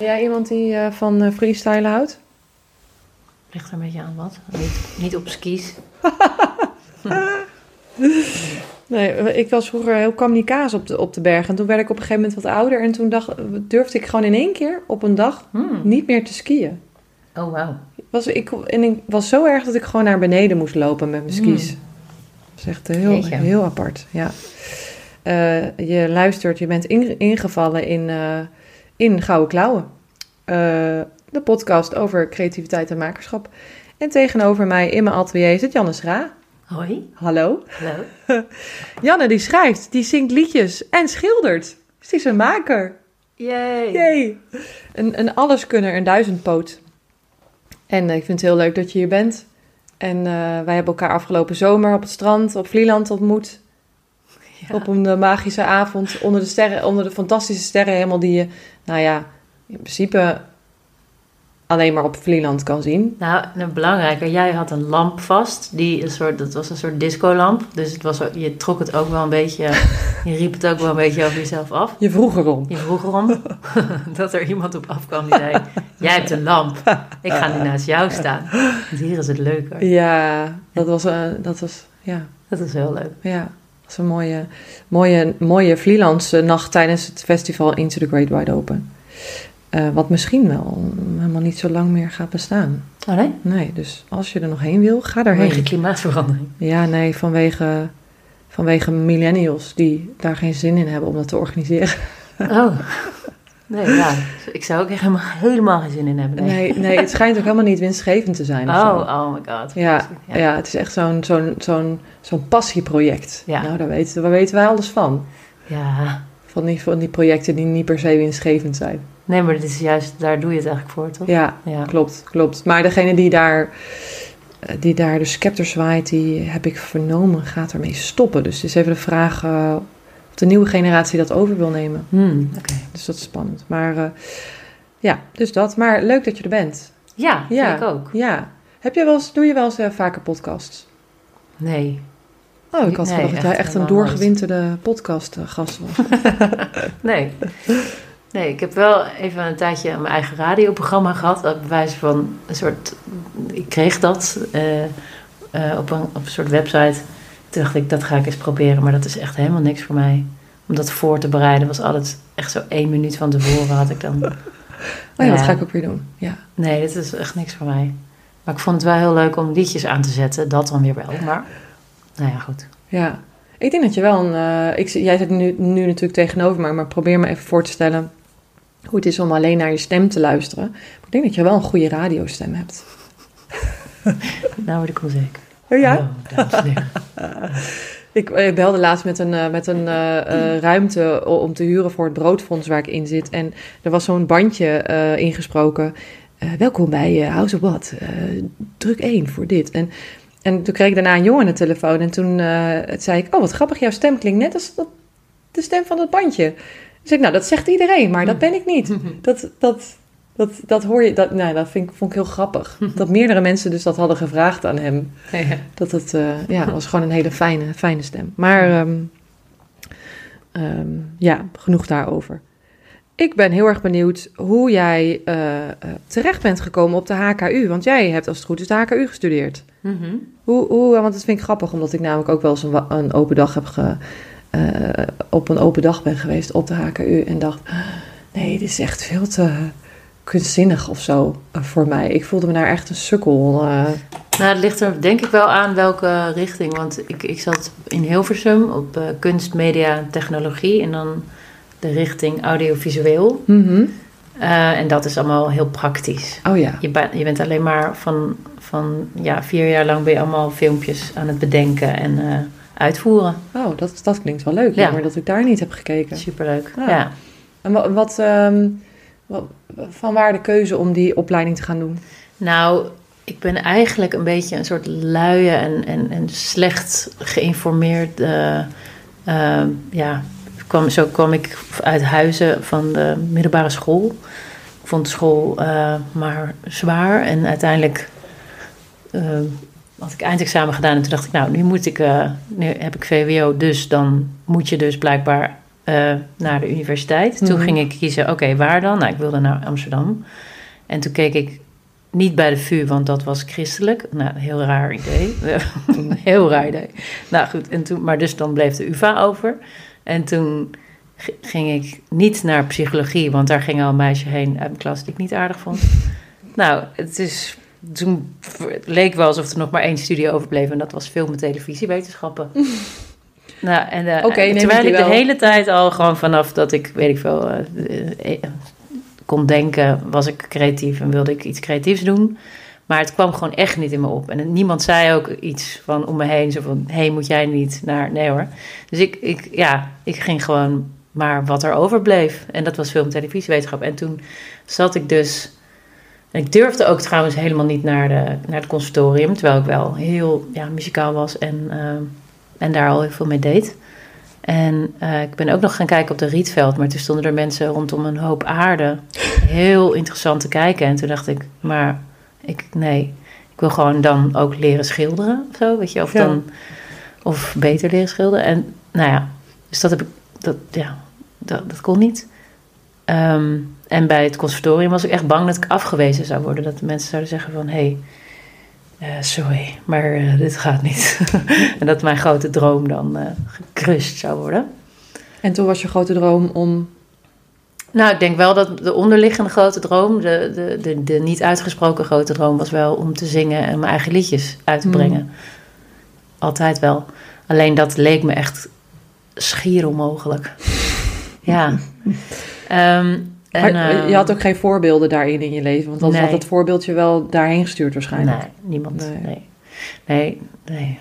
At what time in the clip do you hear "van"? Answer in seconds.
0.90-1.22, 114.88-115.24, 116.46-116.64, 116.82-116.98, 151.92-152.38, 163.16-163.30, 205.84-205.96, 257.96-258.36, 258.58-259.08, 269.90-270.14, 282.64-282.92, 335.84-336.06, 336.60-336.84, 377.52-377.68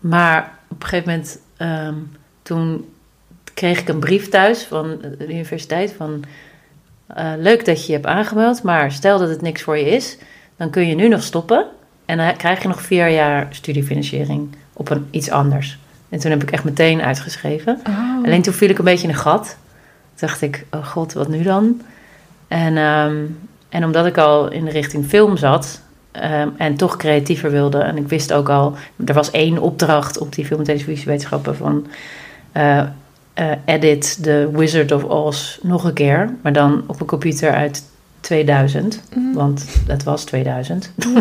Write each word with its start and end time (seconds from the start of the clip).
Maar 0.00 0.58
op 0.68 0.82
een 0.82 0.88
gegeven 0.88 1.10
moment, 1.10 1.38
ehm, 1.56 1.94
toen 2.42 2.84
kreeg 3.54 3.80
ik 3.80 3.88
een 3.88 3.98
brief 3.98 4.28
thuis 4.28 4.62
van 4.62 4.98
de 5.18 5.28
universiteit 5.28 5.94
van... 5.96 6.24
Uh, 7.18 7.32
leuk 7.38 7.64
dat 7.64 7.80
je 7.80 7.86
je 7.86 7.92
hebt 7.92 8.06
aangemeld, 8.06 8.62
maar 8.62 8.92
stel 8.92 9.18
dat 9.18 9.28
het 9.28 9.40
niks 9.40 9.62
voor 9.62 9.78
je 9.78 9.90
is... 9.90 10.18
dan 10.56 10.70
kun 10.70 10.86
je 10.86 10.94
nu 10.94 11.08
nog 11.08 11.22
stoppen 11.22 11.66
en 12.04 12.16
dan 12.16 12.36
krijg 12.36 12.62
je 12.62 12.68
nog 12.68 12.82
vier 12.82 13.08
jaar 13.08 13.46
studiefinanciering 13.50 14.48
op 14.72 14.90
een, 14.90 15.06
iets 15.10 15.30
anders. 15.30 15.78
En 16.08 16.18
toen 16.18 16.30
heb 16.30 16.42
ik 16.42 16.50
echt 16.50 16.64
meteen 16.64 17.02
uitgeschreven. 17.02 17.80
Oh. 17.86 18.24
Alleen 18.24 18.42
toen 18.42 18.52
viel 18.52 18.68
ik 18.68 18.78
een 18.78 18.84
beetje 18.84 19.08
in 19.08 19.12
een 19.14 19.20
gat 19.20 19.56
dacht 20.14 20.42
ik, 20.42 20.66
oh 20.70 20.86
god, 20.86 21.12
wat 21.12 21.28
nu 21.28 21.42
dan? 21.42 21.80
En, 22.48 22.76
um, 22.76 23.38
en 23.68 23.84
omdat 23.84 24.06
ik 24.06 24.18
al 24.18 24.50
in 24.50 24.64
de 24.64 24.70
richting 24.70 25.06
film 25.06 25.36
zat 25.36 25.80
um, 26.22 26.54
en 26.56 26.76
toch 26.76 26.96
creatiever 26.96 27.50
wilde, 27.50 27.78
en 27.78 27.96
ik 27.96 28.08
wist 28.08 28.32
ook 28.32 28.48
al, 28.48 28.74
er 29.06 29.14
was 29.14 29.30
één 29.30 29.58
opdracht 29.58 30.18
op 30.18 30.34
die 30.34 30.46
film- 30.46 30.58
en 30.58 30.64
televisiewetenschappen 30.64 31.56
van 31.56 31.86
uh, 32.56 32.82
uh, 33.38 33.50
edit 33.64 34.22
The 34.22 34.48
Wizard 34.52 34.92
of 34.92 35.04
Oz 35.04 35.58
nog 35.62 35.84
een 35.84 35.92
keer, 35.92 36.34
maar 36.42 36.52
dan 36.52 36.84
op 36.86 37.00
een 37.00 37.06
computer 37.06 37.52
uit 37.52 37.84
2000, 38.24 39.02
mm. 39.14 39.32
want 39.32 39.66
het 39.86 40.02
was 40.02 40.24
2000. 40.24 40.90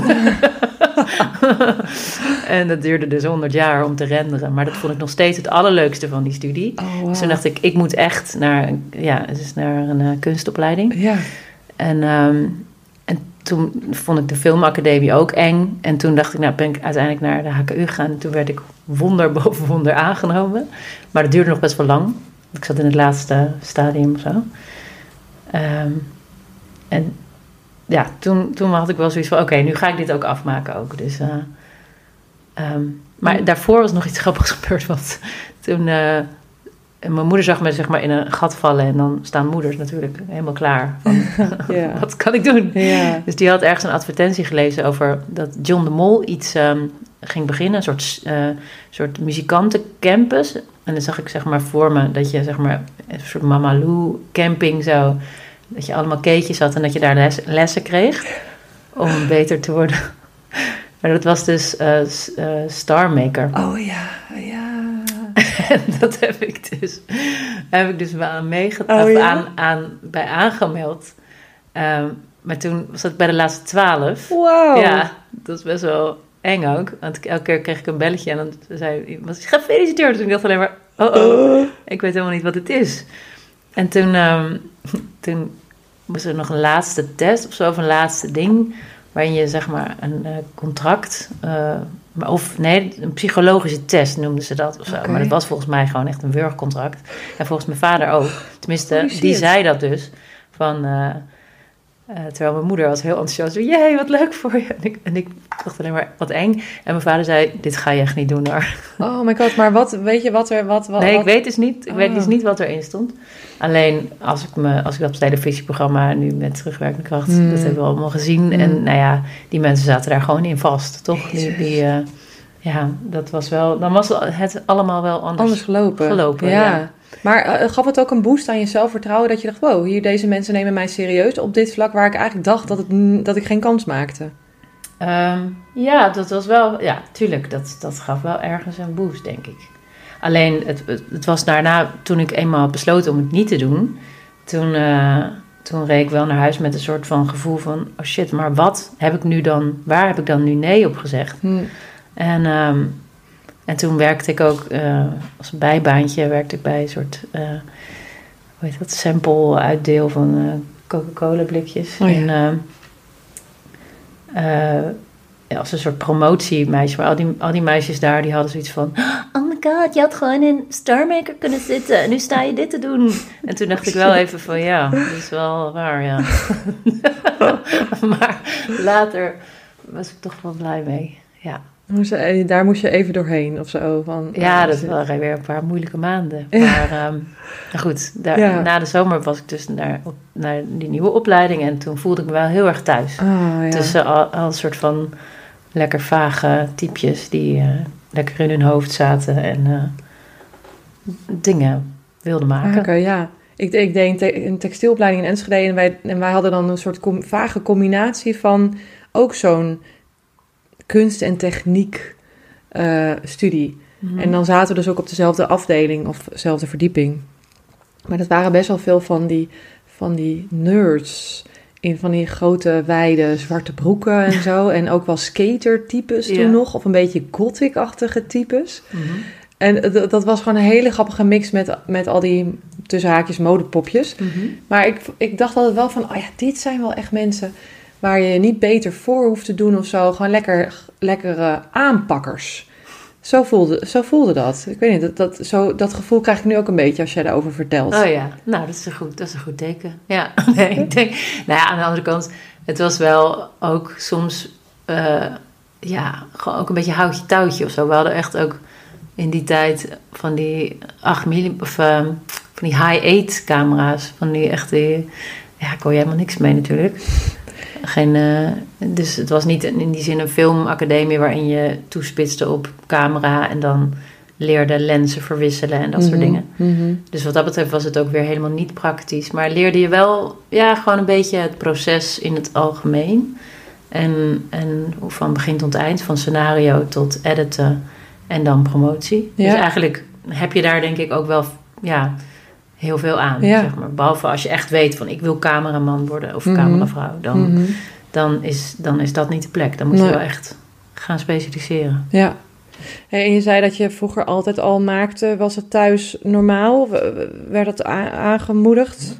en 2.47 2.67
dat 2.67 2.81
duurde 2.81 3.07
dus 3.07 3.23
100 3.23 3.53
jaar 3.53 3.85
om 3.85 3.95
te 3.95 4.03
renderen. 4.03 4.53
Maar 4.53 4.65
dat 4.65 4.77
vond 4.77 4.93
ik 4.93 4.99
nog 4.99 5.09
steeds 5.09 5.37
het 5.37 5.47
allerleukste 5.47 6.07
van 6.07 6.23
die 6.23 6.33
studie. 6.33 6.73
Oh, 6.75 7.07
Dus 7.07 7.19
toen 7.19 7.27
dacht 7.27 7.43
ik, 7.43 7.59
ik 7.61 7.73
moet 7.73 7.93
echt 7.93 8.35
naar, 8.39 8.71
ja, 8.89 9.25
dus 9.25 9.53
naar 9.53 9.89
een 9.89 9.99
uh, 9.99 10.09
kunstopleiding. 10.19 10.93
Ja. 10.95 11.15
En, 11.75 12.03
um, 12.03 12.65
en 13.05 13.19
toen 13.43 13.83
vond 13.91 14.19
ik 14.19 14.27
de 14.27 14.35
filmacademie 14.35 15.13
ook 15.13 15.31
eng. 15.31 15.77
En 15.81 15.97
toen 15.97 16.15
dacht 16.15 16.33
ik, 16.33 16.39
nou 16.39 16.53
ben 16.53 16.69
ik 16.69 16.81
uiteindelijk 16.81 17.23
naar 17.23 17.43
de 17.43 17.49
HKU 17.49 17.87
gegaan. 17.87 18.11
En 18.11 18.17
toen 18.17 18.31
werd 18.31 18.49
ik 18.49 18.61
wonder 18.85 19.31
boven 19.31 19.65
wonder 19.65 19.93
aangenomen. 19.93 20.69
Maar 21.11 21.23
dat 21.23 21.31
duurde 21.31 21.49
nog 21.49 21.59
best 21.59 21.75
wel 21.75 21.85
lang. 21.85 22.13
Ik 22.51 22.65
zat 22.65 22.79
in 22.79 22.85
het 22.85 22.95
laatste 22.95 23.51
stadium 23.61 24.13
of 24.15 24.19
zo. 24.19 24.43
Um, 25.55 26.03
en 26.93 27.15
ja, 27.85 28.07
toen, 28.19 28.53
toen 28.53 28.73
had 28.73 28.89
ik 28.89 28.97
wel 28.97 29.09
zoiets 29.09 29.29
van: 29.29 29.39
oké, 29.39 29.55
nu 29.55 29.75
ga 29.75 29.87
ik 29.87 29.97
dit 29.97 30.11
ook 30.11 30.23
afmaken 30.23 30.75
ook. 30.75 30.97
Dus, 30.97 31.19
uh, 31.19 31.27
um, 32.73 33.01
maar 33.15 33.43
daarvoor 33.43 33.81
was 33.81 33.91
nog 33.91 34.05
iets 34.05 34.19
grappigs 34.23 34.51
gebeurd. 34.51 34.85
Want 34.85 35.19
toen. 35.59 35.87
Uh, 35.87 36.19
mijn 37.09 37.27
moeder 37.27 37.43
zag 37.43 37.61
me 37.61 37.71
zeg 37.71 37.87
maar 37.87 38.01
in 38.01 38.09
een 38.09 38.31
gat 38.31 38.55
vallen 38.55 38.85
en 38.85 38.97
dan 38.97 39.19
staan 39.21 39.47
moeders 39.47 39.77
natuurlijk 39.77 40.19
helemaal 40.27 40.53
klaar. 40.53 40.97
Van, 41.01 41.21
ja. 41.75 41.93
wat 41.99 42.15
kan 42.15 42.33
ik 42.33 42.43
doen? 42.43 42.71
Ja. 42.73 43.21
Dus 43.25 43.35
die 43.35 43.49
had 43.49 43.61
ergens 43.61 43.83
een 43.83 43.91
advertentie 43.91 44.45
gelezen 44.45 44.85
over 44.85 45.19
dat 45.27 45.57
John 45.61 45.83
de 45.83 45.89
Mol 45.89 46.29
iets 46.29 46.55
um, 46.55 46.91
ging 47.21 47.45
beginnen, 47.45 47.75
een 47.75 47.83
soort, 47.83 48.21
uh, 48.23 48.47
soort 48.89 49.19
muzikantencampus. 49.19 50.55
En 50.83 50.93
dan 50.93 51.01
zag 51.01 51.19
ik 51.19 51.29
zeg 51.29 51.43
maar 51.43 51.61
voor 51.61 51.91
me 51.91 52.11
dat 52.11 52.31
je 52.31 52.43
zeg 52.43 52.57
maar 52.57 52.83
een 53.07 53.19
soort 53.19 53.43
Mamalou 53.43 54.25
camping 54.31 54.83
zou 54.83 55.15
dat 55.73 55.85
je 55.85 55.95
allemaal 55.95 56.19
keetjes 56.19 56.59
had 56.59 56.75
en 56.75 56.81
dat 56.81 56.93
je 56.93 56.99
daar 56.99 57.35
lessen 57.45 57.81
kreeg 57.81 58.41
om 58.89 59.27
beter 59.27 59.59
te 59.59 59.71
worden. 59.71 59.97
Maar 60.99 61.11
dat 61.11 61.23
was 61.23 61.43
dus 61.43 61.79
uh, 61.79 61.99
uh, 61.99 62.47
Star 62.67 63.09
Maker. 63.11 63.49
Oh 63.53 63.85
ja, 63.85 64.07
ja. 64.35 65.03
en 65.69 65.81
dat 65.99 66.19
heb 66.19 66.41
ik 66.41 66.79
dus, 66.79 66.99
heb 67.69 67.89
ik 67.89 67.99
dus 67.99 68.17
aan 68.17 68.47
meegedaan, 68.47 69.09
oh, 69.09 69.21
aan, 69.21 69.47
aan, 69.55 69.97
bij 70.01 70.25
aangemeld. 70.25 71.13
Um, 71.73 72.17
maar 72.41 72.57
toen 72.57 72.87
was 72.91 73.01
het 73.01 73.17
bij 73.17 73.27
de 73.27 73.33
laatste 73.33 73.63
twaalf. 73.63 74.27
Wow. 74.27 74.81
Ja, 74.81 75.11
dat 75.29 75.57
is 75.57 75.63
best 75.63 75.81
wel 75.81 76.21
eng 76.41 76.65
ook. 76.65 76.91
Want 76.99 77.25
elke 77.25 77.43
keer 77.43 77.61
kreeg 77.61 77.79
ik 77.79 77.87
een 77.87 77.97
belletje 77.97 78.31
en 78.31 78.37
dan 78.37 78.77
zei 78.77 79.03
iemand, 79.03 79.45
gefeliciteerd. 79.45 80.13
Dus 80.13 80.23
ik 80.23 80.29
dacht 80.29 80.43
alleen 80.43 80.57
maar, 80.57 80.77
oh 80.97 81.15
oh, 81.15 81.67
ik 81.85 82.01
weet 82.01 82.13
helemaal 82.13 82.33
niet 82.33 82.43
wat 82.43 82.55
het 82.55 82.69
is. 82.69 83.05
En 83.73 83.87
toen, 83.87 84.15
um, 84.15 84.71
toen 85.19 85.59
moest 86.05 86.25
er 86.25 86.35
nog 86.35 86.49
een 86.49 86.59
laatste 86.59 87.15
test 87.15 87.47
of 87.47 87.53
zo, 87.53 87.69
of 87.69 87.77
een 87.77 87.85
laatste 87.85 88.31
ding. 88.31 88.75
Waarin 89.11 89.33
je 89.33 89.47
zeg 89.47 89.67
maar 89.67 89.95
een 89.99 90.21
uh, 90.25 90.29
contract. 90.55 91.29
Uh, 91.45 91.75
of 92.19 92.57
nee, 92.57 92.97
een 93.01 93.13
psychologische 93.13 93.85
test 93.85 94.17
noemden 94.17 94.43
ze 94.43 94.55
dat 94.55 94.79
of 94.79 94.87
zo. 94.87 94.97
Maar 95.07 95.19
dat 95.19 95.27
was 95.27 95.45
volgens 95.45 95.69
mij 95.69 95.87
gewoon 95.87 96.07
echt 96.07 96.23
een 96.23 96.31
wurgcontract. 96.31 97.09
En 97.37 97.45
volgens 97.45 97.67
mijn 97.67 97.79
vader 97.79 98.09
ook. 98.09 98.29
Tenminste, 98.59 99.17
die 99.19 99.35
zei 99.35 99.63
dat 99.63 99.79
dus. 99.79 100.09
Van. 100.51 100.85
Uh, 100.85 101.09
Eh, 102.15 102.25
terwijl 102.25 102.53
mijn 102.53 102.65
moeder 102.67 102.87
was 102.87 103.01
heel 103.01 103.11
enthousiast. 103.17 103.55
Jee, 103.55 103.95
wat 103.95 104.09
leuk 104.09 104.33
voor 104.33 104.53
je. 104.57 104.67
En 104.67 104.83
ik, 104.83 104.99
en 105.03 105.15
ik 105.15 105.27
dacht 105.63 105.79
alleen 105.79 105.91
maar, 105.91 106.11
wat 106.17 106.29
eng. 106.29 106.51
En 106.53 106.61
mijn 106.85 107.01
vader 107.01 107.25
zei, 107.25 107.51
dit 107.61 107.75
ga 107.77 107.91
je 107.91 108.01
echt 108.01 108.15
niet 108.15 108.29
doen 108.29 108.47
hoor. 108.49 108.65
Oh 108.97 109.21
my 109.25 109.35
god, 109.35 109.55
maar 109.55 109.71
wat, 109.71 109.91
weet 109.91 110.23
je 110.23 110.31
wat 110.31 110.49
er... 110.49 110.65
Wat, 110.65 110.87
wat, 110.87 111.01
nee, 111.01 111.09
ik 111.11 111.15
wat- 111.15 111.25
weet 111.25 111.43
dus 111.43 111.57
niet, 111.57 111.87
ik 111.87 111.93
weet 111.93 112.13
dus 112.13 112.25
niet 112.25 112.41
wat 112.43 112.59
erin 112.59 112.83
stond. 112.83 113.13
Alleen 113.57 114.09
als 114.19 114.43
ik, 114.43 114.55
me, 114.55 114.83
als 114.83 114.95
ik 114.95 115.01
dat 115.01 115.19
televisieprogramma 115.19 116.13
nu 116.13 116.31
met 116.33 116.55
terugwerkende 116.55 117.07
kracht, 117.07 117.27
Hmm. 117.27 117.49
dat 117.49 117.59
hebben 117.59 117.77
we 117.83 117.87
allemaal 117.89 118.09
gezien. 118.09 118.41
Hmm. 118.41 118.59
En 118.59 118.83
nou 118.83 118.97
ja, 118.97 119.21
die 119.49 119.59
mensen 119.59 119.85
zaten 119.85 120.09
daar 120.09 120.21
gewoon 120.21 120.45
in 120.45 120.57
vast, 120.57 121.03
toch? 121.03 121.29
Die, 121.29 121.57
die, 121.57 121.83
eh, 121.83 121.97
ja, 122.63 122.89
dat 123.01 123.29
was 123.29 123.49
wel, 123.49 123.79
dan 123.79 123.93
was 123.93 124.09
het 124.19 124.63
allemaal 124.65 125.01
wel 125.01 125.19
anders. 125.19 125.39
Anders 125.39 125.61
gelopen. 125.61 126.07
gelopen, 126.07 126.49
ja. 126.49 126.77
ja. 126.77 126.91
Maar 127.21 127.41
eh, 127.41 127.69
gaf 127.69 127.85
het 127.85 127.99
ook 127.99 128.11
een 128.11 128.21
boost 128.21 128.49
aan 128.49 128.59
je 128.59 128.65
zelfvertrouwen 128.65 129.29
dat 129.29 129.41
je 129.41 129.47
dacht, 129.47 129.59
wow, 129.59 129.85
hier 129.85 130.01
deze 130.01 130.27
mensen 130.27 130.53
nemen 130.53 130.73
mij 130.73 130.87
serieus 130.87 131.37
op 131.37 131.53
dit 131.53 131.73
vlak 131.73 131.93
waar 131.93 132.05
ik 132.05 132.13
eigenlijk 132.13 132.45
dacht 132.45 132.67
dat, 132.67 132.77
het, 132.77 133.25
dat 133.25 133.35
ik 133.35 133.45
geen 133.45 133.59
kans 133.59 133.85
maakte. 133.85 134.29
Ehm, 134.97 135.39
ja, 135.73 136.09
dat 136.09 136.29
was 136.29 136.45
wel, 136.45 136.81
ja, 136.81 137.01
tuurlijk, 137.11 137.49
dat, 137.49 137.77
dat 137.79 137.99
gaf 137.99 138.21
wel 138.21 138.41
ergens 138.41 138.77
een 138.77 138.93
boost, 138.93 139.23
denk 139.23 139.47
ik. 139.47 139.69
Alleen, 140.19 140.63
het, 140.65 140.83
het, 140.85 141.03
het 141.09 141.25
was 141.25 141.45
daarna, 141.45 141.91
toen 142.03 142.19
ik 142.19 142.31
eenmaal 142.31 142.59
had 142.59 142.71
besloten 142.71 143.11
om 143.11 143.17
het 143.17 143.31
niet 143.31 143.47
te 143.47 143.55
doen, 143.55 143.97
toen, 144.43 144.73
eh, 144.73 145.25
toen 145.63 145.85
reed 145.85 146.03
ik 146.03 146.09
wel 146.09 146.25
naar 146.25 146.37
huis 146.37 146.57
met 146.57 146.73
een 146.73 146.79
soort 146.79 147.07
van 147.07 147.29
gevoel 147.29 147.57
van, 147.57 147.87
oh 147.99 148.05
shit, 148.05 148.31
maar 148.31 148.53
wat 148.53 148.93
heb 148.97 149.13
ik 149.13 149.23
nu 149.23 149.41
dan, 149.41 149.73
waar 149.85 150.07
heb 150.07 150.19
ik 150.19 150.25
dan 150.25 150.43
nu 150.43 150.53
nee 150.53 150.87
op 150.87 150.95
gezegd? 150.95 151.39
Hm. 151.39 151.63
En, 152.13 152.45
ehm, 152.45 152.83
en 153.65 153.75
toen 153.75 153.97
werkte 153.97 154.31
ik 154.31 154.39
ook 154.39 154.61
eh, 154.61 155.05
als 155.37 155.51
bijbaantje, 155.51 156.27
werkte 156.27 156.55
ik 156.55 156.61
bij 156.61 156.81
een 156.81 156.89
soort, 156.89 157.23
eh 157.31 157.49
hoe 158.63 158.71
heet 158.71 158.79
dat, 158.79 158.91
sample 158.91 159.59
uitdeel 159.59 160.09
van 160.09 160.37
eh, 160.37 160.53
Coca-Cola 160.87 161.43
blikjes. 161.43 161.97
Oh 161.99 162.09
ja. 162.09 162.15
En, 162.15 162.29
ehm, 162.29 162.55
eh, 164.33 164.89
ja, 165.47 165.59
als 165.59 165.71
een 165.71 165.77
soort 165.77 165.97
promotiemeisje. 165.97 166.97
Maar 166.97 167.07
al 167.07 167.15
die, 167.15 167.35
al 167.37 167.51
die 167.51 167.61
meisjes 167.61 167.99
daar, 167.99 168.21
die 168.21 168.33
hadden 168.33 168.51
zoiets 168.51 168.71
van... 168.71 168.93
Oh 169.33 169.47
my 169.47 169.57
god, 169.61 169.93
je 169.93 169.99
had 169.99 170.15
gewoon 170.15 170.43
in 170.43 170.65
Star 170.69 171.07
Maker 171.07 171.33
kunnen 171.33 171.59
zitten. 171.59 172.01
En 172.01 172.09
nu 172.09 172.19
sta 172.19 172.41
je 172.41 172.53
dit 172.53 172.69
te 172.69 172.79
doen. 172.79 173.11
En 173.45 173.55
toen 173.55 173.67
dacht 173.67 173.87
ik 173.87 173.93
wel 173.93 174.13
even 174.13 174.39
van, 174.39 174.59
ja, 174.59 174.89
dat 174.89 175.11
is 175.17 175.29
wel 175.29 175.71
waar, 175.71 176.03
ja. 176.03 176.19
maar 178.17 178.41
later 178.67 179.35
was 179.81 180.09
ik 180.09 180.15
toch 180.19 180.35
wel 180.41 180.51
blij 180.51 180.83
mee, 180.85 181.19
ja. 181.39 181.61
Eh, 182.11 182.47
Daar 182.47 182.65
moest 182.65 182.81
je 182.81 182.89
even 182.89 183.13
doorheen 183.13 183.59
of 183.59 183.69
zo. 183.69 184.01
Van, 184.05 184.29
Ja, 184.33 184.61
eh, 184.61 184.67
dat 184.67 184.77
zit- 184.77 184.89
waren 184.89 185.19
weer 185.19 185.31
een 185.31 185.41
paar 185.41 185.63
moeilijke 185.63 185.97
maanden. 185.97 186.47
Ja. 186.49 186.59
Maar 186.59 186.91
ehm, 186.91 187.13
nou 187.71 187.77
goed, 187.79 188.23
daar, 188.23 188.39
Ja. 188.39 188.61
na 188.61 188.79
de 188.79 188.85
zomer 188.85 189.21
was 189.21 189.37
ik 189.37 189.49
dus 189.49 189.67
naar, 189.67 190.01
op, 190.03 190.13
naar 190.31 190.61
die 190.67 190.89
nieuwe 190.89 191.09
opleiding. 191.11 191.61
En 191.61 191.77
toen 191.77 191.97
voelde 191.97 192.21
ik 192.21 192.27
me 192.27 192.33
wel 192.33 192.47
heel 192.47 192.67
erg 192.67 192.81
thuis. 192.81 193.19
Ah, 193.19 193.27
ja. 193.63 193.69
Tussen 193.69 194.05
al, 194.05 194.23
al 194.25 194.45
een 194.45 194.53
soort 194.53 194.75
van 194.75 195.09
lekker 195.71 195.99
vage 196.01 196.67
typjes 196.75 197.29
die 197.29 197.57
eh, 197.59 197.67
lekker 198.09 198.39
in 198.39 198.49
hun 198.49 198.61
hoofd 198.61 198.91
zaten 198.91 199.37
en 199.43 199.93
dingen 201.27 201.93
wilden 202.21 202.47
maken. 202.47 202.79
Oké, 202.79 202.91
ja. 202.91 203.29
Ik, 203.55 203.73
ik 203.73 203.93
deed 203.93 204.09
een, 204.11 204.17
te- 204.17 204.45
een 204.45 204.57
textielopleiding 204.57 205.23
in 205.23 205.29
Enschede 205.29 205.55
en 205.67 205.75
wij, 205.75 205.99
en 206.03 206.19
wij 206.19 206.31
hadden 206.31 206.51
dan 206.51 206.69
een 206.69 206.77
soort 206.77 206.99
com- 206.99 207.23
vage 207.23 207.61
combinatie 207.61 208.37
van 208.37 208.77
ook 209.11 209.33
zo'n 209.35 209.81
kunst- 210.93 211.21
en 211.21 211.37
techniek 211.37 212.15
eh, 212.67 213.11
studie. 213.23 213.77
Mhm. 213.99 214.19
En 214.19 214.31
dan 214.31 214.45
zaten 214.45 214.67
we 214.67 214.81
dus 214.81 214.89
ook 214.89 214.99
op 214.99 215.09
dezelfde 215.09 215.47
afdeling 215.47 216.07
of 216.07 216.27
dezelfde 216.31 216.67
verdieping. 216.67 217.19
Maar 218.07 218.17
dat 218.17 218.27
waren 218.27 218.51
best 218.51 218.67
wel 218.67 218.77
veel 218.77 218.99
van 218.99 219.27
die, 219.27 219.49
van 219.85 220.15
die 220.15 220.47
nerds 220.49 221.43
in 221.79 221.97
van 221.97 222.11
die 222.11 222.25
grote 222.27 222.83
wijde 222.85 223.37
zwarte 223.37 223.73
broeken 223.73 224.25
en 224.25 224.41
zo. 224.49 224.67
En 224.69 224.89
ook 224.89 225.05
wel 225.05 225.17
skater-types 225.17 226.27
toen 226.27 226.35
Ja. 226.39 226.47
nog, 226.49 226.73
of 226.73 226.85
een 226.85 226.91
beetje 226.91 227.23
gothic-achtige 227.31 228.25
types. 228.27 228.81
Mhm. 228.89 229.03
En 229.57 229.91
dat, 229.91 230.09
dat 230.09 230.23
was 230.23 230.41
gewoon 230.41 230.57
een 230.57 230.69
hele 230.69 230.91
grappige 230.91 231.23
mix 231.23 231.51
met, 231.51 231.77
met 231.87 232.07
al 232.07 232.19
die 232.19 232.59
tussen 232.85 233.09
haakjes 233.09 233.37
modepopjes. 233.37 234.15
Mhm. 234.15 234.45
Maar 234.67 234.87
ik, 234.87 234.99
ik 235.17 235.37
dacht 235.37 235.55
altijd 235.55 235.75
wel 235.75 235.89
van, 235.89 236.03
oh 236.03 236.15
ja, 236.15 236.27
dit 236.35 236.57
zijn 236.57 236.79
wel 236.81 236.93
echt 236.93 237.11
mensen 237.11 237.53
waar 238.03 238.21
je 238.21 238.39
niet 238.39 238.59
beter 238.59 238.93
voor 238.93 239.25
hoeft 239.25 239.45
te 239.45 239.55
doen 239.55 239.77
of 239.77 239.85
zo. 239.85 240.11
Gewoon 240.11 240.31
lekker, 240.31 240.73
lekkere 240.99 241.61
aanpakkers. 241.71 242.69
Zo 243.19 243.43
voelde, 243.43 243.85
zo 243.87 244.01
voelde 244.01 244.33
dat. 244.33 244.65
Ik 244.69 244.79
weet 244.79 244.91
niet, 244.91 245.01
dat, 245.01 245.17
dat, 245.17 245.45
zo, 245.47 245.75
dat 245.75 245.93
gevoel 245.93 246.19
krijg 246.19 246.39
ik 246.39 246.45
nu 246.45 246.57
ook 246.57 246.67
een 246.67 246.75
beetje 246.75 247.01
als 247.01 247.13
jij 247.13 247.23
daarover 247.23 247.53
vertelt. 247.53 247.95
Oh 247.95 248.05
ja, 248.05 248.29
nou 248.43 248.65
dat 248.65 248.75
is 248.75 248.85
een 248.85 248.93
goed, 248.93 249.17
dat 249.17 249.27
is 249.27 249.33
een 249.33 249.39
goed 249.39 249.57
teken. 249.57 249.99
Ja, 250.05 250.33
nee, 250.55 250.69
ik 250.69 250.91
denk, 250.91 251.09
nou 251.45 251.59
ja, 251.59 251.65
aan 251.65 251.77
de 251.77 251.83
andere 251.83 252.01
kant, 252.01 252.31
het 252.65 252.77
was 252.77 252.97
wel 252.97 253.49
ook 253.59 253.93
soms, 253.97 254.49
eh, 254.85 255.25
ja, 255.79 256.23
gewoon 256.31 256.59
ook 256.59 256.69
een 256.69 256.75
beetje 256.75 256.91
houtje 256.91 257.25
touwtje 257.25 257.65
of 257.65 257.71
zo. 257.71 257.87
We 257.87 257.93
hadden 257.93 258.13
echt 258.13 258.37
ook 258.37 258.59
in 259.15 259.29
die 259.29 259.43
tijd 259.43 259.97
van 260.11 260.35
die 260.35 260.77
8 260.99 261.25
mm, 261.25 261.55
of 261.59 261.77
ehm, 261.77 262.11
van 262.53 262.67
die 262.67 262.75
high-8 262.75 263.43
camera's, 263.45 264.13
van 264.17 264.31
die 264.31 264.49
echt 264.49 264.71
ja, 265.63 265.73
ik 265.73 265.81
hoor 265.81 265.91
helemaal 265.91 266.15
niks 266.15 266.37
mee 266.37 266.53
natuurlijk. 266.53 266.97
Geen, 267.85 268.15
eh, 268.15 268.47
dus 268.77 269.15
het 269.15 269.29
was 269.29 269.45
niet 269.45 269.63
in 269.63 269.91
die 269.91 270.03
zin 270.03 270.19
een 270.19 270.27
filmacademie 270.29 271.19
waarin 271.19 271.47
je 271.47 271.77
toespitste 271.87 272.49
op 272.49 272.71
camera 272.87 273.49
en 273.49 273.59
dan 273.59 273.93
leerde 274.37 274.79
lenzen 274.79 275.21
verwisselen 275.21 275.79
en 275.79 275.91
dat 275.91 276.01
soort 276.01 276.13
Mhm, 276.15 276.23
dingen. 276.23 276.45
mhm. 276.55 276.93
Dus 277.09 277.23
wat 277.23 277.33
dat 277.33 277.45
betreft 277.45 277.71
was 277.71 277.83
het 277.83 277.97
ook 277.97 278.11
weer 278.11 278.21
helemaal 278.21 278.49
niet 278.49 278.73
praktisch. 278.73 279.31
Maar 279.31 279.49
leerde 279.51 279.79
je 279.79 279.87
wel 279.87 280.37
ja, 280.49 280.75
gewoon 280.75 280.99
een 280.99 281.05
beetje 281.05 281.37
het 281.37 281.57
proces 281.57 282.19
in 282.19 282.35
het 282.35 282.49
algemeen. 282.53 283.37
En, 283.89 284.45
en 284.49 284.93
van 285.07 285.33
begin 285.33 285.57
tot 285.57 285.75
eind, 285.75 286.01
van 286.01 286.17
scenario 286.17 286.85
tot 286.87 287.19
editen 287.23 287.83
en 288.27 288.43
dan 288.43 288.61
promotie. 288.63 289.31
Ja. 289.35 289.51
Dus 289.51 289.59
eigenlijk 289.59 290.03
heb 290.27 290.53
je 290.53 290.61
daar 290.61 290.81
denk 290.81 290.97
ik 290.97 291.11
ook 291.13 291.27
wel 291.27 291.45
ja, 291.81 292.15
heel 292.83 292.97
veel 292.97 293.19
aan. 293.19 293.41
Ja. 293.41 293.61
Zeg 293.61 293.75
maar. 293.75 293.91
Behalve 293.93 294.27
als 294.27 294.43
je 294.43 294.49
echt 294.49 294.69
weet 294.69 294.95
van 294.95 295.07
ik 295.07 295.21
wil 295.21 295.39
cameraman 295.39 296.05
worden 296.07 296.35
of 296.35 296.45
Mhm. 296.45 296.55
cameravrouw. 296.55 297.11
Dan, 297.21 297.53
Mhm. 297.53 297.61
dan, 298.11 298.43
is, 298.43 298.75
dan 298.77 298.99
is 298.99 299.13
dat 299.13 299.29
niet 299.29 299.41
de 299.41 299.49
plek. 299.49 299.77
Dan 299.77 299.87
moet 299.87 299.97
je 299.97 300.03
wel 300.03 300.19
echt 300.19 300.57
gaan 300.93 301.19
specialiseren. 301.19 302.05
Ja. 302.09 302.35
En 303.09 303.33
je 303.33 303.41
zei 303.41 303.61
dat 303.61 303.77
je 303.77 303.89
vroeger 303.89 304.25
altijd 304.25 304.59
al 304.59 304.81
maakte. 304.81 305.35
Was 305.37 305.55
het 305.55 305.69
thuis 305.69 306.17
normaal? 306.21 306.87
Werd 307.49 307.65
dat 307.65 307.83
aangemoedigd? 307.83 309.17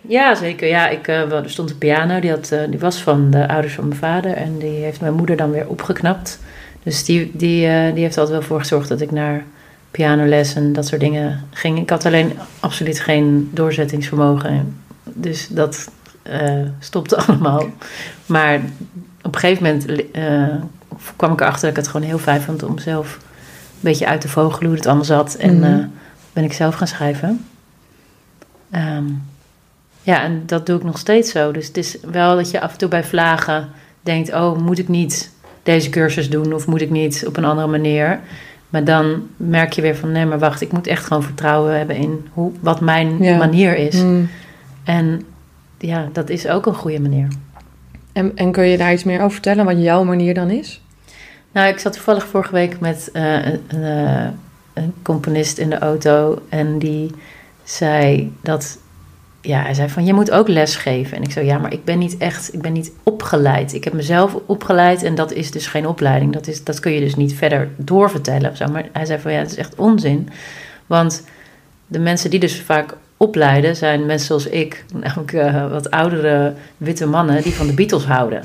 Ja, 0.00 0.34
zeker. 0.34 0.68
Ja, 0.68 0.88
ik, 0.88 1.08
eh, 1.08 1.32
er 1.32 1.50
stond 1.50 1.70
een 1.70 1.78
piano, 1.78 2.20
die, 2.20 2.30
had, 2.30 2.50
eh, 2.50 2.60
die 2.70 2.78
was 2.78 3.02
van 3.02 3.30
de 3.30 3.48
ouders 3.48 3.74
van 3.74 3.88
mijn 3.88 4.00
vader. 4.00 4.32
En 4.32 4.58
die 4.58 4.70
heeft 4.84 5.00
mijn 5.00 5.14
moeder 5.14 5.36
dan 5.36 5.50
weer 5.50 5.68
opgeknapt. 5.68 6.38
Dus 6.82 7.04
die, 7.04 7.30
die, 7.34 7.66
eh, 7.66 7.94
die 7.94 8.02
heeft 8.02 8.18
altijd 8.18 8.38
wel 8.38 8.46
voor 8.46 8.58
gezorgd 8.58 8.88
dat 8.88 9.00
ik 9.00 9.10
naar 9.10 9.44
pianoles 9.92 10.54
en 10.54 10.72
dat 10.72 10.86
soort 10.86 11.00
dingen 11.00 11.44
ging. 11.50 11.78
Ik 11.78 11.90
had 11.90 12.06
alleen 12.06 12.32
absoluut 12.60 13.00
geen 13.00 13.50
doorzettingsvermogen. 13.52 14.76
Dus 15.04 15.48
dat 15.48 15.90
eh, 16.22 16.60
stopte 16.78 17.16
allemaal. 17.22 17.64
Maar 18.26 18.60
op 19.22 19.34
een 19.34 19.40
gegeven 19.40 19.62
moment 19.62 20.10
eh, 20.12 20.54
kwam 21.16 21.32
ik 21.32 21.40
erachter 21.40 21.60
dat 21.60 21.70
ik 21.70 21.76
het 21.76 21.88
gewoon 21.88 22.06
heel 22.06 22.18
fijn 22.18 22.40
vond 22.42 22.62
om 22.62 22.78
zelf 22.78 23.16
een 23.16 23.88
beetje 23.90 24.06
uit 24.06 24.20
te 24.20 24.28
vogelen 24.28 24.66
hoe 24.66 24.76
het 24.76 24.86
allemaal 24.86 25.04
zat. 25.04 25.34
En 25.34 25.58
Mhm. 25.58 25.72
eh, 25.72 25.84
ben 26.32 26.44
ik 26.44 26.52
zelf 26.52 26.74
gaan 26.74 26.86
schrijven. 26.86 27.44
Ehm, 28.70 29.04
ja, 30.02 30.22
en 30.22 30.42
dat 30.46 30.66
doe 30.66 30.76
ik 30.76 30.84
nog 30.84 30.98
steeds 30.98 31.30
zo. 31.30 31.52
Dus 31.52 31.66
het 31.66 31.76
is 31.76 31.96
wel 32.10 32.36
dat 32.36 32.50
je 32.50 32.60
af 32.60 32.72
en 32.72 32.78
toe 32.78 32.88
bij 32.88 33.04
vlagen 33.04 33.68
denkt: 34.00 34.32
oh, 34.32 34.58
moet 34.58 34.78
ik 34.78 34.88
niet 34.88 35.30
deze 35.62 35.90
cursus 35.90 36.30
doen 36.30 36.52
of 36.52 36.66
moet 36.66 36.80
ik 36.80 36.90
niet 36.90 37.24
op 37.26 37.36
een 37.36 37.44
andere 37.44 37.68
manier? 37.68 38.20
Maar 38.72 38.84
dan 38.84 39.26
merk 39.36 39.72
je 39.72 39.82
weer 39.82 39.96
van: 39.96 40.12
nee, 40.12 40.26
maar 40.26 40.38
wacht, 40.38 40.60
ik 40.60 40.72
moet 40.72 40.86
echt 40.86 41.04
gewoon 41.04 41.22
vertrouwen 41.22 41.76
hebben 41.76 41.96
in 41.96 42.26
hoe, 42.32 42.52
wat 42.60 42.80
mijn 42.80 43.22
Ja. 43.22 43.36
manier 43.36 43.76
is. 43.76 44.02
Mm. 44.02 44.28
En 44.84 45.22
ja, 45.78 46.08
dat 46.12 46.30
is 46.30 46.46
ook 46.48 46.66
een 46.66 46.74
goede 46.74 47.00
manier. 47.00 47.28
En, 48.12 48.32
en 48.34 48.52
kun 48.52 48.64
je 48.64 48.76
daar 48.76 48.92
iets 48.92 49.04
meer 49.04 49.18
over 49.20 49.32
vertellen 49.32 49.64
wat 49.64 49.82
jouw 49.82 50.04
manier 50.04 50.34
dan 50.34 50.50
is? 50.50 50.80
Nou, 51.52 51.68
ik 51.68 51.78
zat 51.78 51.92
toevallig 51.92 52.26
vorige 52.26 52.52
week 52.52 52.80
met 52.80 53.10
eh, 53.12 53.46
een, 53.46 53.60
een, 53.68 53.82
eh, 54.06 54.26
een 54.72 54.92
componist 55.02 55.58
in 55.58 55.70
de 55.70 55.78
auto 55.78 56.42
en 56.48 56.78
die 56.78 57.10
zei 57.64 58.32
dat, 58.40 58.78
ja, 59.42 59.62
hij 59.62 59.74
zei 59.74 59.88
van, 59.88 60.04
je 60.04 60.12
moet 60.12 60.30
ook 60.30 60.48
les 60.48 60.76
geven. 60.76 61.16
En 61.16 61.22
ik 61.22 61.30
zei, 61.30 61.46
ja, 61.46 61.58
maar 61.58 61.72
ik 61.72 61.84
ben 61.84 61.98
niet 61.98 62.16
echt, 62.16 62.54
ik 62.54 62.62
ben 62.62 62.72
niet 62.72 62.92
opgeleid. 63.02 63.74
Ik 63.74 63.84
heb 63.84 63.92
mezelf 63.92 64.36
opgeleid 64.46 65.02
en 65.02 65.14
dat 65.14 65.32
is 65.32 65.50
dus 65.50 65.66
geen 65.66 65.86
opleiding. 65.86 66.32
Dat, 66.32 66.46
is, 66.46 66.64
dat 66.64 66.80
kun 66.80 66.92
je 66.92 67.00
dus 67.00 67.14
niet 67.14 67.34
verder 67.34 67.68
doorvertellen. 67.76 68.72
Maar 68.72 68.88
hij 68.92 69.04
zei 69.04 69.20
van, 69.20 69.32
ja, 69.32 69.38
het 69.38 69.50
is 69.50 69.56
echt 69.56 69.74
onzin. 69.74 70.28
Want 70.86 71.24
de 71.86 71.98
mensen 71.98 72.30
die 72.30 72.40
dus 72.40 72.60
vaak 72.60 72.96
opleiden 73.22 73.76
zijn 73.76 74.06
mensen 74.06 74.26
zoals 74.26 74.46
ik, 74.46 74.84
namelijk 74.92 75.32
eh, 75.32 75.70
wat 75.70 75.90
oudere 75.90 76.52
witte 76.76 77.06
mannen 77.06 77.42
die 77.42 77.54
van 77.54 77.66
de 77.66 77.74
Beatles 77.74 78.04
houden. 78.04 78.42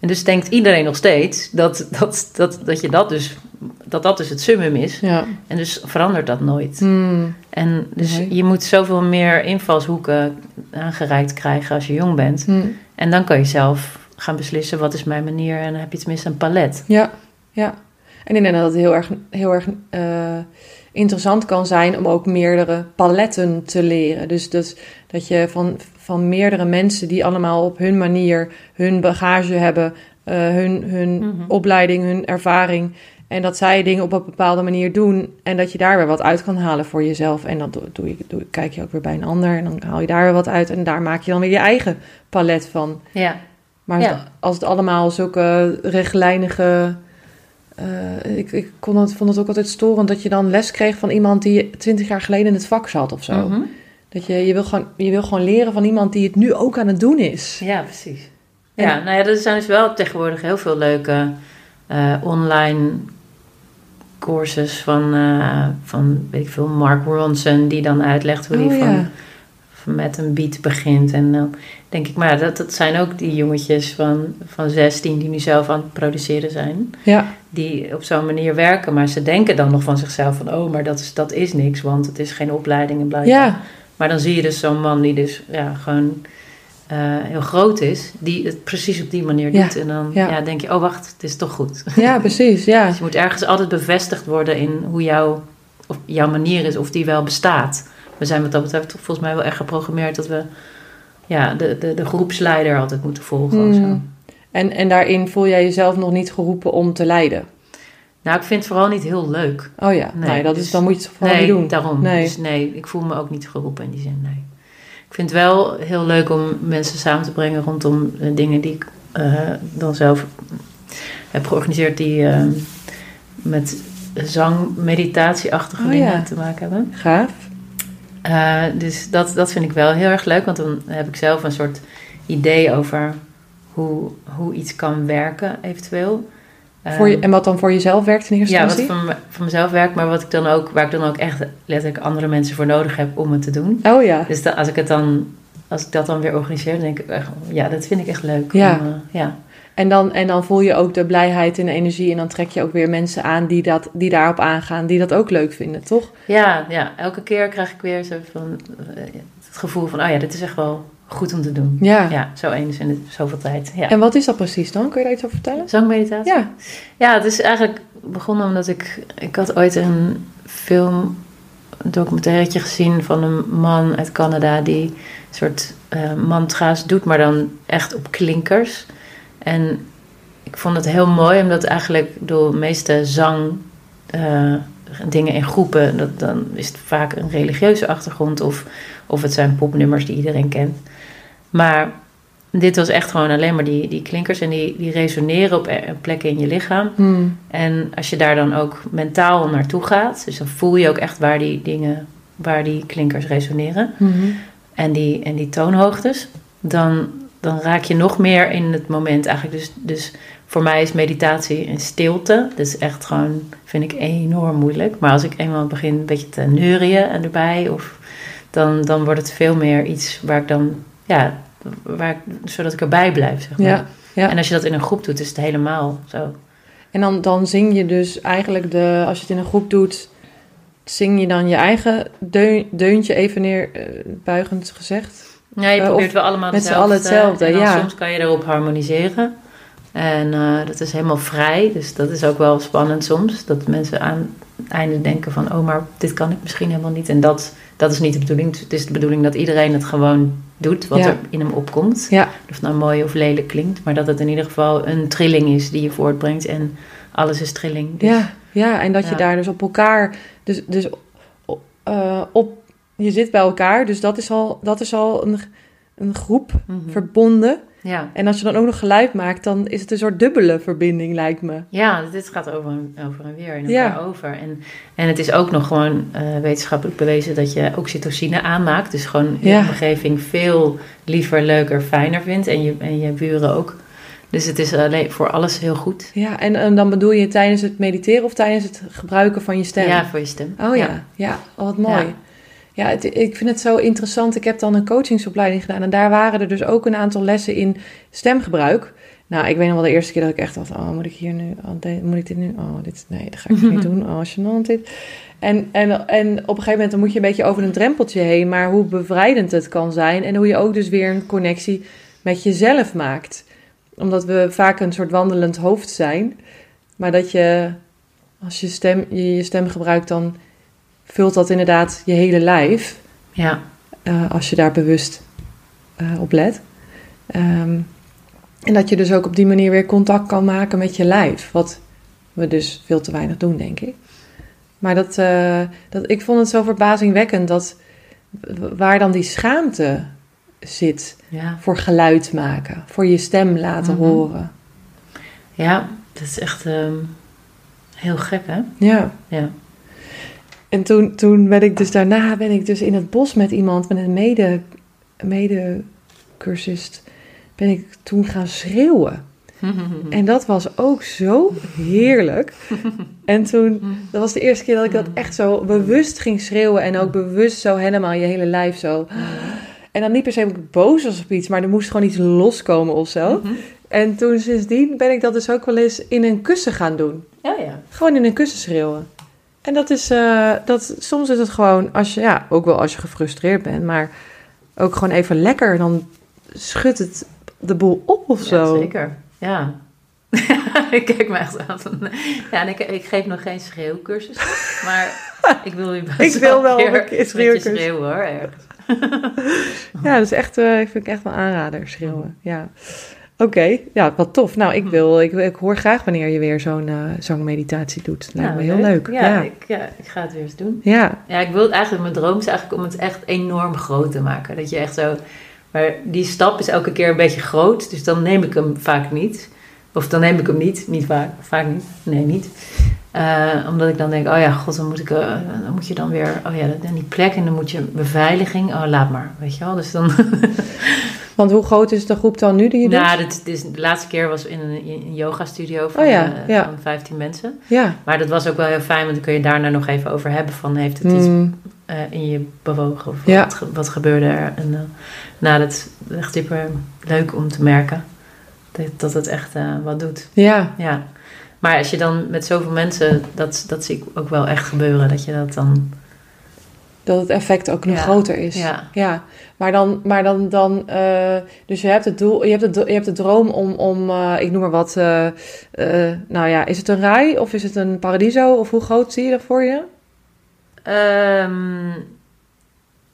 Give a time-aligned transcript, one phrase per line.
[0.00, 3.36] En dus denkt iedereen nog steeds dat, dat, dat, dat je dat dus,
[3.84, 5.00] dat dat dus het summum is.
[5.00, 5.24] Ja.
[5.46, 6.80] En dus verandert dat nooit.
[6.80, 7.34] Mm.
[7.50, 8.34] En dus Nee.
[8.34, 10.38] je moet zoveel meer invalshoeken
[10.70, 12.46] aangereikt krijgen als je jong bent.
[12.46, 12.76] Mm.
[12.94, 15.98] En dan kan je zelf gaan beslissen wat is mijn manier en dan heb je
[15.98, 16.84] tenminste een palet.
[16.86, 17.10] Ja,
[17.50, 17.74] ja.
[18.24, 20.38] En ik denk dat het heel erg, heel erg eh,
[20.92, 24.28] interessant kan zijn om ook meerdere paletten te leren.
[24.28, 24.76] Dus, dus
[25.06, 30.34] dat je van, van meerdere mensen die allemaal op hun manier hun bagage hebben, eh,
[30.36, 31.44] hun, hun Mhm.
[31.48, 32.92] opleiding, hun ervaring.
[33.28, 35.34] En dat zij dingen op een bepaalde manier doen.
[35.42, 37.44] En dat je daar weer wat uit kan halen voor jezelf.
[37.44, 39.56] En dan doe, doe je, doe, kijk je ook weer bij een ander.
[39.56, 40.70] En dan haal je daar weer wat uit.
[40.70, 43.00] En daar maak je dan weer je eigen palet van.
[43.12, 43.36] Ja,
[43.84, 44.10] Maar Ja.
[44.10, 46.94] als, als het allemaal zulke rechtlijnige.
[47.78, 50.96] Eh, ik ik kon het, vond het ook altijd storend dat je dan les kreeg
[50.96, 53.48] van iemand die twintig jaar geleden in het vak zat of zo.
[53.48, 53.60] Mhm.
[54.08, 56.78] Dat je, je, wil gewoon, je wil gewoon leren van iemand die het nu ook
[56.78, 57.60] aan het doen is.
[57.64, 58.28] ja precies.
[58.74, 61.30] En- Ja, nou ja, er zijn dus wel tegenwoordig heel veel leuke
[61.86, 62.90] eh, online
[64.18, 68.78] courses van, eh, van, weet ik veel, Mark Ronson, die dan uitlegt hoe Oh, hij
[68.78, 69.10] van, ja.
[69.72, 71.12] van met een beat begint.
[71.12, 71.54] En dan
[71.88, 75.68] denk ik, maar dat, dat zijn ook die jongetjes van, van 16 die nu zelf
[75.68, 76.90] aan het produceren zijn.
[77.02, 80.72] Ja, Die op zo'n manier werken, maar ze denken dan nog van zichzelf van, oh,
[80.72, 83.22] maar dat is, dat is niks, want het is geen opleiding en bla.
[83.22, 83.60] ja,
[83.96, 86.24] Maar dan zie je dus zo'n man die dus ja, gewoon
[86.86, 89.76] eh, heel groot is, die het precies op die manier Ja, doet.
[89.76, 90.30] En dan ja.
[90.30, 90.40] ja.
[90.40, 91.84] denk je, oh wacht, het is toch goed.
[91.96, 92.64] ja, precies.
[92.64, 92.86] Ja.
[92.86, 95.42] Dus je moet ergens altijd bevestigd worden in hoe jouw,
[95.86, 97.88] of jouw manier is, of die wel bestaat.
[98.16, 100.42] We zijn wat dat betreft toch volgens mij wel echt geprogrammeerd dat we
[101.26, 103.68] ja, de, de, de groepsleider altijd moeten volgen.
[103.68, 104.00] of zo.
[104.50, 107.44] En, en daarin voel jij jezelf nog niet geroepen om te leiden.
[108.22, 109.70] Nou, ik vind het vooral niet heel leuk.
[109.78, 111.68] Oh ja, Nee, nee, dat dus- is, dan moet je het vooral nee, niet doen.
[111.68, 112.02] daarom.
[112.02, 112.22] Nee.
[112.22, 114.44] Dus nee, ik voel me ook niet geroepen in die zin, nee.
[115.08, 118.72] Ik vind het wel heel leuk om mensen samen te brengen rondom eh, dingen die
[118.72, 119.32] ik eh,
[119.72, 120.26] dan zelf
[121.30, 122.42] heb georganiseerd die eh,
[123.34, 123.76] met
[124.14, 126.22] zang, meditatieachtige Oh, dingen ja.
[126.22, 126.92] te maken hebben.
[126.94, 127.30] Gaaf.
[128.22, 131.42] Eh, dus dat, dat vind ik wel heel erg leuk, want dan heb ik zelf
[131.44, 131.80] een soort
[132.26, 133.14] idee over
[133.84, 136.28] hoe, hoe iets kan werken, eventueel.
[136.84, 139.04] Voor je, Ehm, en wat dan voor jezelf werkt in eerste ja, wat instantie?
[139.06, 141.42] van, me- van mezelf werkt, maar wat ik dan ook, waar ik dan ook echt
[141.64, 143.80] letterlijk andere mensen voor nodig heb om het te doen.
[143.82, 144.24] Oh ja.
[144.28, 145.26] Dus dan, als ik het dan,
[145.68, 148.22] als ik dat dan weer organiseer, dan denk ik echt, ja, dat vind ik echt
[148.22, 148.52] leuk.
[148.52, 148.78] Ja.
[148.80, 149.36] Om, eh, ja.
[149.74, 152.10] En dan, en dan voel je ook de blijheid en de energie.
[152.10, 154.86] En dan trek je ook weer mensen aan die, dat, die daarop aangaan.
[154.86, 156.10] Die dat ook leuk vinden, toch?
[156.26, 158.60] Ja, ja, elke keer krijg ik weer zo van,
[158.94, 159.02] eh,
[159.48, 161.78] het gevoel van, oh ja, dit is echt wel goed om te doen.
[161.80, 162.08] Ja.
[162.10, 163.72] Ja, zo eens in de, zoveel tijd.
[163.74, 163.88] Ja.
[163.88, 164.88] En wat is dat precies dan?
[164.88, 165.68] Kun je daar iets over vertellen?
[165.68, 166.32] Zangmeditatie?
[166.32, 166.50] Ja.
[166.96, 169.04] Ja, het is eigenlijk begonnen omdat ik...
[169.18, 171.18] Ik had ooit een film,
[171.78, 174.60] een documentairetje gezien van een man uit Canada...
[174.60, 174.94] die een
[175.30, 178.86] soort eh, mantra's doet, maar dan echt op klinkers.
[179.38, 179.86] En
[180.42, 183.52] ik vond het heel mooi, omdat eigenlijk door de meeste zang...
[184.06, 184.54] eh,
[185.08, 188.40] dingen in groepen, dat, dan is het vaak een religieuze achtergrond...
[188.40, 188.64] Of,
[189.06, 190.76] of het zijn popnummers die iedereen kent.
[191.50, 191.90] Maar
[192.50, 194.40] dit was echt gewoon alleen maar die, die klinkers...
[194.40, 196.90] en die, die resoneren op plekken in je lichaam...
[196.94, 197.38] Hmm.
[197.48, 201.18] En als je daar dan ook mentaal naartoe gaat, dus dan voel je ook echt
[201.18, 202.06] waar die dingen,
[202.36, 204.12] waar die klinkers resoneren Mhm.
[204.74, 206.28] en die, en die toonhoogtes,
[206.60, 207.08] dan,
[207.40, 209.58] dan raak je nog meer in het moment eigenlijk.
[209.58, 210.12] Dus, dus
[210.46, 212.48] voor mij is meditatie een stilte.
[212.56, 214.98] Dat is echt gewoon, vind ik enorm moeilijk.
[214.98, 217.98] Maar als ik eenmaal begin een beetje te neurien erbij, of,
[218.50, 220.74] dan, dan wordt het veel meer iets waar ik dan,
[221.08, 221.38] ja,
[221.82, 223.42] waar zodat ik erbij blijf.
[223.42, 223.66] Zeg maar.
[223.66, 223.86] Ja.
[224.12, 224.30] ja.
[224.30, 226.34] En als je dat in een groep doet, is het helemaal zo.
[226.90, 229.04] En dan, dan zing je dus eigenlijk de...
[229.06, 230.08] Als je het in een groep doet...
[230.84, 233.68] Zing je dan je eigen deun- deuntje even neer...
[233.72, 233.82] eh,
[234.24, 235.40] buigend gezegd?
[235.56, 236.84] Ja, je Eh, probeert wel allemaal met z'n hetzelfde.
[236.84, 237.78] allen hetzelfde, dan ja.
[237.78, 239.36] Soms kan je erop harmoniseren.
[239.92, 241.70] En eh, dat is helemaal vrij.
[241.74, 243.44] Dus dat is ook wel spannend soms.
[243.44, 245.52] Dat mensen aan het einde denken van...
[245.52, 247.08] oh, maar dit kan ik misschien helemaal niet.
[247.08, 248.58] En dat, dat is niet de bedoeling.
[248.60, 250.88] Het is de bedoeling dat iedereen het gewoon doet...
[250.88, 251.06] wat Ja.
[251.06, 252.06] er in hem opkomt.
[252.10, 252.22] Ja.
[252.24, 253.84] Of het nou mooi of lelijk klinkt.
[253.84, 256.46] Maar dat het in ieder geval een trilling is die je voortbrengt.
[256.46, 256.76] En
[257.10, 257.98] alles is trilling.
[257.98, 260.16] Dus, Ja, ja, en dat je daar dus op elkaar...
[260.42, 260.88] Dus, dus
[261.82, 262.56] eh, op...
[262.96, 265.40] Je zit bij elkaar, dus dat is al, dat is al een,
[265.94, 266.90] een groep Mhm.
[266.90, 267.60] verbonden.
[267.88, 268.10] Ja.
[268.12, 271.14] En als je dan ook nog geluid maakt, dan is het een soort dubbele verbinding,
[271.14, 271.62] lijkt me.
[271.68, 273.96] Ja, dit gaat over en, over en weer in Ja.
[274.06, 274.28] over.
[274.42, 274.62] En,
[274.94, 278.90] en het is ook nog gewoon eh, wetenschappelijk bewezen dat je oxytocine aanmaakt.
[278.90, 279.58] Dus gewoon je Ja.
[279.58, 282.46] omgeving veel liever, leuker, fijner vindt.
[282.46, 283.76] En je, en je buren ook.
[284.30, 286.10] Dus het is alleen voor alles heel goed.
[286.14, 289.64] Ja, en, en dan bedoel je tijdens het mediteren of tijdens het gebruiken van je
[289.64, 289.86] stem?
[289.88, 290.54] Ja, voor je stem.
[290.60, 292.14] Oh ja, ja, oh, wat mooi.
[292.78, 292.88] Ja.
[292.88, 294.36] Het- ik vind het zo interessant.
[294.36, 297.54] Ik heb dan een coachingsopleiding gedaan en daar waren er dus ook een aantal lessen
[297.54, 297.76] in
[298.10, 298.92] stemgebruik.
[299.26, 301.12] Nou, ik weet nog wel de eerste keer dat ik echt dacht, oh, moet ik
[301.12, 304.02] hier nu, oh, moet ik dit nu, oh, dit, nee, dat ga ik niet doen,
[304.02, 304.90] oh, gênant dit.
[305.38, 308.20] En, en, en op een gegeven moment dan moet je een beetje over een drempeltje
[308.20, 311.84] heen, maar hoe bevrijdend het kan zijn en hoe je ook dus weer een connectie
[312.22, 313.44] met jezelf maakt.
[313.94, 316.38] Omdat we vaak een soort wandelend hoofd zijn.
[316.96, 317.70] Maar dat je,
[318.44, 320.36] als je stem, je, je stem gebruikt, dan
[321.12, 322.98] vult dat inderdaad je hele lijf.
[323.32, 323.60] Ja,
[324.02, 325.22] eh, als je daar bewust
[325.96, 326.60] eh, op let.
[327.26, 327.78] Ehm,
[328.62, 331.50] en dat je dus ook op die manier weer contact kan maken met je lijf.
[331.52, 331.80] Wat
[332.32, 333.94] we dus veel te weinig doen, denk ik.
[334.78, 337.76] Maar dat, eh, dat, ik vond het zo verbazingwekkend dat
[338.76, 340.04] waar dan die schaamte
[340.60, 341.56] zit ja.
[341.60, 344.02] voor geluid maken, voor je stem laten Mhm.
[344.02, 344.52] horen.
[345.54, 346.94] ja dat is echt ehm,
[347.96, 348.60] heel gek, hè?
[348.76, 349.12] Ja.
[349.28, 349.48] Ja.
[350.68, 353.88] En toen, toen ben ik dus daarna ben ik dus in het bos met iemand,
[353.88, 354.60] met een mede,
[355.24, 357.02] mede-cursist,
[357.54, 359.26] ben ik toen gaan schreeuwen.
[360.10, 362.52] En dat was ook zo heerlijk.
[363.24, 366.82] En toen, dat was de eerste keer dat ik dat echt zo bewust ging schreeuwen.
[366.82, 369.06] En ook bewust zo helemaal je hele lijf zo.
[369.92, 372.16] En dan niet per se ik boos was of iets, maar er moest gewoon iets
[372.16, 373.40] loskomen of zo.
[373.42, 373.52] Mhm.
[373.88, 377.24] En toen sindsdien ben ik dat dus ook wel eens in een kussen gaan doen.
[377.42, 377.82] Ja, ja.
[377.88, 379.06] Gewoon in een kussen schreeuwen.
[379.68, 382.92] En dat is, eh, dat, soms is het gewoon, als je, ja, ook wel als
[382.92, 384.10] je gefrustreerd bent, maar
[384.76, 386.08] ook gewoon even lekker, dan
[386.52, 387.26] schudt het
[387.58, 388.74] de boel op of zo.
[388.74, 389.16] Ja, zeker.
[389.38, 389.74] Ja.
[390.90, 391.78] ik kijk me echt aan.
[392.50, 394.36] Ja, en ik, ik geef nog geen schreeuwcursus.
[394.84, 397.76] Maar ik wil je best Ik wil wel een schreeuwcursus.
[397.76, 398.64] schreeuwen hoor, ergens.
[400.02, 402.36] Ja, dat is echt, eh, ik vind ik echt wel aanrader, schreeuwen.
[402.40, 402.68] Ja.
[403.38, 404.56] Oké, ja, wat tof.
[404.56, 408.24] Nou, ik wil, ik, ik hoor graag wanneer je weer zo'n eh zangmeditatie doet.
[408.24, 409.08] Dat lijkt me Nou, heel leuk.
[409.10, 410.80] Ja, Ja, Ik, ja, ik ga het weer eens doen.
[410.82, 411.18] ja.
[411.28, 414.56] Ja, ik wil eigenlijk, mijn droom is eigenlijk om het echt enorm groot te maken.
[414.56, 415.16] Dat je echt zo,
[415.70, 419.10] maar die stap is elke keer een beetje groot, dus dan neem ik hem vaak
[419.12, 419.48] niet.
[419.92, 422.48] Of dan neem ik hem niet, niet vaak, vaak niet, nee niet.
[423.10, 425.18] Eh, omdat ik dan denk, oh ja, god, dan moet, ik, eh,
[425.64, 428.74] dan moet je dan weer, oh ja, en die plek en dan moet je beveiliging,
[428.74, 429.74] oh laat maar, weet je wel.
[429.74, 430.10] Dus dan,
[431.38, 433.00] Want hoe groot is de groep dan nu die je doet?
[433.00, 436.24] nou, is, de laatste keer was in een, in een yoga studio van, Oh ja,
[436.24, 436.64] eh, ja.
[436.64, 437.58] van 15 mensen.
[437.66, 437.94] Ja.
[438.04, 440.30] Maar dat was ook wel heel fijn, want dan kun je daarna nog even over
[440.30, 443.10] hebben van, heeft het iets Mm, eh, in je bewogen?
[443.12, 443.42] Of Ja.
[443.44, 444.52] wat, ge- wat gebeurde er?
[444.56, 444.80] En eh,
[445.38, 445.86] nou, dat is
[446.18, 446.70] echt super
[447.06, 448.04] leuk om te merken.
[448.72, 449.52] Dat, dat het echt
[449.84, 450.28] wat doet.
[450.32, 450.74] ja.
[450.78, 451.02] Ja.
[451.58, 455.08] Maar als je dan met zoveel mensen, dat, dat zie ik ook wel echt gebeuren.
[455.08, 455.90] Dat je dat dan...
[457.08, 458.64] dat het effect ook nog Ja, groter is.
[458.92, 459.24] ja.
[459.56, 462.92] Maar dan, maar dan, dan eh, dus je hebt het doel, je hebt het, je
[462.92, 465.26] hebt de droom om, om eh, ik noem maar wat, eh,
[466.28, 469.24] nou ja, is het een rij of is het een paradiso of hoe groot zie
[469.24, 469.82] je dat voor je?
[470.82, 471.88] Ehm,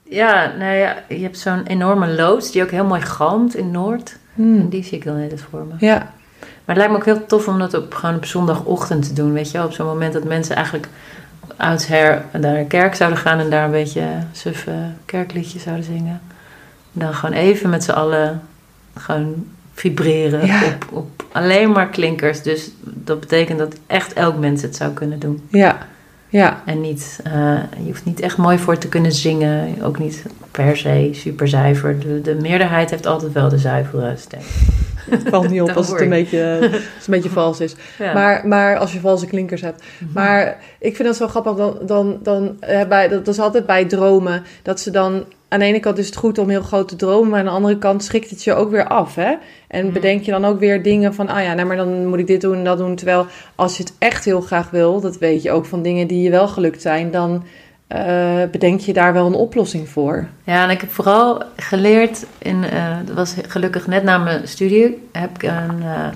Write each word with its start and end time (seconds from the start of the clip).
ja, 0.03 0.53
nou 0.59 0.75
ja, 0.77 0.97
je 1.09 1.19
hebt 1.23 1.39
zo'n 1.39 1.67
enorme 1.67 2.09
loods 2.15 2.51
die 2.53 2.63
ook 2.63 2.71
heel 2.71 2.85
mooi 2.85 3.01
galmt 3.01 3.57
in 3.57 3.71
Noord. 3.71 4.17
En 4.37 4.43
Hmm. 4.43 4.69
die 4.69 4.85
zie 4.85 4.99
ik 4.99 5.05
dan 5.05 5.17
net 5.21 5.43
voor 5.51 5.65
me. 5.67 5.75
Ja, 5.87 5.97
Maar 6.39 6.77
het 6.77 6.77
lijkt 6.77 6.93
me 6.93 6.99
ook 6.99 7.05
heel 7.05 7.27
tof 7.27 7.49
om 7.49 7.59
dat 7.59 7.75
op, 7.75 7.95
gewoon 7.95 8.15
op 8.15 8.25
zondagochtend 8.25 9.07
te 9.07 9.13
doen. 9.13 9.33
Weet 9.33 9.51
je 9.51 9.59
wel, 9.59 9.67
op 9.67 9.73
zo'n 9.73 9.87
moment 9.87 10.13
dat 10.13 10.25
mensen 10.25 10.57
eigenlijk 10.57 10.89
oudsher 11.57 12.23
naar 12.33 12.55
de 12.55 12.65
kerk 12.69 12.95
zouden 12.95 13.19
gaan 13.19 13.39
en 13.39 13.51
daar 13.51 13.65
een 13.65 13.71
beetje 13.71 14.05
suffe 14.33 14.73
kerkliedjes 15.05 15.63
zouden 15.63 15.85
zingen. 15.85 16.21
En 16.95 17.01
dan 17.01 17.15
gewoon 17.15 17.37
even 17.37 17.71
met 17.71 17.85
z'n 17.85 17.91
allen 17.91 18.43
gewoon 18.97 19.47
vibreren 19.75 20.47
Ja. 20.47 20.63
op, 20.65 20.87
op 20.93 21.25
alleen 21.33 21.71
maar 21.73 21.87
klinkers. 21.89 22.43
Dus 22.43 22.71
dat 22.81 23.21
betekent 23.21 23.59
dat 23.59 23.77
echt 23.87 24.13
elk 24.13 24.39
mens 24.39 24.63
het 24.63 24.77
zou 24.77 24.93
kunnen 24.93 25.19
doen. 25.19 25.47
ja, 25.51 25.79
ja, 26.39 26.63
En 26.65 26.81
niet, 26.81 27.21
eh, 27.25 27.33
je 27.79 27.85
hoeft 27.85 28.05
niet 28.05 28.21
echt 28.21 28.37
mooi 28.37 28.59
voor 28.59 28.79
te 28.79 28.89
kunnen 28.89 29.13
zingen. 29.13 29.83
Ook 29.83 29.99
niet 29.99 30.25
per 30.51 30.77
se 30.77 31.09
super 31.13 31.49
zuiver. 31.49 31.99
De, 31.99 32.21
de 32.21 32.35
meerderheid 32.35 32.91
heeft 32.91 33.07
altijd 33.07 33.33
wel 33.33 33.49
de 33.49 33.59
zuivere 33.59 34.17
stem. 34.17 34.41
het 35.11 35.29
valt 35.29 35.51
niet 35.51 35.61
op 35.61 35.67
Dat 35.67 35.77
als 35.77 35.91
het 35.91 36.01
een 36.01 36.09
beetje, 36.09 36.59
als 36.61 36.71
het 36.73 37.07
een 37.07 37.15
beetje 37.15 37.31
vals 37.41 37.61
is. 37.61 37.75
Ja. 37.99 38.13
Maar, 38.13 38.47
maar 38.49 38.77
als 38.77 38.93
je 38.93 39.01
valse 39.01 39.27
klinkers 39.27 39.61
hebt. 39.61 39.83
Mhm. 39.99 40.13
Maar 40.13 40.57
ik 40.79 40.97
vind 40.97 41.09
dat 41.09 41.17
zo 41.17 41.29
grappig, 41.29 41.55
dan, 41.55 41.79
dan, 41.83 42.19
dan 42.23 42.57
eh, 42.61 42.89
bij, 42.89 43.09
dat, 43.09 43.25
dat 43.25 43.35
is 43.35 43.41
altijd 43.41 43.67
bij 43.67 43.85
dromen, 43.85 44.43
dat 44.63 44.81
ze 44.81 44.91
dan, 44.91 45.25
aan 45.55 45.61
de 45.61 45.67
ene 45.67 45.81
kant 45.81 45.99
is 45.99 46.07
het 46.07 46.17
goed 46.17 46.39
om 46.39 46.49
heel 46.49 46.63
groot 46.63 46.89
te 46.89 46.97
dromen, 46.97 47.29
maar 47.31 47.39
aan 47.39 47.45
de 47.45 47.51
andere 47.51 47.79
kant 47.79 48.05
schrikt 48.05 48.31
het 48.31 48.45
je 48.45 48.55
ook 48.55 48.71
weer 48.71 48.87
af, 48.87 49.15
hè? 49.15 49.35
En 49.69 49.85
Mhm. 49.85 49.93
bedenk 49.93 50.23
je 50.23 50.31
dan 50.31 50.45
ook 50.45 50.59
weer 50.59 50.83
dingen 50.83 51.15
van, 51.15 51.29
ah 51.29 51.43
ja, 51.43 51.55
nou, 51.55 51.67
maar 51.67 51.77
dan 51.77 52.07
moet 52.07 52.19
ik 52.19 52.27
dit 52.27 52.41
doen 52.41 52.57
en 52.57 52.65
dat 52.65 52.79
doen. 52.79 52.95
Terwijl 52.97 53.27
als 53.55 53.77
je 53.77 53.83
het 53.83 53.93
echt 53.99 54.25
heel 54.25 54.41
graag 54.41 54.71
wil, 54.71 55.01
dat 55.01 55.19
weet 55.19 55.43
je 55.43 55.51
ook 55.51 55.65
van 55.67 55.83
dingen 55.83 56.07
die 56.07 56.23
je 56.23 56.31
wel 56.31 56.49
gelukt 56.49 56.83
zijn, 56.83 57.11
dan 57.11 57.45
eh, 57.87 58.43
bedenk 58.51 58.81
je 58.81 58.93
daar 58.93 59.13
wel 59.13 59.27
een 59.27 59.35
oplossing 59.35 59.89
voor. 59.89 60.27
Ja, 60.45 60.65
en 60.65 60.71
ik 60.71 60.81
heb 60.81 60.91
vooral 60.91 61.43
geleerd, 61.57 62.27
in, 62.39 62.65
eh, 62.65 62.97
dat 63.05 63.17
was 63.17 63.35
gelukkig 63.49 63.87
net 63.87 64.03
na 64.03 64.19
mijn 64.19 64.49
studie, 64.49 65.09
heb 65.13 65.31
ik 65.35 65.43
een, 65.43 65.83
eh, 65.83 66.07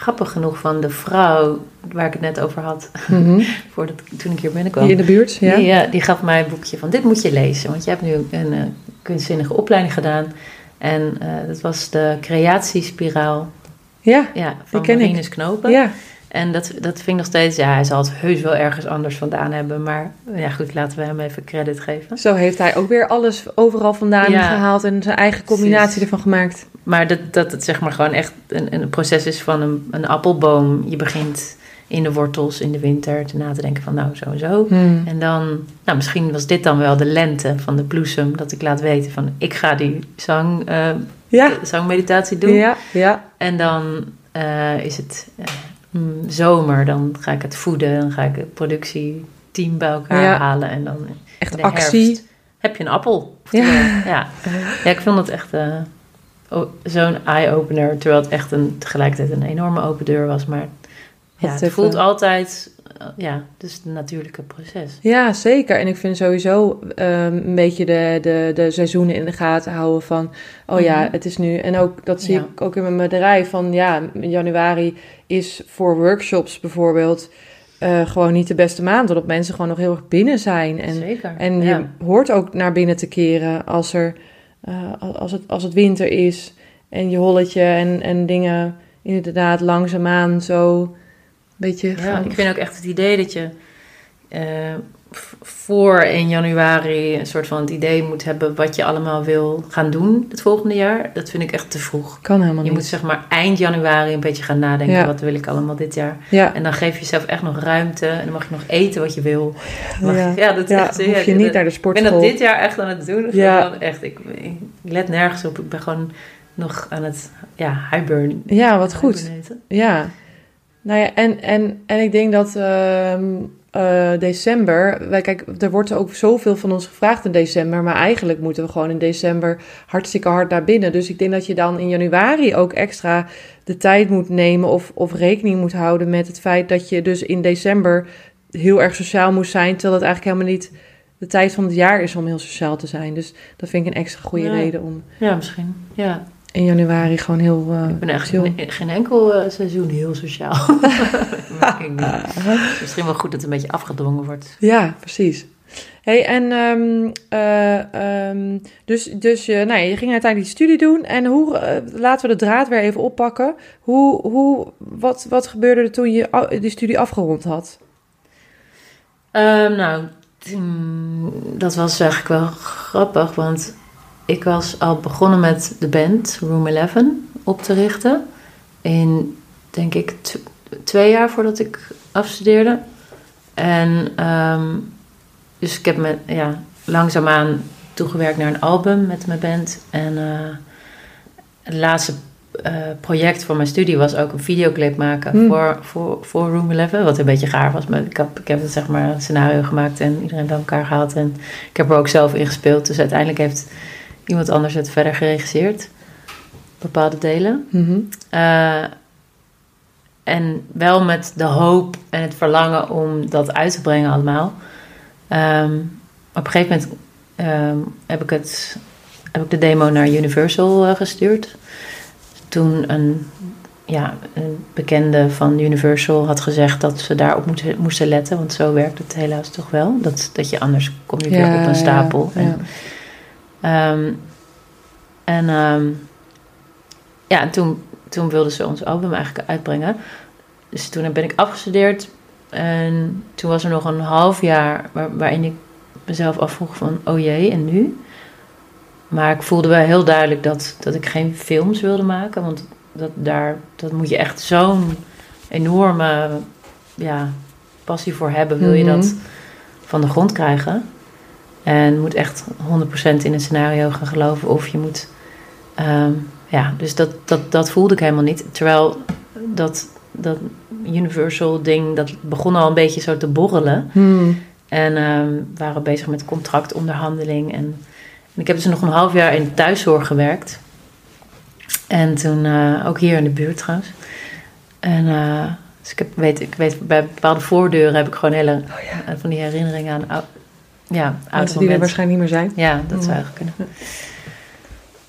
grappig 0.00 0.30
genoeg 0.32 0.58
van 0.58 0.80
de 0.80 0.90
vrouw 0.90 1.58
waar 1.92 2.06
ik 2.06 2.12
het 2.12 2.22
net 2.22 2.40
over 2.40 2.62
had, 2.62 2.90
Mhm. 3.08 3.40
voordat, 3.72 3.96
toen 4.18 4.32
ik 4.32 4.40
hier 4.40 4.52
binnenkwam. 4.52 4.82
Hier 4.84 4.92
in 4.92 4.98
de 4.98 5.12
buurt, 5.12 5.34
ja? 5.36 5.56
Die, 5.56 5.70
eh, 5.70 5.90
die 5.90 6.00
gaf 6.02 6.22
mij 6.22 6.40
een 6.40 6.48
boekje 6.48 6.78
van 6.78 6.90
dit 6.90 7.04
moet 7.04 7.22
je 7.22 7.32
lezen, 7.32 7.70
want 7.70 7.84
je 7.84 7.90
hebt 7.90 8.02
nu 8.02 8.12
een 8.30 8.52
eh, 8.52 8.58
kunstzinnige 9.02 9.54
opleiding 9.56 9.94
gedaan. 9.94 10.32
En 10.78 11.16
eh, 11.20 11.28
dat 11.46 11.60
was 11.60 11.90
de 11.90 12.16
creatiespiraal 12.20 13.50
Ja, 14.00 14.28
ja, 14.34 14.56
van 14.64 14.82
ken 14.82 14.94
ik. 14.94 15.00
Marinus 15.00 15.28
Knopen. 15.28 15.70
ja. 15.70 15.90
En 16.30 16.52
dat, 16.52 16.72
dat 16.80 16.94
vind 16.96 17.06
ik 17.08 17.14
nog 17.14 17.26
steeds, 17.26 17.56
ja, 17.56 17.72
hij 17.74 17.84
zal 17.84 17.98
het 17.98 18.12
heus 18.14 18.40
wel 18.40 18.54
ergens 18.56 18.86
anders 18.86 19.16
vandaan 19.16 19.52
hebben. 19.52 19.82
Maar 19.82 20.12
ja, 20.34 20.48
goed, 20.48 20.74
laten 20.74 20.98
we 20.98 21.04
hem 21.04 21.20
even 21.20 21.44
credit 21.44 21.80
geven. 21.80 22.18
Zo 22.18 22.34
heeft 22.34 22.58
hij 22.58 22.76
ook 22.76 22.88
weer 22.88 23.06
alles 23.08 23.44
overal 23.54 23.94
vandaan 23.94 24.30
Ja. 24.30 24.42
gehaald 24.48 24.84
en 24.84 25.02
zijn 25.02 25.16
eigen 25.16 25.44
combinatie 25.44 25.84
Precies. 25.84 26.02
ervan 26.02 26.20
gemaakt. 26.20 26.66
Maar 26.82 27.06
dat, 27.06 27.18
dat 27.30 27.52
het 27.52 27.64
zeg 27.64 27.80
maar 27.80 27.92
gewoon 27.92 28.12
echt 28.12 28.32
een, 28.48 28.74
een 28.74 28.88
proces 28.88 29.26
is 29.26 29.42
van 29.42 29.62
een, 29.62 29.88
een 29.90 30.06
appelboom. 30.06 30.84
Je 30.88 30.96
begint 30.96 31.56
in 31.86 32.02
de 32.02 32.12
wortels 32.12 32.60
in 32.60 32.72
de 32.72 32.78
winter 32.78 33.26
te 33.26 33.36
na 33.36 33.52
te 33.52 33.60
denken 33.60 33.82
van 33.82 33.94
nou 33.94 34.16
zo 34.16 34.24
en 34.30 34.38
zo. 34.38 34.66
Hmm. 34.68 35.02
En 35.06 35.18
dan, 35.18 35.58
nou 35.84 35.96
misschien 35.96 36.32
was 36.32 36.46
dit 36.46 36.62
dan 36.62 36.78
wel 36.78 36.96
de 36.96 37.04
lente 37.04 37.54
van 37.58 37.76
de 37.76 37.82
bloesem. 37.84 38.36
Dat 38.36 38.52
ik 38.52 38.62
laat 38.62 38.80
weten 38.80 39.10
van 39.10 39.32
ik 39.38 39.54
ga 39.54 39.74
die 39.74 39.98
zang, 40.16 40.68
eh, 40.68 40.90
Ja, 41.28 41.50
zangmeditatie 41.62 42.38
doen. 42.38 42.52
ja, 42.52 42.76
ja. 42.92 43.24
En 43.36 43.56
dan 43.56 44.04
eh, 44.32 44.84
is 44.84 44.96
het 44.96 45.28
eh, 45.36 45.44
mm, 45.90 46.28
zomer. 46.30 46.84
Dan 46.84 47.16
ga 47.20 47.32
ik 47.32 47.42
het 47.42 47.56
voeden. 47.56 48.00
Dan 48.00 48.12
ga 48.12 48.22
ik 48.22 48.36
het 48.36 48.54
productieteam 48.54 49.78
bij 49.78 49.88
elkaar 49.90 50.22
Ja. 50.22 50.36
halen. 50.38 50.70
En 50.70 50.84
dan 50.84 50.96
in 50.96 51.16
Echt 51.38 51.56
de 51.56 51.62
actie. 51.62 52.04
herfst 52.06 52.24
heb 52.58 52.76
je 52.76 52.84
een 52.84 52.90
appel. 52.90 53.38
Ja. 53.50 53.62
Ja. 54.04 54.26
ja, 54.84 54.90
ik 54.90 55.00
vond 55.00 55.18
het 55.18 55.28
echt 55.28 55.52
eh, 55.52 55.76
zo'n 56.82 57.16
eye-opener. 57.26 57.98
Terwijl 57.98 58.22
het 58.22 58.30
echt 58.30 58.52
een, 58.52 58.76
tegelijkertijd 58.78 59.30
een 59.30 59.42
enorme 59.42 59.82
open 59.82 60.04
deur 60.04 60.26
was. 60.26 60.46
Maar 60.46 60.68
ja, 61.36 61.48
het 61.52 61.72
voelt 61.72 61.94
altijd 61.94 62.70
ja, 63.16 63.44
dus 63.56 63.72
het 63.74 63.84
natuurlijke 63.84 64.42
proces. 64.42 64.98
Ja, 65.02 65.32
zeker. 65.32 65.78
En 65.78 65.86
ik 65.86 65.96
vind 65.96 66.16
sowieso 66.16 66.78
ehm, 66.94 67.36
een 67.36 67.54
beetje 67.54 67.84
de, 67.84 68.18
de, 68.22 68.50
de 68.54 68.70
seizoenen 68.70 69.14
in 69.14 69.24
de 69.24 69.32
gaten 69.32 69.72
houden 69.72 70.02
van... 70.02 70.30
oh 70.66 70.80
ja, 70.80 71.00
Mhm. 71.02 71.12
het 71.12 71.24
is 71.24 71.36
nu... 71.36 71.56
En 71.56 71.76
ook, 71.76 72.04
dat 72.06 72.22
zie 72.22 72.34
Ja. 72.34 72.46
ik 72.52 72.60
ook 72.60 72.76
in 72.76 72.82
mijn 72.82 72.96
bedrijf 72.96 73.50
van... 73.50 73.72
ja, 73.72 74.02
januari 74.20 74.96
is 75.26 75.62
voor 75.66 75.96
workshops 75.96 76.60
bijvoorbeeld... 76.60 77.30
eh, 77.78 78.06
gewoon 78.10 78.32
niet 78.32 78.48
de 78.48 78.54
beste 78.54 78.82
maand, 78.82 79.08
omdat 79.08 79.26
mensen 79.26 79.54
gewoon 79.54 79.68
nog 79.68 79.78
heel 79.78 79.90
erg 79.90 80.08
binnen 80.08 80.38
zijn. 80.38 80.80
En, 80.80 80.94
Zeker. 80.94 81.34
en 81.38 81.62
ja. 81.62 81.76
je 81.78 82.04
hoort 82.04 82.30
ook 82.32 82.54
naar 82.54 82.72
binnen 82.72 82.96
te 82.96 83.08
keren 83.08 83.66
als, 83.66 83.92
er, 83.94 84.14
eh, 84.60 84.92
als, 85.00 85.32
het, 85.32 85.42
als 85.46 85.62
het 85.62 85.72
winter 85.72 86.06
is 86.10 86.54
en 86.88 87.10
je 87.10 87.16
holletje 87.16 87.62
en, 87.62 88.02
en 88.02 88.26
dingen 88.26 88.76
inderdaad 89.02 89.60
langzaamaan 89.60 90.40
zo 90.42 90.80
een 90.80 90.90
beetje 91.60 91.94
Ja, 92.02 92.18
ik 92.18 92.32
vind 92.32 92.48
ook 92.50 92.56
echt 92.56 92.76
het 92.76 92.84
idee 92.84 93.16
dat 93.16 93.32
je 93.32 93.48
eh, 94.28 94.40
voor 95.42 95.98
1 95.98 96.28
januari 96.28 97.18
een 97.18 97.26
soort 97.26 97.46
van 97.46 97.60
het 97.60 97.70
idee 97.70 98.02
moet 98.02 98.24
hebben 98.24 98.54
wat 98.54 98.76
je 98.76 98.84
allemaal 98.84 99.24
wil 99.24 99.64
gaan 99.68 99.90
doen 99.90 100.26
het 100.30 100.42
volgende 100.42 100.74
jaar. 100.74 101.10
Dat 101.14 101.30
vind 101.30 101.42
ik 101.42 101.52
echt 101.52 101.70
te 101.70 101.78
vroeg. 101.78 102.18
kan 102.22 102.40
helemaal 102.40 102.64
Je 102.64 102.70
niet. 102.70 102.78
moet 102.78 102.88
zeg 102.88 103.02
maar 103.02 103.24
eind 103.28 103.58
januari 103.58 104.12
een 104.12 104.20
beetje 104.20 104.42
gaan 104.42 104.58
nadenken. 104.58 104.96
Ja. 104.96 105.06
Wat 105.06 105.20
wil 105.20 105.34
ik 105.34 105.46
allemaal 105.46 105.76
dit 105.76 105.94
jaar? 105.94 106.16
ja, 106.28 106.54
En 106.54 106.62
dan 106.62 106.72
geef 106.72 106.94
je 106.94 107.00
jezelf 107.00 107.24
echt 107.26 107.42
nog 107.42 107.58
ruimte. 107.58 108.06
En 108.06 108.24
dan 108.24 108.32
mag 108.32 108.42
je 108.42 108.48
nog 108.54 108.64
eten 108.66 109.00
wat 109.00 109.14
je 109.14 109.20
wil. 109.20 109.54
Mag 110.00 110.14
ja. 110.16 110.28
je- 110.28 110.36
ja, 110.40 110.52
dat 110.52 110.64
is 110.64 110.70
ja, 110.70 110.86
echt 110.86 111.04
hoef 111.04 111.22
je 111.22 111.34
niet 111.34 111.52
naar 111.52 111.52
de 111.52 111.58
Ik 111.58 111.64
ben 111.64 111.72
sportschool. 111.72 112.10
dat 112.10 112.20
dit 112.30 112.38
jaar 112.38 112.58
echt 112.58 112.78
aan 112.78 112.88
het 112.88 113.06
doen. 113.06 113.28
Ja. 113.32 113.58
Ja. 113.58 113.72
Echt, 113.78 114.02
ik, 114.02 114.18
ik 114.34 114.52
let 114.82 115.08
nergens 115.08 115.44
op. 115.44 115.58
Ik 115.58 115.68
ben 115.68 115.80
gewoon 115.80 116.12
nog 116.54 116.86
aan 116.90 117.04
het 117.04 117.30
ja, 117.54 117.80
hibern. 117.90 118.42
Ja, 118.46 118.78
wat 118.78 118.94
goed. 118.94 119.30
Ja. 119.68 120.08
Nou 120.82 121.00
ja, 121.00 121.14
en, 121.14 121.42
en, 121.42 121.82
en 121.86 122.00
ik 122.00 122.12
denk 122.12 122.32
dat 122.32 122.56
ehm, 122.56 123.24
eh, 123.70 124.12
december... 124.18 125.08
Wij, 125.08 125.20
kijk, 125.20 125.44
er 125.58 125.70
wordt 125.70 125.92
ook 125.92 126.14
zoveel 126.14 126.56
van 126.56 126.72
ons 126.72 126.86
gevraagd 126.86 127.24
in 127.24 127.32
december... 127.32 127.82
maar 127.82 127.94
eigenlijk 127.94 128.40
moeten 128.40 128.64
we 128.64 128.70
gewoon 128.70 128.90
in 128.90 128.98
december 128.98 129.62
hartstikke 129.86 130.28
hard 130.28 130.50
naar 130.50 130.64
binnen. 130.64 130.92
Dus 130.92 131.10
ik 131.10 131.18
denk 131.18 131.30
dat 131.30 131.46
je 131.46 131.54
dan 131.54 131.78
in 131.78 131.88
januari 131.88 132.54
ook 132.54 132.72
extra 132.72 133.26
de 133.64 133.76
tijd 133.76 134.10
moet 134.10 134.28
nemen... 134.28 134.68
of, 134.68 134.92
of 134.94 135.14
rekening 135.14 135.60
moet 135.60 135.72
houden 135.72 136.10
met 136.10 136.26
het 136.26 136.40
feit 136.40 136.68
dat 136.68 136.88
je 136.88 137.02
dus 137.02 137.22
in 137.22 137.42
december... 137.42 138.06
heel 138.50 138.82
erg 138.82 138.94
sociaal 138.94 139.32
moet 139.32 139.46
zijn... 139.46 139.72
terwijl 139.76 139.94
het 139.94 140.02
eigenlijk 140.02 140.36
helemaal 140.36 140.56
niet 140.56 140.72
de 141.18 141.26
tijd 141.26 141.54
van 141.54 141.64
het 141.64 141.74
jaar 141.74 142.02
is 142.02 142.16
om 142.16 142.26
heel 142.26 142.38
sociaal 142.38 142.76
te 142.76 142.86
zijn. 142.86 143.14
Dus 143.14 143.34
dat 143.56 143.68
vind 143.68 143.86
ik 143.86 143.92
een 143.94 144.00
extra 144.00 144.22
goede 144.22 144.44
Ja. 144.44 144.52
reden 144.52 144.82
om 144.82 145.02
Ja, 145.18 145.34
misschien. 145.34 145.74
Ja. 145.94 146.26
In 146.52 146.64
januari 146.64 147.18
gewoon 147.18 147.40
heel 147.40 147.66
eh 147.70 147.88
Ik 147.88 147.98
ben 147.98 148.08
echt 148.08 148.28
chill... 148.28 148.52
geen, 148.56 148.70
geen 148.70 148.88
enkel 148.88 149.34
eh, 149.34 149.50
seizoen 149.50 149.88
heel 149.88 150.14
sociaal. 150.14 150.54
Het 151.60 152.72
is 152.74 152.80
misschien 152.80 153.04
wel 153.04 153.14
goed 153.14 153.30
dat 153.30 153.32
het 153.32 153.42
een 153.42 153.50
beetje 153.50 153.72
afgedwongen 153.72 154.24
wordt. 154.24 154.56
Ja, 154.58 154.94
precies. 155.00 155.46
Hey, 156.02 156.26
en 156.26 156.52
ehm, 156.52 157.10
eh, 157.28 158.28
ehm, 158.28 158.58
dus, 158.84 159.04
dus 159.04 159.46
je, 159.46 159.64
nou 159.66 159.80
je 159.80 159.96
ging 159.96 160.12
uiteindelijk 160.12 160.36
die 160.36 160.44
studie 160.44 160.78
doen. 160.78 161.04
En 161.04 161.26
hoe, 161.26 161.82
laten 161.94 162.28
we 162.28 162.36
de 162.36 162.44
draad 162.44 162.68
weer 162.68 162.80
even 162.80 163.00
oppakken. 163.00 163.54
Hoe, 163.80 164.28
hoe, 164.28 164.72
wat, 164.78 165.26
wat 165.28 165.46
gebeurde 165.46 165.80
er 165.80 165.92
toen 165.92 166.12
je 166.12 166.56
die 166.60 166.70
studie 166.70 166.98
afgerond 166.98 167.44
had? 167.44 167.78
Ehm, 169.30 169.76
nou, 169.76 170.04
toen- 170.38 171.32
dat 171.56 171.74
was 171.74 172.00
eigenlijk 172.00 172.28
wel 172.28 172.46
grappig, 172.46 173.34
want 173.34 173.74
ik 174.24 174.44
was 174.44 174.78
al 174.78 174.96
begonnen 174.96 175.40
met 175.40 175.76
de 175.78 175.88
band 175.88 176.38
Room 176.40 176.66
11 176.66 176.94
op 177.44 177.62
te 177.62 177.72
richten. 177.72 178.26
In, 178.80 179.38
denk 179.70 179.94
ik, 179.94 180.14
tw- 180.20 180.36
twee 180.84 181.10
jaar 181.10 181.30
voordat 181.30 181.58
ik 181.58 181.78
afstudeerde. 182.12 182.78
En 183.54 184.08
ehm, 184.16 184.66
dus 185.58 185.78
ik 185.78 185.84
heb 185.84 185.96
me 185.96 186.16
ja, 186.26 186.62
langzaamaan 186.84 187.62
toegewerkt 187.94 188.38
naar 188.38 188.48
een 188.54 188.60
album 188.60 189.06
met 189.06 189.26
mijn 189.26 189.38
band. 189.38 189.80
En 189.90 190.18
eh, 190.18 190.56
het 191.62 191.74
laatste 191.74 192.12
eh, 192.62 192.72
project 193.00 193.44
van 193.44 193.56
mijn 193.56 193.68
studie 193.68 193.96
was 193.96 194.16
ook 194.16 194.32
een 194.32 194.42
videoclip 194.42 194.96
maken 194.96 195.30
Hmm. 195.30 195.48
voor, 195.48 195.78
voor, 195.80 196.18
voor 196.22 196.48
Room 196.50 196.70
11. 196.70 196.90
Wat 196.90 197.18
een 197.18 197.24
beetje 197.24 197.46
gaar 197.46 197.72
was. 197.72 197.86
Maar 197.86 198.00
ik 198.00 198.16
heb, 198.16 198.38
ik 198.38 198.48
heb 198.48 198.62
het 198.62 198.70
zeg 198.70 198.88
maar 198.88 199.08
een 199.08 199.20
scenario 199.20 199.62
gemaakt 199.62 200.00
en 200.00 200.18
iedereen 200.22 200.46
bij 200.46 200.56
elkaar 200.56 200.84
gehaald. 200.86 201.12
En 201.14 201.36
ik 201.70 201.76
heb 201.76 201.90
er 201.90 201.96
ook 201.96 202.08
zelf 202.08 202.34
in 202.34 202.46
gespeeld. 202.46 202.86
Dus 202.86 202.98
uiteindelijk 202.98 203.38
heeft 203.38 203.66
iemand 204.30 204.48
anders 204.48 204.74
het 204.74 204.90
verder 204.90 205.14
geregisseerd. 205.14 205.88
Bepaalde 206.78 207.18
delen. 207.18 207.68
Mhm. 207.70 207.98
Eh, 208.28 208.84
en 210.22 210.66
wel 210.72 211.04
met 211.04 211.32
de 211.36 211.44
hoop 211.44 211.96
en 212.10 212.22
het 212.22 212.34
verlangen 212.34 212.90
om 212.90 213.30
dat 213.30 213.54
uit 213.54 213.72
te 213.72 213.80
brengen 213.80 214.12
allemaal. 214.12 214.52
Ehm, 215.28 215.74
op 216.34 216.44
een 216.46 216.50
gegeven 216.50 216.76
moment 216.78 216.98
ehm, 217.36 217.76
heb, 218.06 218.22
ik 218.22 218.30
het, 218.30 218.76
heb 219.32 219.42
ik 219.42 219.50
de 219.50 219.58
demo 219.58 219.90
naar 219.90 220.08
Universal 220.08 220.86
eh, 220.86 220.94
gestuurd. 220.94 221.56
Toen 222.48 222.92
een, 222.92 223.26
ja, 223.84 224.14
een 224.34 224.64
bekende 224.74 225.30
van 225.30 225.58
Universal 225.58 226.26
had 226.26 226.40
gezegd 226.40 226.80
dat 226.80 227.00
ze 227.00 227.14
daarop 227.14 227.46
moesten, 227.46 227.76
moesten 227.78 228.06
letten. 228.06 228.36
Want 228.36 228.52
zo 228.52 228.72
werkt 228.72 228.98
het 228.98 229.14
helaas 229.14 229.48
toch 229.48 229.70
wel. 229.70 229.98
Dat, 230.00 230.30
dat 230.32 230.50
je 230.50 230.60
anders 230.60 230.92
kom 231.06 231.18
je 231.20 231.28
weer 231.28 231.60
op 231.60 231.66
een 231.66 231.74
stapel. 231.74 232.32
Ja, 232.34 232.40
En, 232.40 232.60
Ehm, 233.60 234.12
en 235.24 235.48
ehm, 235.48 235.86
ja, 237.26 237.40
en 237.40 237.50
toen, 237.50 237.82
toen 238.08 238.28
wilden 238.28 238.52
ze 238.52 238.66
ons 238.66 238.84
album 238.84 239.12
eigenlijk 239.14 239.48
uitbrengen. 239.48 239.96
Dus 240.68 240.88
toen 240.88 241.12
ben 241.12 241.24
ik 241.24 241.32
afgestudeerd. 241.36 242.08
En 242.48 243.24
toen 243.34 243.50
was 243.50 243.64
er 243.64 243.70
nog 243.70 243.84
een 243.84 244.00
half 244.00 244.40
jaar 244.40 244.90
waar, 244.92 245.16
waarin 245.16 245.44
ik 245.44 245.52
mezelf 246.04 246.38
afvroeg 246.38 246.76
van... 246.76 247.00
Oh 247.04 247.18
jee, 247.18 247.50
en 247.50 247.64
nu? 247.64 247.98
Maar 249.08 249.34
ik 249.34 249.42
voelde 249.42 249.68
wel 249.68 249.84
heel 249.84 250.04
duidelijk 250.04 250.42
dat, 250.42 250.76
dat 250.80 250.94
ik 250.94 251.06
geen 251.06 251.36
films 251.36 251.80
wilde 251.80 252.02
maken. 252.02 252.42
Want 252.42 252.66
dat, 252.92 253.10
daar, 253.14 253.56
dat 253.76 253.92
moet 253.92 254.08
je 254.08 254.16
echt 254.16 254.40
zo'n 254.40 254.96
enorme 255.48 256.30
ja, 256.94 257.28
passie 257.84 258.14
voor 258.14 258.30
hebben. 258.30 258.58
Wil 258.58 258.72
je 258.72 258.84
Mhm. 258.84 258.94
dat 258.96 259.14
van 259.84 260.00
de 260.00 260.08
grond 260.08 260.32
krijgen? 260.32 260.88
En 261.62 262.00
moet 262.00 262.14
echt 262.14 262.44
100% 262.44 263.22
in 263.22 263.32
het 263.32 263.42
scenario 263.42 263.90
gaan 263.90 264.06
geloven. 264.06 264.48
Of 264.48 264.66
je 264.66 264.78
moet... 264.78 265.08
ehm, 265.74 266.12
ja, 266.48 266.74
dus 266.76 266.94
dat, 266.94 267.10
dat, 267.24 267.52
dat 267.52 267.70
voelde 267.70 267.94
ik 267.94 268.00
helemaal 268.00 268.22
niet. 268.22 268.44
Terwijl 268.50 268.96
dat, 269.54 269.86
dat 270.10 270.36
Universal 270.86 271.62
ding, 271.62 271.96
dat 271.96 272.12
begon 272.20 272.56
al 272.56 272.68
een 272.68 272.74
beetje 272.74 273.00
zo 273.00 273.16
te 273.16 273.26
borrelen. 273.26 273.90
Hmm. 273.92 274.42
En 274.68 274.94
we 274.94 275.42
waren 275.56 275.82
bezig 275.82 276.06
met 276.06 276.24
contractonderhandeling. 276.24 277.52
En, 277.52 277.76
en 278.34 278.40
ik 278.40 278.46
heb 278.46 278.56
dus 278.56 278.64
nog 278.64 278.82
een 278.82 278.88
half 278.88 279.12
jaar 279.12 279.34
in 279.34 279.54
thuiszorg 279.54 280.06
gewerkt. 280.06 280.60
En 281.90 282.14
toen, 282.14 282.44
eh, 282.44 282.86
ook 282.86 283.00
hier 283.00 283.16
in 283.16 283.24
de 283.24 283.30
buurt 283.30 283.56
trouwens. 283.56 283.90
En 284.80 285.08
eh, 285.08 285.44
dus 285.80 285.90
ik, 285.90 285.98
heb, 285.98 286.08
weet, 286.14 286.40
ik 286.40 286.54
weet, 286.54 286.86
bij 286.86 287.04
bepaalde 287.04 287.40
voordeuren 287.40 287.94
heb 287.94 288.06
ik 288.06 288.14
gewoon 288.14 288.34
hele 288.34 288.52
Oh 288.52 288.82
ja. 288.90 289.12
eh, 289.12 289.18
van 289.18 289.30
die 289.30 289.38
herinneringen 289.38 290.04
aan 290.08 290.24
ja, 290.90 291.16
Mensen 291.30 291.58
die 291.58 291.68
er 291.70 291.78
waarschijnlijk 291.78 292.18
niet 292.20 292.30
meer 292.30 292.38
zijn. 292.38 292.52
Ja, 292.56 292.80
dat 292.88 292.96
Mm. 292.98 293.02
zou 293.04 293.14
eigenlijk 293.14 293.36
kunnen. 293.56 293.72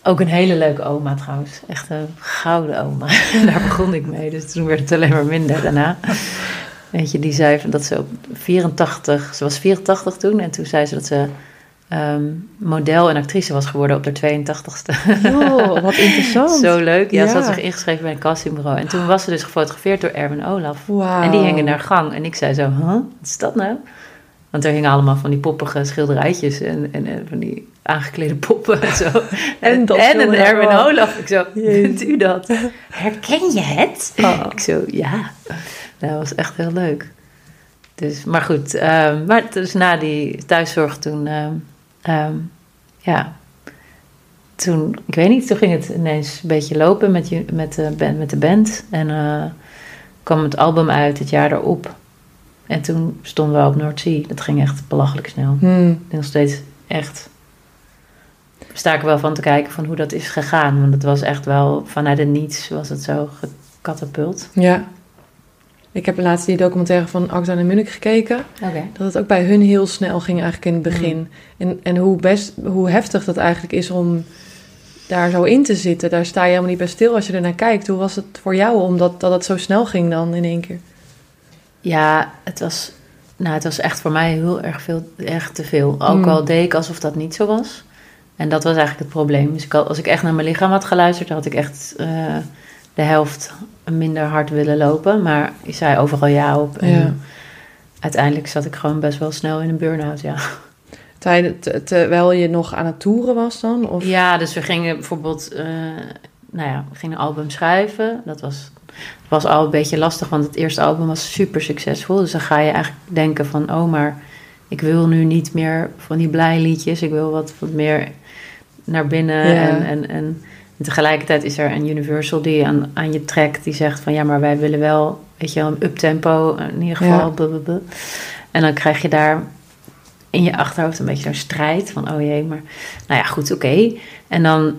Ook 0.04 0.20
een 0.20 0.28
hele 0.28 0.56
leuke 0.56 0.84
oma 0.84 1.16
trouwens. 1.16 1.62
Echt 1.68 1.90
een 1.90 2.08
gouden 2.20 2.84
oma. 2.84 3.06
Daar 3.46 3.62
begon 3.62 3.94
ik 3.94 4.06
mee. 4.06 4.30
Dus 4.30 4.52
toen 4.52 4.66
werd 4.66 4.80
het 4.80 4.92
alleen 4.92 5.10
maar 5.10 5.26
minder 5.26 5.62
daarna. 5.62 5.98
Weet 6.90 7.12
je, 7.12 7.20
die 7.20 7.34
zei 7.34 7.60
van 7.60 7.70
dat 7.70 7.84
ze 7.84 7.98
op 7.98 8.08
84... 8.34 9.36
Ze 9.36 9.44
was 9.44 9.58
84 9.58 10.16
toen. 10.18 10.40
En 10.40 10.50
toen 10.52 10.66
zei 10.66 10.86
ze 10.86 10.94
dat 10.96 11.06
ze 11.06 11.26
ehm, 11.88 12.24
model 12.58 13.10
en 13.10 13.16
actrice 13.16 13.54
was 13.54 13.66
geworden 13.66 13.98
op 13.98 14.06
haar 14.06 14.14
82ste. 14.14 14.94
Oh, 15.26 15.82
wat 15.82 15.96
interessant. 16.08 16.52
Zo 16.64 16.78
leuk. 16.80 17.12
Ja, 17.12 17.28
ze 17.28 17.34
had 17.34 17.46
zich 17.46 17.58
ingeschreven 17.60 18.04
bij 18.04 18.12
een 18.12 18.18
castingbureau. 18.20 18.78
En 18.80 18.88
toen 18.88 19.06
was 19.08 19.24
ze 19.24 19.30
dus 19.30 19.44
gefotografeerd 19.44 20.02
door 20.02 20.10
Erwin 20.10 20.46
Olaf. 20.46 20.90
En 21.24 21.32
die 21.32 21.40
hingen 21.42 21.66
naar 21.66 21.80
gang. 21.80 22.14
En 22.14 22.26
ik 22.26 22.36
zei 22.36 22.54
zo, 22.54 22.62
huh, 22.64 22.86
wat 22.88 23.04
is 23.24 23.38
dat 23.38 23.56
nou? 23.56 23.76
Want 24.52 24.66
er 24.66 24.72
hingen 24.72 24.92
allemaal 24.92 25.16
van 25.16 25.30
die 25.30 25.40
poppige 25.40 25.84
schilderijtjes 25.84 26.62
en, 26.62 26.90
en, 26.92 27.06
en 27.06 27.26
van 27.30 27.40
die 27.40 27.68
aangeklede 27.82 28.36
poppen 28.36 28.82
en 28.82 28.96
zo. 28.96 29.10
En 29.60 29.86
dat 29.86 29.98
en 29.98 30.20
een 30.20 30.34
Erwin. 30.34 30.68
Olaf. 30.68 31.18
Ik 31.18 31.28
zo, 31.28 31.46
bent 31.54 32.02
u 32.12 32.18
dat? 32.18 32.48
Herken 32.90 33.52
je 33.54 33.62
het? 33.62 34.14
Oh. 34.18 34.46
Ik 34.52 34.60
zo, 34.60 34.84
ja. 34.88 35.32
Dat 35.98 36.10
was 36.10 36.36
echt 36.36 36.58
heel 36.58 36.72
leuk. 36.72 37.12
Dus, 37.96 38.24
maar 38.24 38.42
goed, 38.42 38.74
ehm, 38.74 39.26
maar 39.26 39.44
dus 39.52 39.74
na 39.74 39.98
die 39.98 40.46
thuiszorg 40.46 40.98
toen, 40.98 41.28
ehm, 41.28 41.54
ehm, 42.02 42.34
ja, 42.98 43.34
toen, 44.56 45.00
ik 45.06 45.16
weet 45.16 45.30
niet, 45.30 45.48
toen 45.48 45.58
ging 45.58 45.72
het 45.72 45.90
ineens 45.90 46.40
een 46.42 46.48
beetje 46.48 46.78
lopen 46.78 47.12
met, 47.12 47.54
met, 47.54 47.74
de, 47.74 47.94
band, 47.98 48.18
met 48.18 48.30
de 48.30 48.38
band. 48.38 48.84
En 48.90 49.10
eh, 49.10 49.44
kwam 50.24 50.44
het 50.44 50.58
album 50.58 50.90
uit 50.90 51.20
het 51.20 51.30
jaar 51.30 51.52
erop. 51.52 51.96
En 52.72 52.82
toen 52.82 53.20
stonden 53.22 53.62
we 53.62 53.68
op 53.68 53.76
Noordzee. 53.76 54.26
Dat 54.28 54.42
ging 54.42 54.62
echt 54.62 54.88
belachelijk 54.88 55.28
snel. 55.28 55.58
Hmm. 55.60 56.00
Nog 56.10 56.24
steeds 56.24 56.62
echt. 56.88 57.30
Sta 58.74 58.94
ik 58.94 59.00
er 59.00 59.06
wel 59.06 59.20
van 59.20 59.34
te 59.34 59.42
kijken 59.42 59.72
van 59.72 59.86
hoe 59.86 59.96
dat 59.96 60.12
is 60.12 60.28
gegaan. 60.28 60.82
Want 60.82 60.94
het 60.94 61.04
was 61.04 61.22
echt 61.22 61.46
wel 61.46 61.84
vanuit 61.86 62.18
het 62.18 62.28
niets 62.28 62.70
was 62.70 62.90
het 62.90 63.04
zo 63.04 63.30
gekatapult. 63.40 64.50
Ja. 64.54 64.84
Ik 65.92 66.06
heb 66.06 66.18
laatst 66.18 66.46
die 66.46 66.58
documentaire 66.58 67.08
van 67.08 67.30
Akda 67.30 67.56
en 67.56 67.68
Munich 67.68 67.92
gekeken. 67.92 68.44
Dat 68.94 69.14
het 69.14 69.18
ook 69.18 69.28
bij 69.28 69.44
hun 69.46 69.62
heel 69.62 69.88
snel 69.88 70.20
ging 70.20 70.42
eigenlijk 70.42 70.66
in 70.66 70.74
het 70.74 70.84
begin. 70.84 71.28
En, 71.58 71.80
en 71.84 71.98
hoe, 71.98 72.18
best, 72.18 72.54
hoe 72.66 72.90
heftig 72.90 73.24
dat 73.24 73.38
eigenlijk 73.38 73.74
is 73.74 73.90
om 73.90 74.24
daar 75.08 75.30
zo 75.30 75.44
in 75.44 75.64
te 75.64 75.76
zitten. 75.76 76.10
Daar 76.10 76.26
sta 76.26 76.42
je 76.42 76.50
helemaal 76.50 76.70
niet 76.70 76.78
bij 76.78 76.88
stil 76.88 77.16
als 77.16 77.28
je 77.28 77.34
er 77.34 77.42
naar 77.42 77.54
kijkt. 77.54 77.88
Hoe 77.88 77.98
was 77.98 78.16
het 78.16 78.40
voor 78.42 78.56
jou 78.56 78.82
omdat 78.82 79.20
dat 79.20 79.32
het 79.32 79.46
zo 79.46 79.58
snel 79.58 79.86
ging 79.86 80.10
dan 80.10 80.34
in 80.34 80.44
één 80.44 80.62
keer? 80.62 80.80
Ja, 81.82 82.32
het 82.44 82.60
was, 82.60 82.92
nou, 83.36 83.54
het 83.54 83.64
was 83.64 83.80
echt 83.80 84.00
voor 84.00 84.12
mij 84.12 84.32
heel 84.34 84.62
erg, 84.62 84.82
veel, 84.82 85.10
erg 85.18 85.52
te 85.52 85.64
veel. 85.64 85.96
Ook 86.00 86.16
Mm. 86.18 86.24
al 86.30 86.46
deed 86.46 86.64
ik 86.66 86.74
alsof 86.74 87.00
dat 87.00 87.16
niet 87.16 87.36
zo 87.36 87.46
was. 87.46 87.84
En 88.36 88.50
dat 88.50 88.64
was 88.64 88.72
eigenlijk 88.76 89.00
het 89.00 89.10
probleem. 89.14 89.54
Dus 89.54 89.64
ik 89.64 89.72
had, 89.72 89.88
als 89.88 89.98
ik 89.98 90.08
echt 90.08 90.24
naar 90.24 90.34
mijn 90.34 90.48
lichaam 90.48 90.72
had 90.72 90.86
geluisterd, 90.86 91.30
had 91.30 91.46
ik 91.46 91.54
echt 91.54 91.94
eh, 91.98 92.08
de 92.94 93.02
helft 93.02 93.54
minder 93.92 94.24
hard 94.24 94.50
willen 94.50 94.78
lopen. 94.78 95.22
Maar 95.22 95.52
ik 95.64 95.76
zei 95.76 95.98
overal 95.98 96.28
ja 96.30 96.58
op. 96.60 96.78
En 96.78 96.90
Ja. 96.90 97.14
uiteindelijk 98.00 98.48
zat 98.48 98.66
ik 98.66 98.76
gewoon 98.76 99.00
best 99.00 99.18
wel 99.20 99.32
snel 99.32 99.62
in 99.62 99.70
een 99.70 99.78
burn-out, 99.78 100.22
ja. 100.22 100.36
Terwijl, 101.18 101.54
te- 101.60 101.84
terwijl 101.84 102.32
je 102.32 102.50
nog 102.50 102.74
aan 102.76 102.86
het 102.86 103.00
toeren 103.00 103.36
was 103.36 103.60
dan? 103.60 103.90
Of? 103.90 104.04
Ja, 104.06 104.38
dus 104.38 104.54
we 104.54 104.62
gingen 104.62 104.96
bijvoorbeeld, 104.96 105.52
eh, 105.54 105.66
nou 106.50 106.70
ja, 106.70 106.86
we 106.92 106.96
gingen 106.98 107.18
een 107.18 107.24
album 107.24 107.50
schrijven. 107.50 108.22
Dat 108.26 108.42
was, 108.42 108.72
was 109.28 109.46
al 109.46 109.64
een 109.64 109.70
beetje 109.70 109.98
lastig, 109.98 110.30
want 110.30 110.46
het 110.46 110.56
eerste 110.56 110.82
album 110.82 111.08
was 111.08 111.34
super 111.34 111.62
succesvol. 111.62 112.18
Dus 112.18 112.32
dan 112.32 112.42
ga 112.42 112.60
je 112.60 112.72
eigenlijk 112.72 113.04
denken 113.08 113.46
van, 113.46 113.74
oh, 113.74 113.92
maar 113.92 114.22
ik 114.68 114.82
wil 114.82 115.08
nu 115.08 115.24
niet 115.24 115.54
meer 115.54 115.90
van 115.98 116.18
die 116.18 116.28
blij 116.28 116.60
liedjes. 116.60 117.02
Ik 117.02 117.12
wil 117.12 117.32
wat, 117.32 117.54
wat 117.60 117.72
meer 117.72 118.08
naar 118.84 119.08
binnen. 119.08 119.48
Ja. 119.48 119.68
En, 119.70 119.86
en, 119.86 120.10
en, 120.10 120.42
en 120.78 120.84
tegelijkertijd 120.84 121.44
is 121.44 121.58
er 121.58 121.72
een 121.72 121.90
Universal 121.90 122.42
die 122.42 122.66
aan, 122.68 122.92
aan 122.94 123.14
je 123.14 123.26
trekt. 123.26 123.64
Die 123.64 123.74
zegt 123.74 124.00
van, 124.00 124.14
ja, 124.14 124.24
maar 124.24 124.40
wij 124.40 124.58
willen 124.58 124.80
wel, 124.80 125.24
weet 125.38 125.54
je 125.54 125.60
wel, 125.60 125.70
een 125.70 125.84
uptempo. 125.84 126.56
In 126.56 126.82
ieder 126.82 126.98
geval, 126.98 127.18
Ja. 127.18 127.28
blablabla. 127.28 127.80
En 128.52 128.62
dan 128.62 128.74
krijg 128.74 129.02
je 129.02 129.10
daar 129.10 129.44
in 130.30 130.44
je 130.44 130.58
achterhoofd 130.58 131.00
een 131.00 131.06
beetje 131.06 131.24
zo'n 131.24 131.34
strijd 131.34 131.92
van, 131.92 132.14
oh 132.14 132.22
jee, 132.22 132.44
maar 132.44 132.62
nou 133.08 133.20
ja, 133.22 133.26
goed, 133.26 133.52
oké. 133.52 133.92
En 134.28 134.44
dan, 134.44 134.78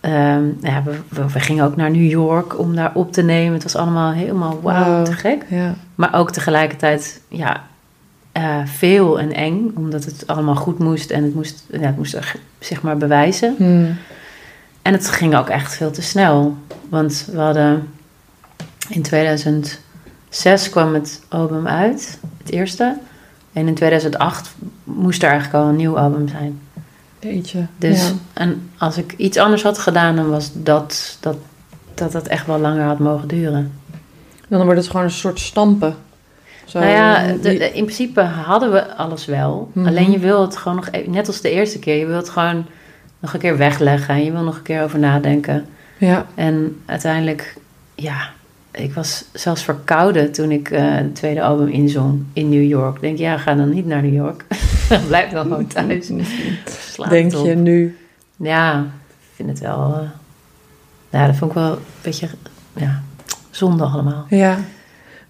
ehm, 0.00 0.44
ja, 0.60 0.82
we, 0.82 0.98
we, 1.08 1.30
we 1.32 1.40
gingen 1.40 1.64
ook 1.64 1.76
naar 1.76 1.90
New 1.90 2.10
York 2.10 2.58
om 2.58 2.74
daar 2.76 2.90
op 2.94 3.12
te 3.12 3.22
nemen. 3.22 3.52
Het 3.52 3.62
was 3.62 3.76
allemaal 3.76 4.12
helemaal 4.12 4.60
wauw, 4.62 4.84
Wow. 4.96 5.04
te 5.04 5.12
gek. 5.12 5.44
Ja. 5.48 5.74
Maar 5.94 6.14
ook 6.14 6.30
tegelijkertijd, 6.30 7.20
ja, 7.28 7.64
eh, 8.32 8.56
veel 8.64 9.20
en 9.20 9.32
eng, 9.32 9.70
omdat 9.74 10.04
het 10.04 10.26
allemaal 10.26 10.54
goed 10.54 10.78
moest 10.78 11.10
en 11.10 11.22
het 11.22 11.34
moest, 11.34 11.64
ja, 11.70 11.78
het 11.80 11.96
moest 11.96 12.18
zeg 12.58 12.82
maar 12.82 12.96
bewijzen. 12.96 13.54
Hmm. 13.56 13.96
En 14.82 14.92
het 14.92 15.08
ging 15.08 15.36
ook 15.36 15.48
echt 15.48 15.74
veel 15.74 15.90
te 15.90 16.02
snel. 16.02 16.56
Want 16.88 17.28
we 17.32 17.38
hadden 17.40 17.88
in 18.88 19.02
2006 19.02 20.68
kwam 20.70 20.94
het 20.94 21.22
album 21.28 21.66
uit, 21.66 22.18
het 22.38 22.50
eerste. 22.50 22.96
En 23.52 23.66
in 23.68 23.74
2008 23.74 24.54
moest 24.84 25.22
er 25.22 25.28
eigenlijk 25.28 25.64
al 25.64 25.68
een 25.70 25.76
nieuw 25.76 25.98
album 25.98 26.28
zijn. 26.28 26.60
Jeetje. 27.20 27.66
Dus 27.76 28.08
Ja. 28.08 28.14
en 28.32 28.70
als 28.78 28.96
ik 28.96 29.14
iets 29.16 29.36
anders 29.36 29.62
had 29.62 29.78
gedaan, 29.78 30.16
dan 30.16 30.30
was 30.30 30.50
dat 30.54 31.16
dat, 31.20 31.36
dat 31.94 32.12
dat 32.12 32.26
echt 32.26 32.46
wel 32.46 32.58
langer 32.58 32.84
had 32.84 32.98
mogen 32.98 33.28
duren. 33.28 33.72
Dan 34.48 34.64
wordt 34.64 34.80
het 34.80 34.88
gewoon 34.90 35.04
een 35.04 35.10
soort 35.10 35.40
stampen. 35.40 35.94
Zo, 36.64 36.78
nou 36.78 36.90
ja, 36.90 37.26
de- 37.26 37.38
die- 37.40 37.58
de- 37.58 37.72
in 37.72 37.84
principe 37.84 38.20
hadden 38.20 38.72
we 38.72 38.94
alles 38.96 39.24
wel. 39.26 39.70
Mhm. 39.72 39.86
Alleen 39.86 40.10
je 40.10 40.18
wil 40.18 40.40
het 40.40 40.56
gewoon 40.56 40.76
nog, 40.76 40.88
e- 40.90 41.04
net 41.06 41.26
als 41.26 41.40
de 41.40 41.50
eerste 41.50 41.78
keer, 41.78 41.96
je 41.98 42.06
wil 42.06 42.16
het 42.16 42.28
gewoon 42.28 42.66
nog 43.20 43.32
een 43.34 43.40
keer 43.40 43.56
wegleggen. 43.56 44.14
En 44.14 44.24
je 44.24 44.32
wil 44.32 44.42
nog 44.42 44.56
een 44.56 44.62
keer 44.62 44.82
over 44.82 44.98
nadenken. 44.98 45.66
ja. 45.98 46.26
En 46.34 46.80
uiteindelijk, 46.86 47.56
ja, 47.94 48.30
ik 48.70 48.92
was 48.94 49.24
zelfs 49.32 49.62
verkouden 49.64 50.32
toen 50.32 50.50
ik 50.50 50.70
eh, 50.70 50.82
het 50.84 51.14
tweede 51.14 51.42
album 51.42 51.68
inzong 51.68 52.24
in 52.32 52.48
New 52.48 52.64
York. 52.68 52.94
Ik 52.94 53.00
denk, 53.00 53.18
ja, 53.18 53.36
ga 53.38 53.54
dan 53.54 53.68
niet 53.74 53.86
naar 53.86 54.02
New 54.02 54.14
York. 54.14 54.44
Blijf 55.08 55.30
dan 55.30 55.42
gewoon 55.42 55.66
thuis. 55.66 56.10
Slaap 56.66 57.10
Denk 57.10 57.32
je 57.32 57.54
nu. 57.54 57.96
Ja, 58.36 58.80
ik 59.08 59.28
vind 59.34 59.48
het 59.48 59.58
wel. 59.58 60.08
ja, 61.10 61.26
dat 61.26 61.36
vond 61.36 61.50
ik 61.50 61.56
wel 61.56 61.72
een 61.72 61.78
beetje 62.02 62.28
ja, 62.72 63.02
zonde 63.50 63.84
allemaal. 63.84 64.26
Ja. 64.28 64.58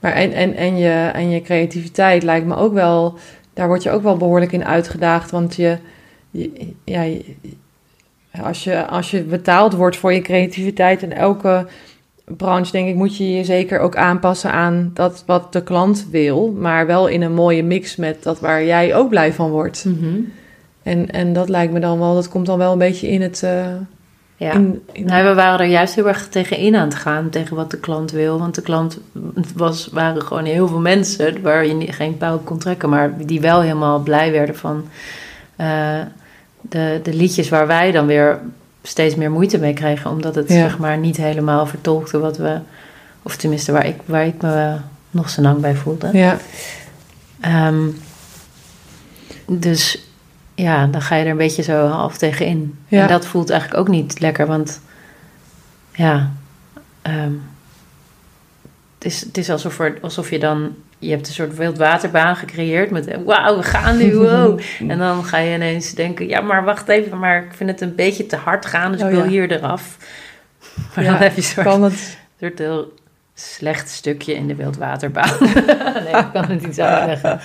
Maar 0.00 0.12
en, 0.12 0.32
en, 0.32 0.54
en, 0.54 0.76
je, 0.76 1.10
en 1.14 1.30
je 1.30 1.42
creativiteit 1.42 2.22
lijkt 2.22 2.46
me 2.46 2.56
ook 2.56 2.72
wel... 2.72 3.18
Daar 3.54 3.66
word 3.66 3.82
je 3.82 3.90
ook 3.90 4.02
wel 4.02 4.16
behoorlijk 4.16 4.52
in 4.52 4.64
uitgedaagd. 4.64 5.30
Want 5.30 5.56
je... 5.56 5.78
je- 6.30 6.72
ja, 6.84 7.02
je- 7.02 7.34
als, 8.42 8.64
je, 8.64 8.86
als 8.86 9.10
je 9.10 9.22
betaald 9.22 9.72
wordt 9.74 9.96
voor 9.96 10.12
je 10.12 10.20
creativiteit... 10.20 11.02
in 11.02 11.12
elke 11.12 11.66
branche, 12.36 12.72
denk 12.72 12.88
ik, 12.88 12.94
moet 12.94 13.16
je 13.16 13.32
je 13.32 13.44
zeker 13.44 13.78
ook 13.80 13.96
aanpassen 13.96 14.52
aan 14.52 14.90
dat 14.94 15.22
wat 15.26 15.52
de 15.52 15.62
klant 15.62 16.06
wil. 16.10 16.56
Maar 16.58 16.86
wel 16.86 17.06
in 17.06 17.22
een 17.22 17.34
mooie 17.34 17.62
mix 17.62 17.96
met 17.96 18.22
dat 18.22 18.40
waar 18.40 18.64
jij 18.64 18.94
ook 18.94 19.08
blij 19.08 19.32
van 19.32 19.50
wordt. 19.50 19.86
En, 20.82 21.10
en 21.10 21.32
dat 21.32 21.48
lijkt 21.48 21.72
me 21.72 21.80
dan 21.80 21.98
wel... 21.98 22.14
Dat 22.14 22.28
komt 22.28 22.46
dan 22.46 22.58
wel 22.58 22.72
een 22.72 22.78
beetje 22.78 23.08
in 23.08 23.22
het... 23.22 23.42
eh, 23.42 23.66
Ja. 24.36 24.52
in, 24.52 24.82
in- 24.92 25.04
Nou, 25.06 25.24
we 25.28 25.34
waren 25.34 25.60
er 25.60 25.70
juist 25.72 25.94
heel 25.94 26.08
erg 26.08 26.28
tegenin 26.28 26.76
aan 26.76 26.84
het 26.88 26.94
gaan, 26.94 27.30
tegen 27.30 27.56
wat 27.56 27.70
de 27.70 27.78
klant 27.78 28.10
wil. 28.10 28.38
Want 28.38 28.54
de 28.54 28.62
klant 28.62 28.98
was, 29.56 29.88
waren 29.92 30.22
gewoon 30.22 30.44
heel 30.44 30.68
veel 30.68 30.80
mensen 30.80 31.42
waar 31.42 31.66
je 31.66 31.92
geen 31.92 32.16
op 32.32 32.44
kon 32.44 32.58
trekken, 32.58 32.88
maar 32.88 33.12
die 33.26 33.40
wel 33.40 33.60
helemaal 33.60 33.98
blij 34.00 34.32
werden 34.32 34.56
van 34.56 34.84
eh, 35.56 36.00
de, 36.60 37.00
de 37.02 37.14
liedjes 37.14 37.48
waar 37.48 37.66
wij 37.66 37.90
dan 37.92 38.06
weer 38.06 38.40
steeds 38.88 39.14
meer 39.14 39.30
moeite 39.30 39.58
mee 39.58 39.72
kregen. 39.74 40.10
Omdat 40.10 40.34
het 40.34 40.48
Ja. 40.48 40.54
zeg 40.54 40.78
maar 40.78 40.98
niet 40.98 41.16
helemaal 41.16 41.66
vertolkte 41.66 42.18
wat 42.18 42.36
we, 42.36 42.58
of 43.22 43.36
tenminste 43.36 43.72
waar 43.72 43.86
ik, 43.86 43.96
waar 44.04 44.26
ik 44.26 44.42
me 44.42 44.76
nog 45.10 45.30
zo 45.30 45.42
lang 45.42 45.60
bij 45.60 45.74
voelde. 45.74 46.10
ja. 46.12 46.36
Ehm, 47.40 47.86
dus 49.46 50.02
ja, 50.54 50.86
dan 50.86 51.02
ga 51.02 51.14
je 51.16 51.24
er 51.24 51.30
een 51.30 51.36
beetje 51.36 51.62
zo 51.62 51.86
half 51.86 52.16
tegenin. 52.16 52.78
Ja. 52.88 53.02
En 53.02 53.08
dat 53.08 53.26
voelt 53.26 53.50
eigenlijk 53.50 53.80
ook 53.80 53.88
niet 53.88 54.20
lekker, 54.20 54.46
want 54.46 54.80
ja, 55.94 56.32
ehm, 57.02 57.32
het, 58.98 59.04
is, 59.04 59.20
het 59.20 59.38
is 59.38 59.50
alsof, 59.50 59.78
er, 59.78 59.98
alsof 60.02 60.30
je 60.30 60.38
dan, 60.38 60.74
je 60.98 61.10
hebt 61.10 61.26
een 61.26 61.32
soort 61.32 61.56
wildwaterbaan 61.56 62.36
gecreëerd 62.36 62.90
met 62.90 63.24
wauw, 63.24 63.56
we 63.56 63.62
gaan 63.62 63.96
nu, 63.96 64.14
wow. 64.16 64.60
En 64.88 64.98
dan 64.98 65.24
ga 65.24 65.38
je 65.38 65.54
ineens 65.54 65.92
denken, 65.92 66.28
ja, 66.28 66.40
maar 66.40 66.64
wacht 66.64 66.88
even, 66.88 67.18
maar 67.18 67.44
ik 67.44 67.54
vind 67.54 67.70
het 67.70 67.80
een 67.80 67.94
beetje 67.94 68.26
te 68.26 68.36
hard 68.36 68.66
gaan, 68.66 68.92
dus 68.92 69.02
Oh, 69.02 69.08
ik 69.08 69.14
wil 69.14 69.24
ja. 69.24 69.30
hier 69.30 69.50
eraf. 69.52 69.96
Maar 70.94 71.04
Ja, 71.04 71.10
dan 71.10 71.20
heb 71.20 71.30
je 71.30 71.36
een 71.36 71.42
soort 71.42 71.66
Kan 71.66 71.82
het... 71.82 72.18
soort 72.40 72.58
heel 72.58 72.92
slecht 73.34 73.88
stukje 73.88 74.34
in 74.34 74.46
de 74.46 74.54
wildwaterbaan. 74.54 75.36
nee, 76.04 76.16
ik 76.16 76.28
kan 76.32 76.44
het 76.44 76.66
niet 76.66 76.80
uitleggen. 76.80 77.40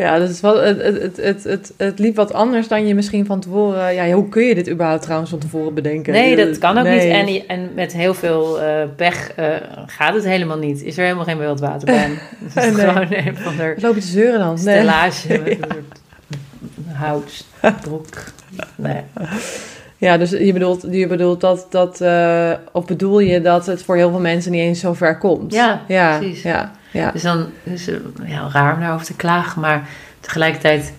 Ja, 0.00 0.18
dat 0.18 0.28
is 0.28 0.40
wel, 0.40 0.62
het, 0.62 0.82
het, 0.82 1.16
het, 1.16 1.44
het, 1.44 1.72
het, 1.76 1.98
liep 1.98 2.16
wat 2.16 2.32
anders 2.32 2.68
dan 2.68 2.86
je 2.86 2.94
misschien 2.94 3.26
van 3.26 3.40
tevoren... 3.40 3.94
Ja, 3.94 4.10
hoe 4.10 4.28
kun 4.28 4.42
je 4.42 4.54
dit 4.54 4.70
überhaupt 4.70 5.02
trouwens 5.02 5.30
van 5.30 5.38
tevoren 5.38 5.74
bedenken? 5.74 6.12
Nee, 6.12 6.36
dat 6.36 6.58
kan 6.58 6.78
ook 6.78 6.84
Nee. 6.84 7.22
niet. 7.22 7.46
En, 7.46 7.58
en 7.58 7.70
met 7.74 7.92
heel 7.92 8.14
veel 8.14 8.60
eh, 8.60 8.82
pech 8.96 9.32
eh, 9.36 9.46
gaat 9.86 10.14
het 10.14 10.24
helemaal 10.24 10.58
niet. 10.58 10.82
Is 10.82 10.96
er 10.96 11.02
helemaal 11.02 11.24
geen 11.24 11.38
wildwaterbaan. 11.38 12.10
Het 12.44 12.64
is 12.64 12.76
Nee. 12.76 12.86
gewoon 12.86 13.06
een 13.10 13.36
van 13.36 13.56
de 13.56 13.72
Wat 13.74 13.82
loop 13.82 13.94
je 13.94 14.00
te 14.00 14.06
zeuren 14.06 14.38
dan? 14.38 14.58
Nee. 14.64 14.78
stellage 14.78 15.28
met 15.28 15.48
een 15.48 15.56
soort 15.58 17.44
houtbrok. 17.60 18.06
Nee. 18.76 19.00
Ja, 19.96 20.16
dus 20.18 20.30
je 20.30 20.52
bedoelt, 20.52 20.86
je 20.90 21.06
bedoelt 21.06 21.40
dat, 21.40 21.66
dat 21.70 22.00
eh, 22.00 22.52
of 22.72 22.84
bedoel 22.84 23.18
je 23.20 23.40
dat 23.40 23.66
het 23.66 23.82
voor 23.82 23.96
heel 23.96 24.10
veel 24.10 24.20
mensen 24.20 24.52
niet 24.52 24.60
eens 24.60 24.80
zo 24.80 24.92
ver 24.92 25.18
komt? 25.18 25.52
Ja, 25.52 25.80
ja 25.88 26.18
precies. 26.18 26.42
Ja, 26.42 26.72
ja. 26.92 27.10
Dus 27.10 27.22
dan 27.22 27.46
is 27.62 27.86
het 27.86 28.02
ja, 28.24 28.48
raar 28.52 28.74
om 28.74 28.80
daarover 28.80 29.06
te 29.06 29.14
klagen. 29.16 29.60
Maar 29.60 29.88
tegelijkertijd, 30.20 30.92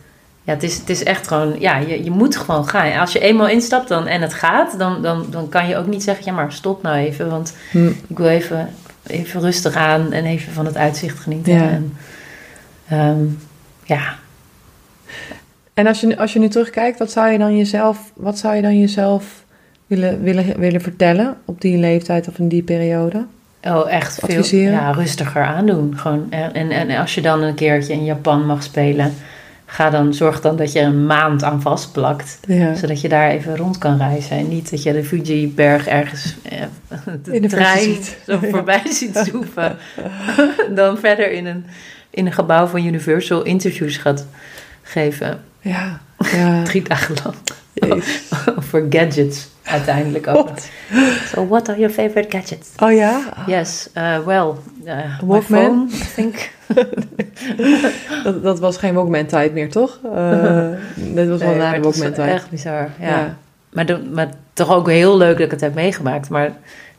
ja, 0.43 0.54
het 0.54 0.63
is, 0.63 0.77
het 0.77 0.89
is 0.89 1.04
echt 1.04 1.27
gewoon, 1.27 1.60
ja, 1.60 1.77
je, 1.77 2.04
je 2.04 2.12
moet 2.12 2.36
gewoon 2.38 2.67
gaan. 2.67 2.99
Als 2.99 3.12
je 3.13 3.19
eenmaal 3.19 3.47
instapt 3.47 3.88
dan, 3.88 4.08
en 4.08 4.21
het 4.21 4.34
gaat, 4.34 4.80
dan, 4.80 5.01
dan, 5.01 5.25
dan 5.30 5.49
kan 5.49 5.67
je 5.67 5.77
ook 5.77 5.88
niet 5.88 6.04
zeggen, 6.04 6.25
ja, 6.25 6.32
maar 6.32 6.51
stop 6.51 6.82
nou 6.82 6.97
even. 6.97 7.30
Want 7.30 7.54
Hm. 7.71 7.88
ik 8.08 8.17
wil 8.17 8.27
even, 8.27 8.69
even 9.08 9.41
rustig 9.41 9.75
aan 9.75 10.12
en 10.12 10.25
even 10.25 10.54
van 10.54 10.65
het 10.65 10.77
uitzicht 10.77 11.19
genieten. 11.19 11.54
Ja. 11.54 11.69
En, 11.69 11.97
ehm, 12.88 13.23
ja, 13.84 14.15
En 15.73 15.88
als 15.88 16.01
je, 16.01 16.08
nu- 16.08 16.15
als 16.15 16.34
je 16.34 16.39
nu 16.39 16.47
terugkijkt, 16.47 16.99
wat 16.99 17.12
zou 17.12 17.30
je 17.32 17.38
dan 17.38 17.58
jezelf, 17.58 18.12
wat 18.15 18.38
zou 18.38 18.56
je 18.56 18.62
dan 18.62 18.80
jezelf 18.80 19.43
willen, 19.88 20.21
willen, 20.23 20.60
willen 20.60 20.82
vertellen 20.82 21.38
op 21.45 21.62
die 21.62 21.77
leeftijd 21.77 22.27
of 22.27 22.38
in 22.39 22.47
die 22.47 22.63
periode? 22.63 23.25
Oh, 23.63 23.91
echt 23.91 24.15
veel 24.15 24.38
Adviseren? 24.38 24.74
ja, 24.74 24.91
rustiger 24.91 25.43
aandoen. 25.43 25.97
Gewoon, 25.97 26.28
en, 26.30 26.54
en, 26.54 26.71
en 26.71 26.98
als 26.98 27.15
je 27.15 27.21
dan 27.21 27.42
een 27.42 27.54
keertje 27.54 27.94
in 27.94 28.06
Japan 28.06 28.46
mag 28.46 28.63
spelen, 28.63 29.13
ga 29.65 29.90
dan, 29.90 30.13
zorg 30.13 30.42
dan 30.42 30.56
dat 30.56 30.71
je 30.71 30.79
een 30.79 31.06
maand 31.06 31.44
aan 31.44 31.62
vastplakt. 31.62 32.40
Ja. 32.48 32.75
Zodat 32.75 33.02
je 33.02 33.10
daar 33.10 33.29
even 33.29 33.58
rond 33.58 33.77
kan 33.77 33.98
reizen. 33.98 34.38
En 34.38 34.48
niet 34.48 34.69
dat 34.69 34.83
je 34.83 34.94
de 34.94 35.04
Fuji-berg 35.04 35.88
ergens 35.88 36.36
eh, 36.44 36.62
de, 37.23 37.33
In 37.33 37.42
de 37.42 37.48
trein 37.48 37.98
zo 38.27 38.40
voorbij 38.52 38.81
ziet 38.92 39.17
zoeven. 39.31 39.77
dan 40.75 40.98
verder 40.98 41.31
in 41.31 41.46
een, 41.46 41.65
in 42.10 42.25
een 42.25 42.33
gebouw 42.33 42.65
van 42.65 42.86
Universal 42.86 43.44
interviews 43.44 43.98
gaat 43.98 44.25
geven. 44.81 45.40
Ja, 45.62 46.02
ja. 46.17 46.63
Drie 46.63 46.81
dagen 46.81 47.15
lang. 47.23 47.36
Voor 48.69 48.86
gadgets. 48.90 49.50
uiteindelijk 49.63 50.27
ook. 50.27 50.50
so, 51.34 51.48
what 51.48 51.69
are 51.69 51.79
your 51.79 51.94
favorite 51.94 52.38
gadgets? 52.38 52.69
Oh 52.77 52.92
ja? 52.92 53.19
Yes, 53.48 53.90
uh, 53.98 54.17
well, 54.25 54.54
uh, 54.86 54.96
my 54.96 55.27
Walkman? 55.27 55.90
phone, 55.90 55.92
I 55.92 56.13
think. 56.15 56.50
Dat, 58.23 58.44
dat 58.44 58.60
was 58.60 58.77
geen 58.77 58.94
Walkman-tijd 58.94 59.54
meer, 59.54 59.69
toch? 59.69 60.00
Eh 60.15 60.69
dit 61.15 61.29
was 61.29 61.40
wel 61.40 61.56
na 61.56 61.73
de 61.73 61.82
Walkman-tijd. 61.82 62.32
Echt 62.32 62.50
bizar, 62.50 62.90
ja. 63.00 63.08
Ja. 63.08 63.38
Maar, 64.12 64.29
toch 64.54 64.71
ook 64.71 64.90
heel 64.90 65.17
leuk 65.17 65.34
dat 65.34 65.46
ik 65.46 65.52
het 65.52 65.62
heb 65.62 65.73
meegemaakt. 65.73 66.29
Maar 66.29 66.52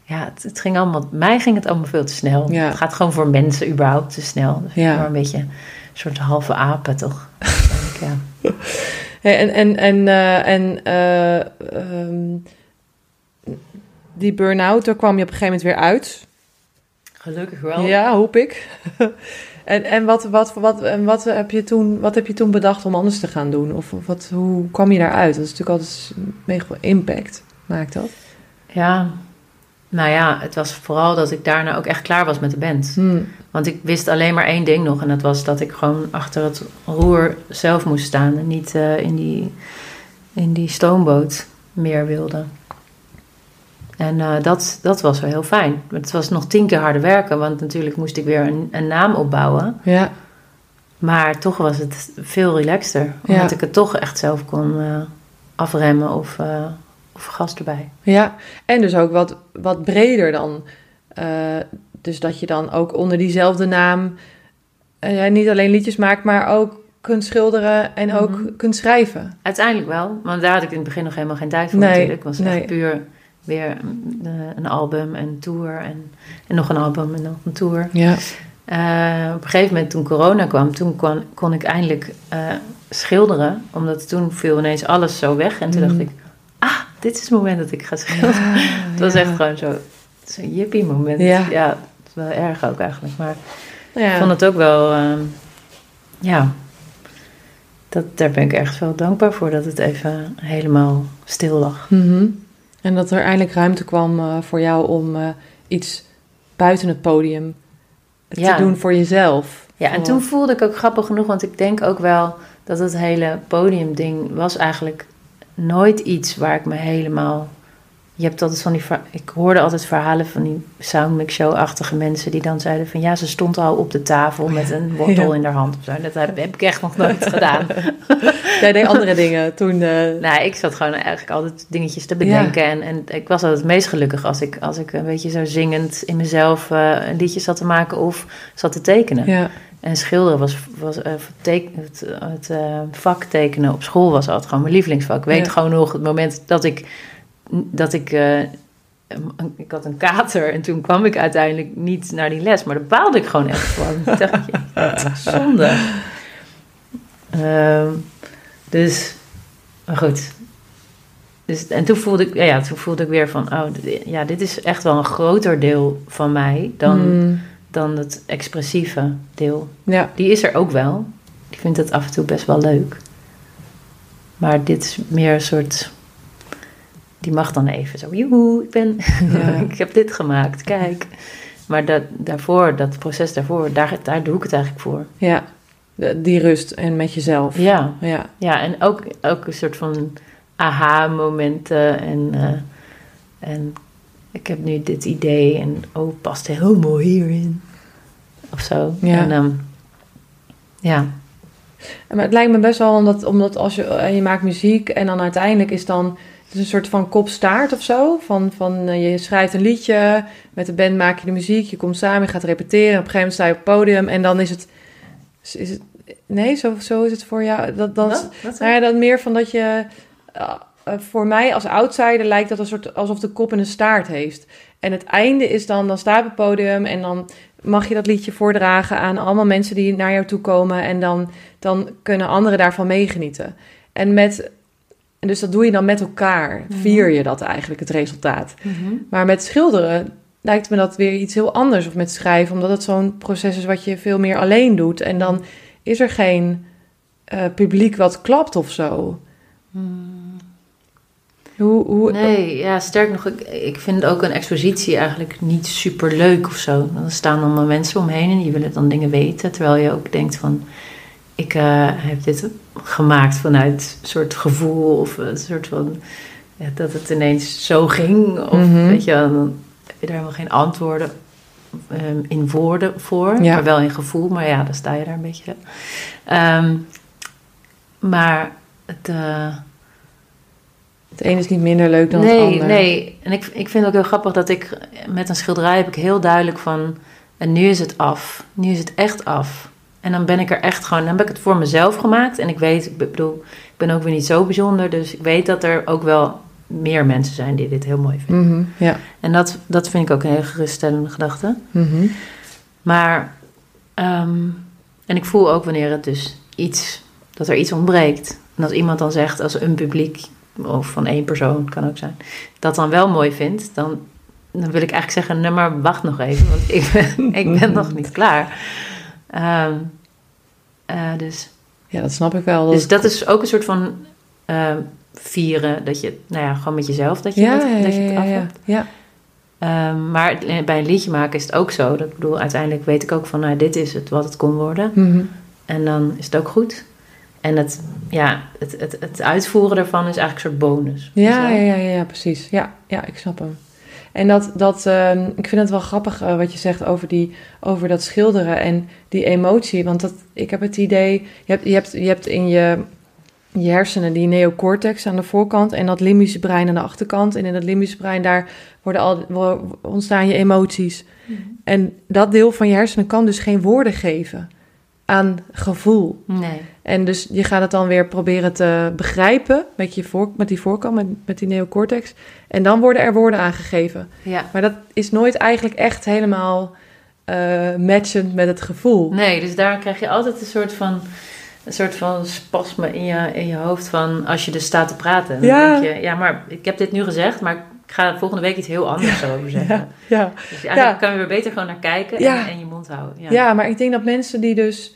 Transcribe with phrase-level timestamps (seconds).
[0.02, 2.52] ja, het, het ging allemaal, mij ging het allemaal veel te snel.
[2.52, 2.64] Ja.
[2.64, 4.62] Het gaat gewoon voor mensen überhaupt te snel.
[4.74, 4.96] Ja.
[4.96, 5.50] Maar een beetje een
[5.92, 7.28] soort halve apen, toch?
[7.38, 8.00] Denk ik,
[8.40, 8.50] ja.
[9.22, 12.36] En en, en, eh, en eh, ehm,
[14.12, 16.26] die burn-out, daar kwam je op een gegeven moment weer uit.
[17.12, 17.80] Gelukkig wel.
[17.80, 18.68] Ja, hoop ik.
[19.64, 22.84] en en wat, wat, wat, en wat, heb je toen, wat heb je toen bedacht
[22.84, 23.72] om anders te gaan doen?
[23.72, 25.34] Of wat, hoe kwam je daaruit?
[25.34, 26.12] Dat is natuurlijk altijd
[26.44, 28.10] mega impact, maakt dat.
[28.66, 29.10] Ja,
[29.92, 32.92] nou ja, het was vooral dat ik daarna ook echt klaar was met de band.
[32.94, 33.18] Hm.
[33.50, 35.02] Want ik wist alleen maar één ding nog.
[35.02, 38.38] En dat was dat ik gewoon achter het roer zelf moest staan.
[38.38, 39.54] En niet eh, in, die,
[40.32, 42.44] in die stoomboot meer wilde.
[43.96, 45.82] En eh, dat, dat was wel heel fijn.
[45.90, 47.38] Maar Het was nog tien keer harder werken.
[47.38, 49.80] Want natuurlijk moest ik weer een, een naam opbouwen.
[49.82, 50.10] Ja,
[50.98, 53.14] Maar toch was het veel relaxter.
[53.24, 53.34] Ja.
[53.34, 55.00] Omdat ik het toch echt zelf kon eh,
[55.54, 56.36] afremmen of,
[57.28, 57.88] of gas erbij.
[58.02, 58.34] ja.
[58.64, 60.62] En dus ook wat, wat breder dan.
[61.08, 61.26] Eh,
[62.00, 64.14] dus dat je dan ook onder diezelfde naam
[64.98, 68.56] eh, niet alleen liedjes maakt, maar ook kunt schilderen en ook Mhm.
[68.56, 69.38] kunt schrijven.
[69.42, 71.88] Uiteindelijk wel, want daar had ik in het begin nog helemaal geen tijd voor Nee,
[71.88, 72.24] natuurlijk.
[72.24, 72.58] Het was nee.
[72.58, 73.00] echt puur
[73.44, 73.66] weer
[74.24, 76.10] eh, een album en een tour en,
[76.46, 77.88] en nog een album en nog een tour.
[77.92, 78.12] Ja.
[79.34, 82.14] Op een gegeven moment toen corona kwam, toen kon, kon ik eindelijk
[82.90, 83.62] schilderen.
[83.70, 85.60] Omdat toen viel ineens alles zo weg.
[85.60, 85.88] En toen Mhm.
[85.88, 86.10] dacht ik,
[87.02, 88.52] dit is het moment dat ik ga schilderen.
[88.92, 89.74] Het was echt gewoon zo,
[90.24, 91.20] zo'n jippie moment.
[91.20, 91.78] Ja.
[92.14, 93.14] wel erg ook eigenlijk.
[93.16, 93.36] Maar
[93.94, 94.12] ja.
[94.12, 95.20] ik vond het ook wel, ehm,
[96.18, 96.52] ja,
[97.88, 101.90] dat, daar ben ik echt wel dankbaar voor dat het even helemaal stil lag.
[101.90, 102.26] Mhm.
[102.80, 105.28] En dat er eindelijk ruimte kwam eh, voor jou om eh,
[105.68, 106.04] iets
[106.56, 107.54] buiten het podium
[108.28, 109.66] te doen voor jezelf.
[109.76, 112.34] Ja, en toen voelde ik ook grappig genoeg, want ik denk ook wel
[112.64, 115.06] dat het hele podiumding was eigenlijk
[115.54, 117.48] nooit iets waar ik me helemaal.
[118.14, 118.82] Je hebt altijd van die.
[119.10, 123.26] Ik hoorde altijd verhalen van die soundmix show-achtige mensen die dan zeiden van ja, ze
[123.26, 125.34] stond al op de tafel met een wortel Ja.
[125.34, 125.92] in haar hand of zo.
[126.02, 127.66] Dat heb, heb ik echt nog nooit gedaan.
[128.60, 129.82] Jij deed andere dingen toen.
[129.82, 132.64] eh, Nou, ik zat gewoon eigenlijk altijd dingetjes te bedenken.
[132.64, 135.44] En, en ik was altijd het meest gelukkig als ik, als ik een beetje zo
[135.44, 139.26] zingend in mezelf eh, een liedje zat te maken of zat te tekenen.
[139.26, 139.50] ja.
[139.82, 144.46] En schilderen was, was eh, teken- het, het eh, vak tekenen op school was altijd
[144.48, 145.18] gewoon mijn lievelingsvak.
[145.18, 145.52] Ik weet Ja.
[145.52, 146.86] gewoon nog het moment dat ik,
[147.50, 148.40] dat ik, eh,
[149.56, 152.84] ik had een kater en toen kwam ik uiteindelijk niet naar die les, maar daar
[152.84, 153.94] baalde ik gewoon echt van.
[154.14, 154.38] Ik dacht,
[154.74, 155.76] ja, zonde.
[157.30, 157.88] Ehm,
[158.68, 159.14] dus,
[159.84, 160.32] maar goed.
[161.44, 164.24] Dus, en toen voelde ik, ja, ja, toen voelde ik weer van, oh, dit- ja,
[164.24, 167.40] dit is echt wel een groter deel van mij dan Mm,
[167.72, 169.68] dan het expressieve deel.
[169.84, 170.10] ja.
[170.14, 171.06] Die is er ook wel.
[171.50, 172.96] Ik vind het af en toe best wel leuk.
[174.36, 175.90] Maar dit is meer een soort...
[177.18, 178.14] Die mag dan even zo...
[178.14, 178.96] Joehoe, ik ben...
[179.32, 179.48] Ja.
[179.54, 181.06] ik heb dit gemaakt, kijk.
[181.66, 185.06] Maar dat, daarvoor, dat proces daarvoor, daar, daar doe ik het eigenlijk voor.
[185.16, 185.44] ja.
[186.16, 187.58] Die rust en met jezelf.
[187.58, 188.26] Ja, Ja.
[188.38, 190.12] ja en ook, ook een soort van
[190.56, 192.00] aha-momenten.
[192.00, 193.74] En, eh, en
[194.32, 197.60] ik heb nu dit idee en oh, het past heel mooi hierin.
[198.52, 198.94] Of zo.
[199.00, 199.18] Ja.
[199.18, 199.50] En, ehm,
[200.80, 201.06] ja.
[202.08, 205.06] Maar het lijkt me best wel, omdat, omdat als je, eh, je maakt muziek en
[205.06, 206.18] dan uiteindelijk is dan
[206.52, 208.18] het is een soort van kopstaart of zo.
[208.18, 211.76] Van, van eh, je schrijft een liedje, met de band maak je de muziek, je
[211.76, 212.98] komt samen, je gaat repeteren.
[212.98, 214.68] Op een gegeven moment sta je op het podium en dan is het.
[215.52, 215.80] Is, het
[216.26, 217.74] nee, zo, zo is het voor jou.
[217.74, 218.28] Dat, dan, Wat?
[218.42, 218.58] Wat?
[218.58, 219.84] nou ja, dan meer van dat je.
[220.84, 224.46] Eh, voor mij als outsider lijkt dat een soort alsof de kop een staart heeft.
[224.80, 227.30] En het einde is dan, dan sta je op het podium en dan
[227.60, 230.82] mag je dat liedje voordragen aan allemaal mensen die naar jou toe komen.
[230.82, 233.54] En dan, dan kunnen anderen daarvan meegenieten.
[233.92, 234.50] En met,
[235.18, 236.64] en dus dat doe je dan met elkaar.
[236.68, 236.78] Mhm.
[236.78, 238.54] Vier je dat eigenlijk, het resultaat.
[238.62, 238.94] Mhm.
[239.10, 240.08] Maar met schilderen
[240.40, 241.86] lijkt me dat weer iets heel anders.
[241.86, 245.00] Of met schrijven, omdat het zo'n proces is wat je veel meer alleen doet.
[245.00, 245.44] En dan
[245.82, 246.66] is er geen
[247.24, 249.20] eh, publiek wat klapt of zo.
[251.62, 256.16] Hoe, hoe, Nee, ja, sterk nog, ik, ik vind ook een expositie eigenlijk niet super
[256.16, 256.88] leuk of zo.
[256.94, 259.50] Dan staan allemaal mensen omheen en die willen dan dingen weten.
[259.50, 260.62] Terwijl je ook denkt van,
[261.34, 262.46] ik eh, heb dit
[262.82, 265.96] gemaakt vanuit een soort gevoel of een soort van,
[266.56, 268.38] ja, dat het ineens zo ging.
[268.38, 268.86] Of Mhm.
[268.86, 269.54] weet je, dan
[269.86, 271.10] heb je daar helemaal geen antwoorden
[271.88, 273.42] ehm, in woorden voor.
[273.42, 273.54] Ja.
[273.54, 275.54] Maar wel in gevoel, maar ja, dan sta je daar een beetje.
[276.24, 276.74] Ehm,
[277.98, 278.50] maar
[278.86, 279.08] het...
[279.08, 279.56] eh,
[281.16, 282.66] Het ene is niet minder leuk dan het nee, ander.
[282.66, 283.18] nee.
[283.22, 285.94] En ik, ik vind het ook heel grappig dat ik met een schilderij heb ik
[285.94, 286.96] heel duidelijk van...
[287.36, 288.44] En nu is het af.
[288.54, 289.70] Nu is het echt af.
[290.00, 291.04] En dan ben ik er echt gewoon...
[291.04, 292.38] Dan heb ik het voor mezelf gemaakt.
[292.38, 294.90] En ik weet, ik bedoel, ik ben ook weer niet zo bijzonder.
[294.90, 298.48] Dus ik weet dat er ook wel meer mensen zijn die dit heel mooi vinden.
[298.48, 298.96] Mhm, ja.
[299.20, 301.56] En dat, dat vind ik ook een hele geruststellende gedachte.
[301.70, 302.06] Mhm.
[302.82, 303.34] Maar,
[303.94, 304.38] ehm,
[305.06, 308.38] en ik voel ook wanneer het dus iets, dat er iets ontbreekt.
[308.54, 310.20] En als iemand dan zegt, als een publiek,
[310.56, 312.16] of van één persoon, kan ook zijn,
[312.58, 314.00] dat dan wel mooi vindt, dan,
[314.50, 317.72] dan wil ik eigenlijk zeggen, nee maar wacht nog even, want ik ben, ik ben
[317.72, 318.58] nog niet klaar.
[319.26, 319.74] Ehm,
[320.86, 321.50] eh, dus,
[321.88, 322.64] ja, dat snap ik wel.
[322.64, 323.94] Dat dus dat is ook een soort van
[324.44, 324.78] ehm,
[325.14, 328.00] vieren, dat je, nou ja, gewoon met jezelf, dat je, ja, het, ja, dat je
[328.00, 328.58] het af hebt.
[328.64, 328.86] ja.
[329.58, 331.96] Ehm, maar bij een liedje maken is het ook zo.
[331.96, 334.54] Dat ik bedoel, uiteindelijk weet ik ook van, nou, dit is het wat het kon
[334.54, 334.90] worden.
[334.94, 335.22] Mhm.
[335.64, 336.84] En dan is het ook goed.
[337.42, 337.80] En het,
[338.10, 341.10] ja, het, het, het uitvoeren daarvan is eigenlijk een soort bonus.
[341.14, 342.48] Ja, ja, ja, ja, precies.
[342.50, 343.56] Ja, ja, ik snap hem.
[344.12, 347.34] En dat, dat ehm, ik vind het wel grappig eh, wat je zegt over, die,
[347.60, 349.84] over dat schilderen en die emotie.
[349.84, 351.12] Want dat, ik heb het idee,
[351.44, 352.78] je hebt, je hebt, je hebt in je,
[353.52, 357.34] je hersenen die neocortex aan de voorkant en dat limbische brein aan de achterkant.
[357.34, 358.50] En in dat limbische brein daar
[358.82, 361.04] worden al, ontstaan je emoties.
[361.64, 364.50] En dat deel van je hersenen kan dus geen woorden geven
[365.04, 366.24] aan gevoel.
[366.26, 366.60] Nee.
[366.82, 370.60] En dus je gaat het dan weer proberen te begrijpen met, je voor, met die
[370.60, 372.14] voorkant, met, met die neocortex.
[372.48, 374.08] En dan worden er woorden aangegeven.
[374.22, 374.44] Ja.
[374.52, 376.74] Maar dat is nooit eigenlijk echt helemaal
[377.24, 379.12] eh, matchend met het gevoel.
[379.12, 381.00] Nee, dus daar krijg je altijd een soort van,
[381.64, 384.96] een soort van spasme in je, in je hoofd van als je dus staat te
[384.96, 385.34] praten.
[385.40, 385.80] Dan Ja.
[385.80, 387.54] denk je, ja, maar ik heb dit nu gezegd, maar
[387.86, 389.76] ik ga volgende week iets heel anders over zeggen.
[389.76, 390.32] Ja, ja.
[390.50, 392.48] Dus eigenlijk kan je er beter gewoon naar kijken en, Ja.
[392.48, 393.14] en je mond houden.
[393.22, 393.30] Ja.
[393.30, 394.94] ja, maar ik denk dat mensen die dus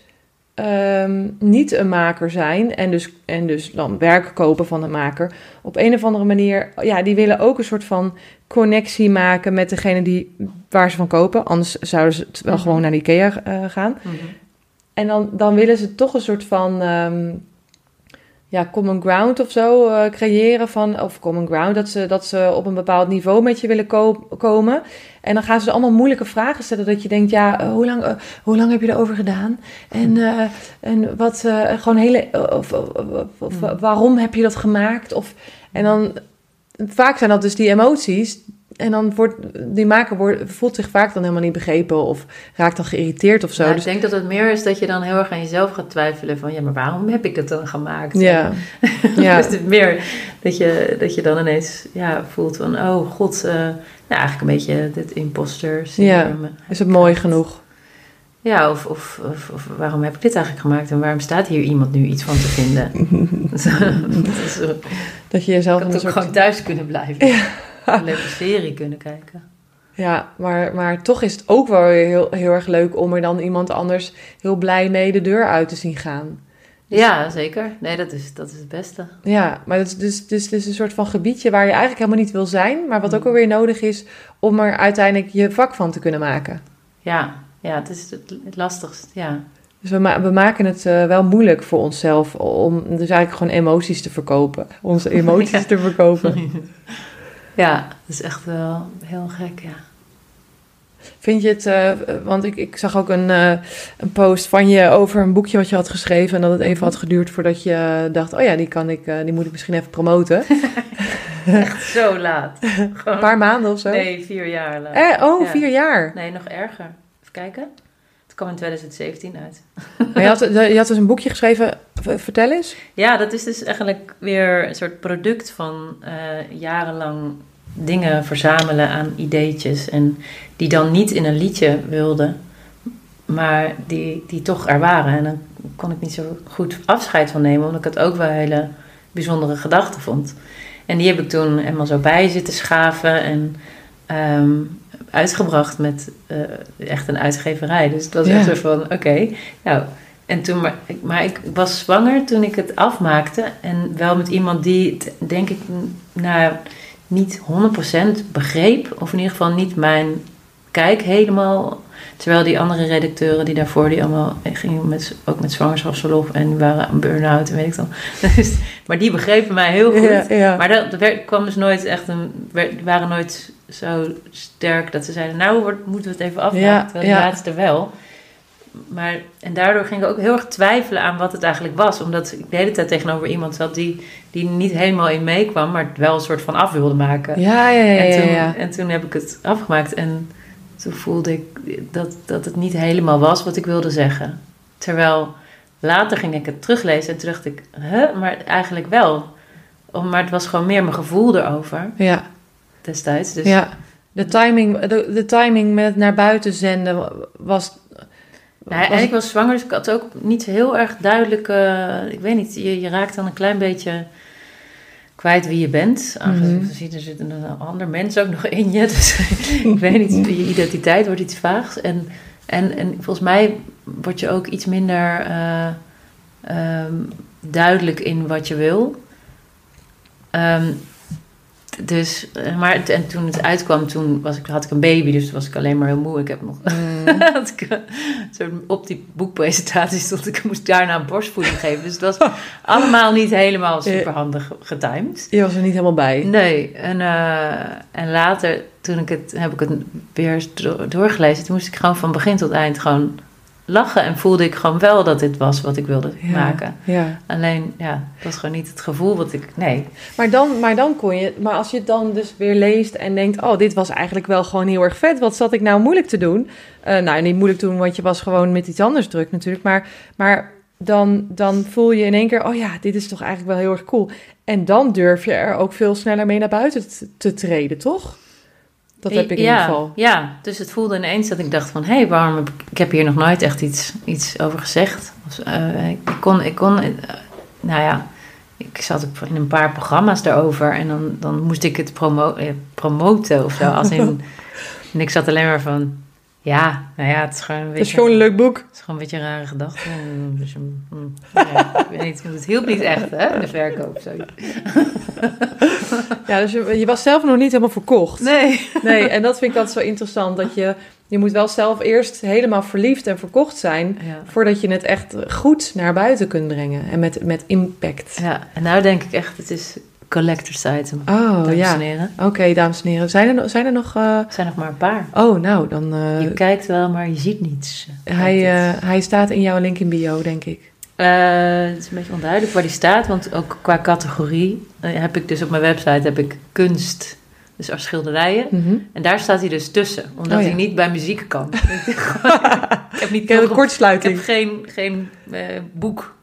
[0.56, 5.32] ehm, niet een maker zijn en dus, en dus dan werk kopen van een maker,
[5.62, 8.14] op een of andere manier, ja, die willen ook een soort van
[8.46, 10.36] connectie maken met degene die,
[10.70, 11.44] waar ze van kopen.
[11.44, 12.62] Anders zouden ze het wel Mhm.
[12.62, 13.98] gewoon naar de IKEA eh, gaan.
[14.02, 14.14] Mhm.
[14.94, 17.30] En dan, dan willen ze toch een soort van ehm,
[18.48, 20.68] ja, common ground of zo eh, creëren.
[20.68, 23.86] Van, of common ground, dat ze, dat ze op een bepaald niveau met je willen
[23.86, 24.82] ko- komen.
[25.20, 26.84] En dan gaan ze allemaal moeilijke vragen stellen.
[26.86, 29.60] Dat je denkt, ja, eh, hoe, lang, eh, hoe lang heb je erover gedaan?
[29.88, 30.16] En,
[30.80, 31.44] en wat,
[31.76, 33.78] gewoon hele, of, of, of- of Hmm.
[33.78, 35.12] waarom heb je dat gemaakt?
[35.12, 35.34] Of,
[35.72, 36.12] en dan,
[36.86, 38.38] vaak zijn dat dus die emoties.
[38.76, 42.04] En dan wordt, die maker wordt, voelt zich vaak dan helemaal niet begrepen.
[42.04, 43.64] Of raakt dan geïrriteerd of zo.
[43.64, 45.70] Ja, dus, ik denk dat het meer is dat je dan heel erg aan jezelf
[45.70, 48.18] gaat twijfelen van ja, maar waarom heb ik dat dan gemaakt?
[48.18, 48.52] ja,
[49.16, 49.36] ja.
[49.42, 50.04] dus het meer
[50.42, 53.74] dat je, dat je dan ineens ja, voelt van oh god, nou,
[54.08, 56.48] eigenlijk een beetje dit imposter syndroom.
[56.68, 57.60] Is het mooi genoeg?
[58.46, 61.62] Ja, of, of, of, of waarom heb ik dit eigenlijk gemaakt en waarom staat hier
[61.62, 62.90] iemand nu iets van te vinden?
[64.24, 64.58] Dat is,
[65.28, 66.12] Dat je jezelf een soort...
[66.12, 67.28] gewoon thuis kunnen blijven.
[67.94, 69.42] Een leuke serie kunnen kijken.
[69.94, 73.20] Ja, maar, maar toch is het ook wel weer heel, heel erg leuk om er
[73.20, 76.40] dan iemand anders heel blij mee de deur uit te zien gaan.
[76.88, 77.70] Ja, zeker.
[77.80, 79.06] Nee, dat is, dat is het beste.
[79.22, 82.20] Ja, maar het is dus, dus is een soort van gebiedje waar je eigenlijk helemaal
[82.24, 83.26] niet wil zijn, maar wat ook Mm.
[83.26, 84.04] alweer nodig is
[84.38, 86.60] om er uiteindelijk je vak van te kunnen maken.
[87.00, 89.08] Ja, ja het is het, het lastigst.
[89.12, 89.40] Ja.
[89.80, 93.52] Dus we, ma- we maken het eh, wel moeilijk voor onszelf om dus eigenlijk gewoon
[93.52, 94.66] emoties te verkopen.
[94.82, 95.64] Onze emoties Ja.
[95.64, 96.34] te verkopen.
[97.56, 99.74] ja, dat is echt wel heel gek, ja.
[101.18, 101.90] Vind je het, eh,
[102.24, 103.50] want ik, ik zag ook een, eh,
[103.96, 106.34] een post van je over een boekje wat je had geschreven.
[106.36, 109.16] En dat het even had geduurd voordat je dacht, oh ja, die, kan ik, eh,
[109.24, 110.44] die moet ik misschien even promoten.
[111.46, 112.58] Echt zo laat.
[113.04, 113.90] Een paar maanden of zo.
[113.90, 114.94] nee, vier jaar laat.
[114.94, 115.50] Eh, oh, Ja.
[115.50, 116.12] vier jaar.
[116.14, 116.84] Nee, nog erger.
[117.20, 117.62] Even kijken.
[118.26, 119.62] Het kwam in 2017 uit.
[120.14, 121.75] Maar je, had, je had dus een boekje geschreven,
[122.16, 122.76] vertel eens.
[122.94, 126.12] Ja, dat is dus eigenlijk weer een soort product van eh,
[126.60, 127.32] jarenlang
[127.72, 129.88] dingen verzamelen aan ideetjes.
[129.88, 130.18] En
[130.56, 132.36] die dan niet in een liedje wilden,
[133.24, 135.18] maar die, die toch er waren.
[135.18, 135.38] En dan
[135.76, 138.68] kon ik niet zo goed afscheid van nemen, omdat ik het ook wel hele
[139.12, 140.34] bijzondere gedachten vond.
[140.86, 143.56] En die heb ik toen helemaal zo bij zitten schaven en
[144.06, 144.50] ehm,
[145.10, 146.38] uitgebracht met eh,
[146.78, 147.88] echt een uitgeverij.
[147.88, 148.36] Dus het was Ja.
[148.36, 149.28] echt zo van, oké,
[149.62, 149.82] nou...
[150.26, 153.44] En toen, maar, ik- maar ik was zwanger toen ik het afmaakte.
[153.60, 155.58] En wel met iemand die het, denk ik,
[156.12, 156.52] nou,
[157.06, 158.96] niet 100% begreep.
[158.98, 160.06] Of in ieder geval niet mijn
[160.70, 161.84] kijk helemaal.
[162.16, 166.56] Terwijl die andere redacteuren die daarvoor, die allemaal gingen met, ook met zwangerschapsverlof en die
[166.56, 167.88] waren een burn-out en weet ik dan.
[168.36, 168.52] Dus,
[168.86, 170.08] maar die begrepen mij heel goed.
[170.08, 170.56] Ja, ja.
[170.56, 172.48] Maar dat, dat werd- kwam dus nooit echt een.
[172.52, 176.66] werd- waren nooit zo sterk dat ze zeiden: Nou, wordt- moeten we het even afmaken.
[176.66, 177.90] Ja, Terwijl die laatste wel.
[178.88, 182.00] Maar, en daardoor ging ik ook heel erg twijfelen aan wat het eigenlijk was.
[182.00, 185.90] Omdat ik de hele tijd tegenover iemand zat die, die niet helemaal in meekwam, maar
[185.96, 187.40] wel een soort van af wilde maken.
[187.40, 187.98] Ja, ja, ja.
[188.04, 188.54] en, toen, ja.
[188.56, 190.30] en toen heb ik het afgemaakt en
[190.76, 191.42] toen voelde ik
[191.92, 194.40] dat, dat het niet helemaal was wat ik wilde zeggen.
[194.78, 195.34] Terwijl
[195.80, 199.28] later ging ik het teruglezen en toen dacht ik, huh, maar eigenlijk wel.
[199.90, 202.22] Om- Maar het was gewoon meer mijn gevoel erover ja.
[202.80, 203.32] destijds.
[203.32, 203.68] Dus ja.
[204.12, 207.78] De timing, de, de timing met naar buiten zenden was...
[208.68, 211.48] Nou, en ik was zwanger, dus ik had ook niet heel erg duidelijk.
[211.48, 214.04] eh, ik weet niet, je, je raakt dan een klein beetje
[215.14, 216.16] kwijt wie je bent.
[216.18, 216.94] Aangezien Mhm.
[216.94, 218.86] er zit een ander mens ook nog in je.
[218.96, 219.18] Dus
[219.64, 221.80] ik weet niet, je identiteit wordt iets vaags.
[221.80, 222.08] En,
[222.46, 225.66] en, en volgens mij word je ook iets minder eh,
[226.40, 226.92] ehm,
[227.40, 229.02] duidelijk in wat je wil.
[230.30, 230.72] Ehm,
[231.82, 235.24] dus, eh, maar en toen het uitkwam, toen was ik, had ik een baby, dus
[235.24, 236.20] toen was ik alleen maar heel moe.
[236.20, 237.20] Ik heb nog Mm.
[237.32, 237.80] had ik,
[238.30, 241.82] soort op die boekpresentatie stond ik, moest daarna een borstvoeding geven.
[241.82, 242.18] Dus het was
[242.64, 245.26] allemaal niet helemaal super handig getimed.
[245.30, 246.22] Je was er niet helemaal bij.
[246.24, 247.60] Nee, en, eh,
[247.90, 249.70] en later, toen ik het, heb ik het
[250.12, 250.46] weer
[250.88, 253.18] doorgelezen, toen moest ik gewoon van begin tot eind gewoon
[253.66, 254.02] lachen.
[254.02, 256.76] En voelde ik gewoon wel dat dit was wat ik wilde Ja, maken.
[256.84, 257.18] Ja.
[257.26, 259.86] Alleen, ja, het was gewoon niet het gevoel wat ik, nee.
[260.16, 263.14] Maar dan, maar dan kon je, maar als je het dan dus weer leest en
[263.14, 265.18] denkt, oh, dit was eigenlijk wel gewoon heel erg vet.
[265.18, 266.48] Wat zat ik nou moeilijk te doen?
[266.80, 269.64] Eh, nou, niet moeilijk te doen, want je was gewoon met iets anders druk natuurlijk.
[269.64, 273.50] Maar, maar dan, dan voel je in één keer, oh ja, dit is toch eigenlijk
[273.50, 274.10] wel heel erg cool.
[274.44, 278.18] En dan durf je er ook veel sneller mee naar buiten te, te treden, toch?
[279.08, 279.92] Dat heb ik in ja, ieder geval.
[279.94, 281.84] Ja, dus het voelde ineens dat ik dacht van...
[281.84, 282.64] hé, hey, waarom heb ik...
[282.70, 285.12] Ik heb hier nog nooit echt iets, iets over gezegd.
[285.26, 286.40] Of, eh, ik kon...
[286.40, 286.88] Ik kon eh,
[287.60, 288.06] nou ja,
[288.56, 290.72] ik zat in een paar programma's daarover...
[290.72, 293.64] en dan, dan moest ik het promo eh, promoten of zo.
[293.64, 294.20] Als in,
[294.92, 296.04] en ik zat alleen maar van...
[296.46, 297.78] Ja, nou ja, het is gewoon een beetje...
[297.78, 298.56] Het is gewoon een leuk boek.
[298.56, 299.88] het is gewoon een beetje een rare gedachte.
[300.30, 303.98] Dus, mm, mm, ja, ik weet niet, het hielp niet echt, hè, de verkoop.
[304.02, 304.10] Zo.
[306.26, 308.20] Ja, dus je, je was zelf nog niet helemaal verkocht.
[308.20, 308.70] Nee.
[308.82, 310.36] Nee, en dat vind ik altijd zo interessant.
[310.36, 310.74] Dat je,
[311.06, 313.98] je moet wel zelf eerst helemaal verliefd en verkocht zijn...
[314.02, 314.22] Ja.
[314.24, 316.90] voordat je het echt goed naar buiten kunt brengen.
[316.90, 318.18] En met, met impact.
[318.20, 319.76] ja, en nou denk ik echt, het is
[320.08, 321.02] collector's item.
[321.08, 321.74] Oh, dames ja.
[321.74, 322.10] en heren.
[322.22, 323.10] Oké, dames en heren.
[323.10, 323.96] Zijn er, nog- zijn er nog...
[323.96, 325.06] eh, Er zijn nog maar een paar.
[325.14, 325.94] Oh, nou, dan...
[325.94, 327.88] eh, je kijkt wel, maar je ziet niets.
[328.04, 328.74] hij, het.
[328.76, 330.60] eh, hij staat in jouw link in bio, denk ik.
[330.96, 335.42] Het is een beetje onduidelijk waar die staat, want ook qua categorie heb ik dus
[335.42, 337.16] op mijn website heb ik kunst,
[337.56, 338.46] dus als schilderijen.
[338.50, 338.74] Mhm.
[338.92, 340.46] En daar staat hij dus tussen, omdat Oh, ja.
[340.46, 341.48] hij niet bij muziek kan.
[342.92, 344.14] ik heb niet Ik heb een nog- ik kortsluiting.
[344.14, 345.08] heb geen, geen
[345.72, 346.14] boek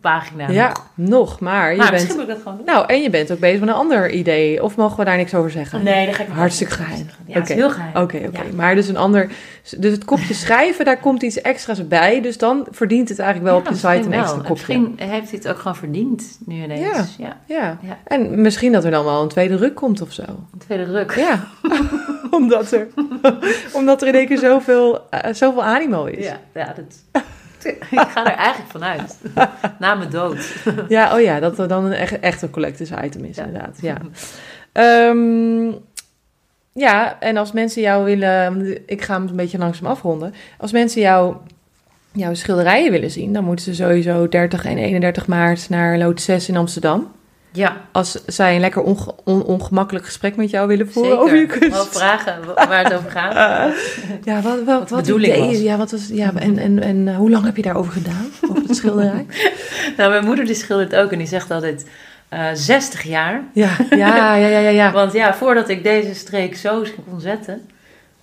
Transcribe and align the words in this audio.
pagina. 0.00 0.48
Ja, 0.48 0.68
nog. 0.94 1.08
nog, 1.08 1.40
maar 1.40 1.70
je 1.70 1.76
maar 1.76 1.90
bent... 1.90 1.92
misschien 1.92 2.14
moet 2.14 2.28
ik 2.28 2.34
dat 2.34 2.42
gewoon 2.42 2.56
doen. 2.56 2.66
Nou, 2.66 2.86
en 2.86 3.02
je 3.02 3.10
bent 3.10 3.32
ook 3.32 3.38
bezig 3.38 3.60
met 3.60 3.68
een 3.68 3.74
ander 3.74 4.10
idee. 4.10 4.62
Of 4.62 4.76
mogen 4.76 4.98
we 4.98 5.04
daar 5.04 5.16
niks 5.16 5.34
over 5.34 5.50
zeggen? 5.50 5.82
Nee, 5.82 6.06
dat 6.06 6.14
ga 6.14 6.22
ik 6.22 6.28
Hartstikke 6.28 6.72
geheim. 6.72 7.06
Ja, 7.26 7.34
het 7.34 7.44
is 7.44 7.50
Oké. 7.50 7.60
heel 7.60 7.70
geheim. 7.70 7.96
Oké, 7.96 8.16
oké. 8.26 8.42
Ja. 8.42 8.54
Maar 8.54 8.74
dus 8.74 8.88
een 8.88 8.96
ander... 8.96 9.30
Dus 9.76 9.92
het 9.92 10.04
kopje 10.04 10.34
schrijven, 10.44 10.84
daar 10.84 11.00
komt 11.00 11.22
iets 11.22 11.40
extra's 11.40 11.88
bij. 11.88 12.20
Dus 12.20 12.38
dan 12.38 12.66
verdient 12.70 13.08
het 13.08 13.18
eigenlijk 13.18 13.50
wel 13.50 13.60
Ja, 13.62 13.68
op 13.68 13.72
je 13.72 13.78
site 13.78 14.06
een 14.06 14.20
extra 14.20 14.36
kopje. 14.36 14.52
Misschien 14.52 14.94
heeft 14.96 15.30
hij 15.30 15.38
het 15.38 15.48
ook 15.48 15.58
gewoon 15.58 15.76
verdiend, 15.76 16.38
nu 16.46 16.62
ineens. 16.62 17.16
Ja. 17.18 17.36
ja. 17.46 17.78
En 18.04 18.40
misschien 18.40 18.72
dat 18.72 18.84
er 18.84 18.90
dan 18.90 19.04
wel 19.04 19.22
een 19.22 19.28
tweede 19.28 19.56
ruk 19.56 19.74
komt 19.74 20.00
of 20.00 20.12
zo. 20.12 20.22
Een 20.22 20.58
tweede 20.58 20.84
druk. 20.84 21.14
Ja. 21.14 21.44
omdat, 22.30 22.72
er, 22.72 22.88
omdat 23.78 24.02
er 24.02 24.08
in 24.08 24.14
één 24.14 24.26
keer 24.26 24.38
zoveel, 24.38 25.10
eh, 25.10 25.32
zoveel 25.34 25.64
animo 25.64 26.04
is. 26.04 26.24
Ja, 26.24 26.40
ja 26.54 26.74
dat, 26.76 27.22
ik 27.90 28.08
ga 28.08 28.26
er 28.26 28.36
eigenlijk 28.36 28.70
vanuit. 28.70 29.18
Na 29.78 29.94
mijn 29.94 30.10
dood. 30.10 30.54
Ja, 30.88 31.14
oh 31.14 31.20
ja, 31.20 31.40
dat 31.40 31.58
er 31.58 31.68
dan 31.68 31.84
een 31.84 31.92
echt, 31.92 32.20
echt 32.20 32.42
een 32.42 32.50
collectors 32.50 32.90
item 33.02 33.24
is, 33.24 33.36
Ja. 33.36 33.44
inderdaad. 33.44 33.78
Ja. 33.80 33.96
Ehm, 34.72 35.72
ja, 36.72 37.20
en 37.20 37.36
als 37.36 37.52
mensen 37.52 37.82
jou 37.82 38.04
willen... 38.04 38.78
Ik 38.86 39.02
ga 39.02 39.14
hem 39.14 39.28
een 39.28 39.36
beetje 39.36 39.58
langzaam 39.58 39.86
afronden. 39.86 40.34
Als 40.58 40.72
mensen 40.72 41.00
jou, 41.00 41.36
jouw 42.12 42.34
schilderijen 42.34 42.90
willen 42.92 43.10
zien... 43.10 43.32
dan 43.32 43.44
moeten 43.44 43.64
ze 43.64 43.74
sowieso 43.74 44.28
30 44.28 44.64
en 44.64 44.78
31 44.78 45.26
maart 45.26 45.68
naar 45.68 45.98
Lood 45.98 46.20
6 46.20 46.48
in 46.48 46.56
Amsterdam. 46.56 47.12
Ja, 47.56 47.76
Als 47.92 48.24
zij 48.26 48.54
een 48.54 48.60
lekker 48.60 48.82
onge- 48.82 49.14
on- 49.24 49.44
ongemakkelijk 49.44 50.04
gesprek 50.04 50.36
met 50.36 50.50
jou 50.50 50.68
willen 50.68 50.92
voeren 50.92 51.10
zeker. 51.12 51.24
over 51.24 51.36
je 51.36 51.46
Wel 51.70 51.70
kunst. 51.70 51.98
vragen 51.98 52.44
wa- 52.46 52.68
waar 52.68 52.84
het 52.84 52.94
over 52.94 53.10
gaat. 53.10 53.34
Ja, 54.24 54.40
wat, 54.40 54.56
wat, 54.64 54.64
Wat 54.66 54.88
de 54.88 54.94
wat 54.94 55.02
bedoeling 55.04 55.46
was. 55.46 55.58
Ja, 55.58 55.76
wat 55.76 55.90
was, 55.90 56.08
ja 56.08 56.32
en, 56.38 56.58
en, 56.58 56.82
en 56.82 57.08
eh, 57.08 57.16
hoe 57.16 57.30
lang 57.30 57.44
heb 57.44 57.56
je 57.56 57.62
daarover 57.62 57.92
gedaan? 57.92 58.26
Over 58.50 58.62
het 58.62 58.76
schilderij? 58.76 59.26
Nou, 59.96 60.10
mijn 60.10 60.24
moeder 60.24 60.44
die 60.44 60.54
schildert 60.54 60.94
ook 60.96 61.12
en 61.12 61.18
die 61.18 61.26
zegt 61.26 61.50
altijd 61.50 61.86
eh 62.28 62.44
60 62.54 63.02
jaar. 63.02 63.42
Ja, 63.52 63.70
ja, 63.90 63.96
ja, 64.16 64.34
ja, 64.34 64.58
ja. 64.58 64.68
ja. 64.68 64.92
Want 64.92 65.12
ja, 65.12 65.34
voordat 65.34 65.68
ik 65.68 65.82
deze 65.82 66.14
streek 66.14 66.56
zo 66.56 66.84
kon 67.10 67.20
zetten, 67.20 67.68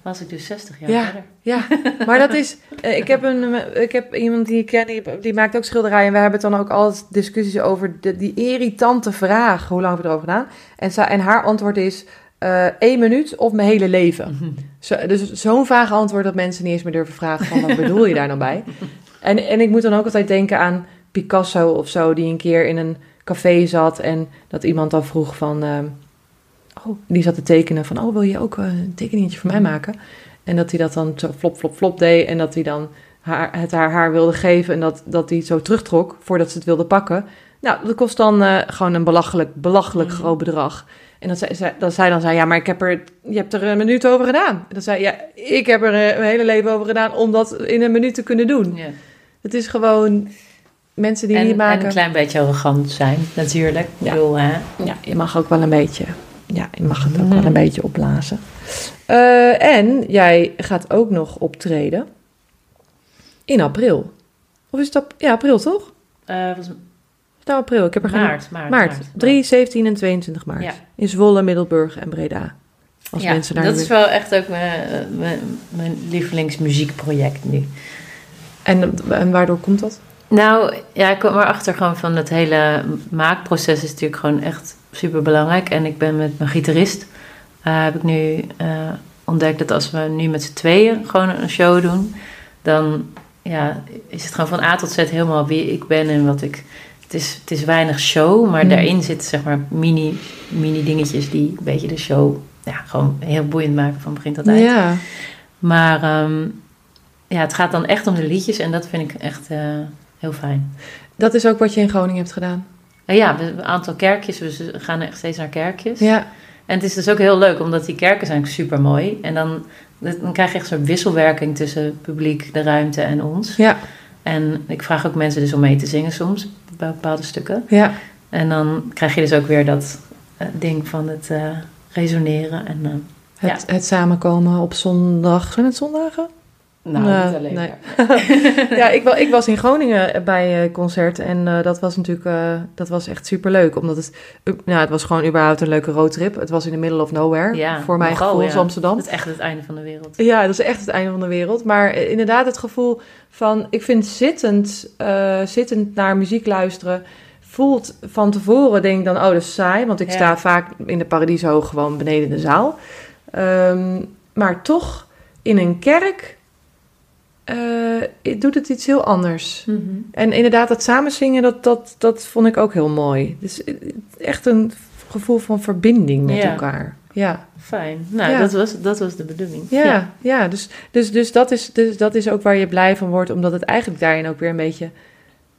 was 0.04 0.22
ik 0.22 0.30
dus 0.30 0.45
60 0.45 0.80
jaar 0.80 0.89
Ja. 0.89 1.04
verder. 1.04 1.24
Ja, 1.41 1.62
maar 2.08 2.20
dat 2.20 2.34
is. 2.34 2.58
eh, 2.82 2.97
Ik 2.97 3.08
heb, 3.08 3.24
een, 3.24 3.54
eh, 3.54 3.82
ik 3.82 3.91
heb 3.91 4.16
iemand 4.16 4.45
die 4.45 4.58
ik 4.58 4.66
ken, 4.66 4.88
die, 4.88 5.02
die 5.22 5.34
maakt 5.34 5.56
ook 5.56 5.64
schilderijen. 5.64 6.08
En 6.08 6.14
we 6.14 6.20
hebben 6.20 6.39
het 6.39 6.49
dan 6.52 6.60
ook 6.60 6.70
altijd 6.70 7.06
discussies 7.10 7.60
over 7.60 7.97
de, 8.02 8.18
die 8.18 8.34
irritante 8.36 9.12
vraag: 9.12 9.68
hoe 9.68 9.82
lang 9.82 9.97
je 9.97 10.04
erover 10.04 10.20
gedaan? 10.28 10.47
En, 10.78 10.91
en 10.91 11.20
haar 11.20 11.43
antwoord 11.43 11.78
is: 11.78 12.06
eh 12.38 12.66
één 12.80 12.99
minuut 12.99 13.36
of 13.36 13.52
mijn 13.52 13.68
hele 13.68 13.89
leven. 13.89 14.56
Zo, 14.80 14.95
dus 15.08 15.32
zo'n 15.32 15.66
vaag 15.66 15.91
antwoord 15.91 16.24
dat 16.24 16.36
mensen 16.36 16.64
niet 16.64 16.74
eens 16.74 16.84
meer 16.84 16.93
durven 16.93 17.14
vragen: 17.14 17.45
van 17.45 17.62
wat 17.62 17.76
bedoel 17.76 18.06
je 18.06 18.14
daar 18.14 18.28
nou 18.28 18.39
bij? 18.39 18.64
En, 19.22 19.38
en 19.47 19.62
ik 19.62 19.70
moet 19.70 19.82
dan 19.82 19.93
ook 19.93 20.06
altijd 20.06 20.28
denken 20.28 20.60
aan 20.60 20.86
Picasso 21.12 21.70
of 21.72 21.88
zo, 21.89 22.14
die 22.14 22.26
een 22.26 22.38
keer 22.38 22.66
in 22.68 22.78
een 22.78 22.97
café 23.24 23.66
zat 23.66 23.99
en 23.99 24.28
dat 24.47 24.64
iemand 24.64 24.91
dan 24.91 25.06
vroeg 25.06 25.36
van. 25.38 25.64
Oh, 26.86 26.97
die 27.07 27.24
zat 27.24 27.36
te 27.36 27.41
tekenen 27.43 27.86
van: 27.86 27.99
oh, 27.99 28.13
wil 28.13 28.22
je 28.22 28.39
ook 28.39 28.57
eh, 28.57 28.65
een 28.65 28.93
tekeningetje 28.95 29.39
voor 29.39 29.51
mij 29.51 29.61
maken? 29.61 29.95
En 30.43 30.55
dat 30.55 30.69
hij 30.72 30.80
dat 30.80 30.93
dan 30.93 31.13
zo 31.15 31.30
flop, 31.38 31.57
flop, 31.57 31.76
flop 31.76 31.99
deed. 31.99 32.28
En 32.28 32.38
dat 32.38 32.53
hij 32.53 32.63
dan 32.63 32.88
haar, 33.22 33.59
het 33.59 33.72
haar 33.72 33.91
haar 33.91 34.11
wilde 34.11 34.34
geven. 34.34 34.74
En 34.74 34.80
dat, 34.80 35.01
dat 35.05 35.30
hij 35.30 35.38
het 35.38 35.47
zo 35.47 35.61
terugtrok 35.61 36.17
voordat 36.19 36.49
ze 36.51 36.57
het 36.57 36.65
wilde 36.65 36.86
pakken. 36.86 37.26
Nou, 37.59 37.86
dat 37.86 37.95
kost 37.95 38.17
dan 38.17 38.43
eh, 38.43 38.57
gewoon 38.67 38.93
een 38.93 39.03
belachelijk, 39.03 39.55
belachelijk 39.55 40.09
Mhm. 40.09 40.17
groot 40.17 40.38
bedrag. 40.38 40.86
En 41.19 41.28
dat 41.28 41.38
zij, 41.38 41.53
zij, 41.53 41.76
dat 41.80 41.93
zij 41.93 42.09
dan 42.09 42.22
zei, 42.22 42.36
ja, 42.36 42.45
maar 42.45 42.57
ik 42.57 42.65
heb 42.67 42.82
er, 42.82 43.03
je 43.30 43.38
hebt 43.38 43.53
er 43.53 43.63
een 43.63 43.78
minuut 43.78 44.07
over 44.07 44.26
gedaan. 44.26 44.55
En 44.55 44.74
dat 44.76 44.84
zei, 44.84 45.01
ja, 45.01 45.15
ik 45.36 45.65
heb 45.65 45.82
er 45.82 45.93
eh, 46.09 46.17
mijn 46.17 46.30
hele 46.30 46.45
leven 46.45 46.72
over 46.72 46.86
gedaan 46.86 47.13
om 47.13 47.32
dat 47.32 47.61
in 47.61 47.82
een 47.82 47.91
minuut 47.91 48.13
te 48.13 48.24
kunnen 48.24 48.47
doen. 48.47 48.74
Ja. 48.76 48.86
Het 49.41 49.53
is 49.53 49.67
gewoon 49.67 50.28
mensen 50.93 51.28
die 51.28 51.38
En, 51.38 51.43
niet 51.43 51.51
en 51.51 51.57
maken. 51.57 51.86
een 51.86 51.91
klein 51.91 52.11
beetje 52.11 52.39
arrogant 52.39 52.91
zijn, 52.91 53.17
natuurlijk. 53.34 53.88
Ja. 53.97 54.05
Ik 54.07 54.13
bedoel, 54.13 54.38
hè? 54.39 54.51
Ja, 54.84 54.95
je 55.01 55.15
mag 55.15 55.38
ook 55.38 55.49
wel 55.49 55.61
een 55.61 55.69
beetje. 55.69 56.03
Ja, 56.54 56.70
je 56.74 56.84
mag 56.84 57.04
het 57.04 57.14
ook 57.20 57.26
Mhm. 57.28 57.36
wel 57.36 57.45
een 57.45 57.54
beetje 57.54 57.84
opblazen. 57.84 58.39
Eh, 59.06 59.64
en 59.78 60.04
jij 60.08 60.54
gaat 60.58 60.93
ook 60.93 61.10
nog 61.10 61.36
optreden 61.38 62.08
In 63.45 63.62
april. 63.62 64.14
Of 64.70 64.80
is 64.80 64.95
ap- 64.95 65.14
ja, 65.18 65.32
april 65.32 65.60
toch? 65.60 65.91
Eh, 66.26 66.56
was 66.58 66.68
nou 67.45 67.60
april? 67.60 67.86
Ik 67.86 67.93
heb 67.93 68.04
er 68.04 68.10
geen... 68.10 68.22
maart, 68.22 68.49
maart, 68.52 68.70
Maart. 68.70 68.97
3, 69.14 69.43
17 69.43 69.86
en 69.86 69.93
22 69.93 70.45
maart. 70.45 70.64
Ja. 70.64 70.72
In 70.95 71.08
Zwolle, 71.10 71.41
Middelburg 71.41 71.97
en 71.97 72.10
Breda. 72.10 72.56
Als 73.12 73.24
ja, 73.24 73.32
mensen 73.32 73.56
daar 73.56 73.64
dat 73.64 73.76
is 73.76 73.88
wel 73.88 74.08
echt 74.08 74.36
ook 74.36 74.47
mijn, 74.47 75.08
mijn, 75.18 75.39
mijn 75.70 75.97
lievelingsmuziekproject 76.10 77.43
nu. 77.45 77.68
en, 78.64 78.93
en 79.10 79.32
waardoor 79.32 79.58
komt 79.60 79.80
dat? 79.80 79.99
Nou, 80.28 80.76
ja, 80.93 81.10
ik 81.12 81.20
kwam 81.20 81.34
erachter 81.34 81.74
gewoon 81.74 81.97
van 81.97 82.16
het 82.16 82.30
hele 82.30 82.84
maakproces 83.10 83.84
is 83.84 83.89
natuurlijk 83.89 84.20
gewoon 84.22 84.41
echt 84.41 84.76
super 84.91 85.21
belangrijk. 85.21 85.69
En 85.69 85.85
ik 85.85 85.97
ben 85.97 86.17
met 86.17 86.37
mijn 86.39 86.49
gitarist, 86.49 87.05
eh, 87.61 87.83
heb 87.83 87.95
ik 87.95 88.03
nu 88.03 88.45
eh, 88.57 88.67
ontdekt 89.23 89.59
dat 89.59 89.71
als 89.71 89.91
we 89.91 89.99
nu 89.99 90.27
met 90.27 90.43
z'n 90.43 90.53
tweeën 90.53 91.05
gewoon 91.07 91.29
een 91.29 91.49
show 91.49 91.81
doen, 91.81 92.15
dan 92.61 93.05
ja, 93.41 93.83
is 94.07 94.23
het 94.23 94.33
gewoon 94.33 94.49
van 94.49 94.63
A 94.63 94.75
tot 94.75 94.91
Z 94.91 94.95
helemaal 94.95 95.47
wie 95.47 95.71
ik 95.71 95.87
ben 95.87 96.09
en 96.09 96.25
wat 96.25 96.41
ik. 96.41 96.63
Het 97.01 97.13
is, 97.21 97.37
het 97.41 97.51
is 97.51 97.63
weinig 97.63 97.99
show, 97.99 98.49
maar 98.49 98.63
Mm. 98.63 98.69
daarin 98.69 99.03
zitten 99.03 99.27
zeg 99.27 99.43
maar 99.43 99.59
mini, 99.67 100.17
mini 100.49 100.83
dingetjes 100.83 101.29
die 101.29 101.47
een 101.57 101.63
beetje 101.63 101.87
de 101.87 101.97
show 101.97 102.37
ja, 102.63 102.83
gewoon 102.85 103.17
heel 103.19 103.47
boeiend 103.47 103.75
maken 103.75 103.99
van 104.01 104.13
begin 104.13 104.33
tot 104.33 104.47
eind. 104.47 104.59
Ja. 104.59 104.95
Maar 105.59 106.03
ehm, 106.03 106.41
ja, 107.27 107.39
het 107.39 107.53
gaat 107.53 107.71
dan 107.71 107.85
echt 107.85 108.07
om 108.07 108.15
de 108.15 108.27
liedjes 108.27 108.57
en 108.57 108.71
dat 108.71 108.87
vind 108.87 109.11
ik 109.11 109.21
echt 109.21 109.47
eh, 109.49 109.59
heel 110.19 110.33
fijn. 110.33 110.75
Dat 111.15 111.33
is 111.33 111.45
ook 111.45 111.59
wat 111.59 111.73
je 111.73 111.81
in 111.81 111.89
Groningen 111.89 112.21
hebt 112.21 112.33
gedaan. 112.33 112.65
En 113.12 113.18
ja, 113.18 113.38
we 113.38 113.43
een 113.43 113.64
aantal 113.64 113.93
kerkjes, 113.93 114.39
we 114.39 114.74
gaan 114.78 115.01
echt 115.01 115.18
steeds 115.18 115.38
naar 115.38 115.47
kerkjes. 115.47 115.99
Ja. 115.99 116.28
En 116.66 116.76
het 116.76 116.84
is 116.84 116.93
dus 116.93 117.09
ook 117.09 117.18
heel 117.18 117.38
leuk, 117.38 117.59
omdat 117.59 117.86
die 117.86 117.95
kerken 117.95 118.28
zijn 118.28 118.47
super 118.47 118.82
mooi. 118.82 119.18
En 119.22 119.34
dan, 119.34 119.66
dan 119.99 120.34
krijg 120.34 120.51
je 120.51 120.57
echt 120.57 120.68
zo'n 120.68 120.86
wisselwerking 120.86 121.55
tussen 121.55 121.99
publiek, 122.01 122.53
de 122.53 122.62
ruimte 122.62 123.01
en 123.01 123.24
ons. 123.24 123.55
Ja. 123.55 123.78
En 124.24 124.64
ik 124.68 124.84
vraag 124.84 125.05
ook 125.05 125.16
mensen 125.16 125.41
dus 125.41 125.53
om 125.53 125.59
mee 125.59 125.76
te 125.76 125.86
zingen 125.86 126.12
soms, 126.12 126.47
bij 126.78 126.88
bepaalde 126.88 127.24
stukken. 127.24 127.64
Ja. 127.68 127.93
En 128.30 128.49
dan 128.49 128.91
krijg 128.93 129.16
je 129.16 129.22
dus 129.22 129.34
ook 129.34 129.47
weer 129.47 129.66
dat 129.66 129.99
eh, 130.38 130.47
ding 130.53 130.88
van 130.88 131.07
het 131.09 131.30
eh, 131.30 131.49
resoneren. 131.91 132.68
En, 132.68 132.80
eh, 132.84 133.49
Het, 133.51 133.64
het 133.68 133.86
samenkomen 133.86 134.59
op 134.59 134.74
zondag. 134.74 135.53
Zijn 135.53 135.66
het 135.66 135.76
zondagen? 135.76 136.28
Nou, 136.84 137.25
niet 137.25 137.36
alleen. 137.36 137.53
nee. 137.53 137.71
ja, 138.82 138.89
ik, 138.89 139.03
ik 139.03 139.29
was 139.32 139.47
in 139.47 139.57
Groningen 139.57 140.23
bij 140.23 140.63
een 140.63 140.71
concert 140.71 141.19
en 141.19 141.47
eh, 141.47 141.63
dat 141.63 141.79
was 141.79 141.97
natuurlijk 141.97 142.25
eh, 142.25 142.53
dat 142.75 142.89
was 142.89 143.07
echt 143.07 143.25
super 143.25 143.51
leuk. 143.51 143.75
Omdat 143.75 143.95
het, 143.95 144.15
uh, 144.43 144.53
nou, 144.65 144.79
het 144.79 144.89
was 144.89 145.03
gewoon 145.03 145.25
überhaupt 145.25 145.61
een 145.61 145.67
leuke 145.67 145.91
roadtrip. 145.91 146.36
Het 146.36 146.49
was 146.49 146.65
in 146.65 146.71
the 146.71 146.77
middle 146.77 147.01
of 147.01 147.11
nowhere, 147.11 147.55
Ja, 147.55 147.82
voor 147.82 147.97
mijn 147.97 148.15
gevoel, 148.17 148.41
ja. 148.41 148.53
Amsterdam. 148.55 148.95
Dat 148.95 149.05
is 149.05 149.11
echt 149.11 149.25
het 149.25 149.39
einde 149.39 149.63
van 149.63 149.75
de 149.75 149.82
wereld. 149.82 150.17
Ja, 150.17 150.41
dat 150.41 150.49
is 150.49 150.59
echt 150.59 150.79
het 150.79 150.89
einde 150.89 151.11
van 151.11 151.19
de 151.19 151.27
wereld. 151.27 151.63
Maar 151.63 151.89
eh, 151.89 152.09
inderdaad 152.11 152.45
het 152.45 152.57
gevoel 152.57 153.01
van, 153.29 153.67
ik 153.69 153.84
vind 153.84 154.05
zittend, 154.05 154.88
eh, 154.97 155.41
zittend 155.45 155.95
naar 155.95 156.17
muziek 156.17 156.45
luisteren, 156.45 157.03
voelt 157.39 157.97
van 158.01 158.32
tevoren, 158.32 158.82
denk 158.82 158.99
ik 158.99 159.05
dan, 159.05 159.15
oh 159.15 159.21
dat 159.23 159.34
is 159.34 159.53
saai. 159.53 159.86
Want 159.86 159.99
ik 159.99 160.07
Ja. 160.07 160.13
sta 160.13 160.38
vaak 160.38 160.67
in 160.86 160.97
de 160.97 161.05
Paradiso 161.05 161.61
gewoon 161.61 161.97
beneden 161.97 162.29
de 162.29 162.39
zaal. 162.39 162.77
Ehm, 163.32 164.01
maar 164.34 164.61
toch, 164.61 165.07
in 165.41 165.57
een 165.57 165.79
kerk 165.79 166.38
eh, 167.43 168.37
doet 168.39 168.55
het 168.55 168.69
iets 168.69 168.85
heel 168.85 169.03
anders. 169.03 169.67
En 170.11 170.31
inderdaad, 170.31 170.67
dat 170.67 170.83
samenzingen, 170.83 171.41
dat, 171.41 171.63
dat, 171.63 171.95
dat 171.97 172.25
vond 172.25 172.47
ik 172.47 172.57
ook 172.57 172.73
heel 172.73 172.89
mooi. 172.89 173.37
Dus 173.39 173.63
eh, 173.63 173.75
echt 174.17 174.45
een 174.45 174.71
gevoel 175.09 175.37
van 175.37 175.61
verbinding 175.61 176.25
met 176.25 176.35
Ja. 176.35 176.51
elkaar. 176.51 176.95
Ja. 177.13 177.47
Fijn. 177.59 178.05
Nou, 178.09 178.31
Ja. 178.31 178.39
dat, 178.39 178.51
was, 178.51 178.81
dat 178.81 178.99
was 178.99 179.15
de 179.15 179.23
bedoeling. 179.23 179.63
Ja, 179.69 180.09
ja. 180.21 180.47
dus, 180.47 180.69
dus, 180.91 181.11
dus, 181.11 181.31
dat 181.31 181.51
is, 181.51 181.69
dus 181.73 181.97
dat 181.97 182.15
is 182.15 182.29
ook 182.29 182.41
waar 182.41 182.55
je 182.55 182.67
blij 182.67 182.97
van 182.97 183.09
wordt, 183.09 183.29
omdat 183.29 183.51
het 183.51 183.63
eigenlijk 183.63 183.99
daarin 183.99 184.27
ook 184.27 184.39
weer 184.39 184.49
een 184.49 184.55
beetje 184.55 184.89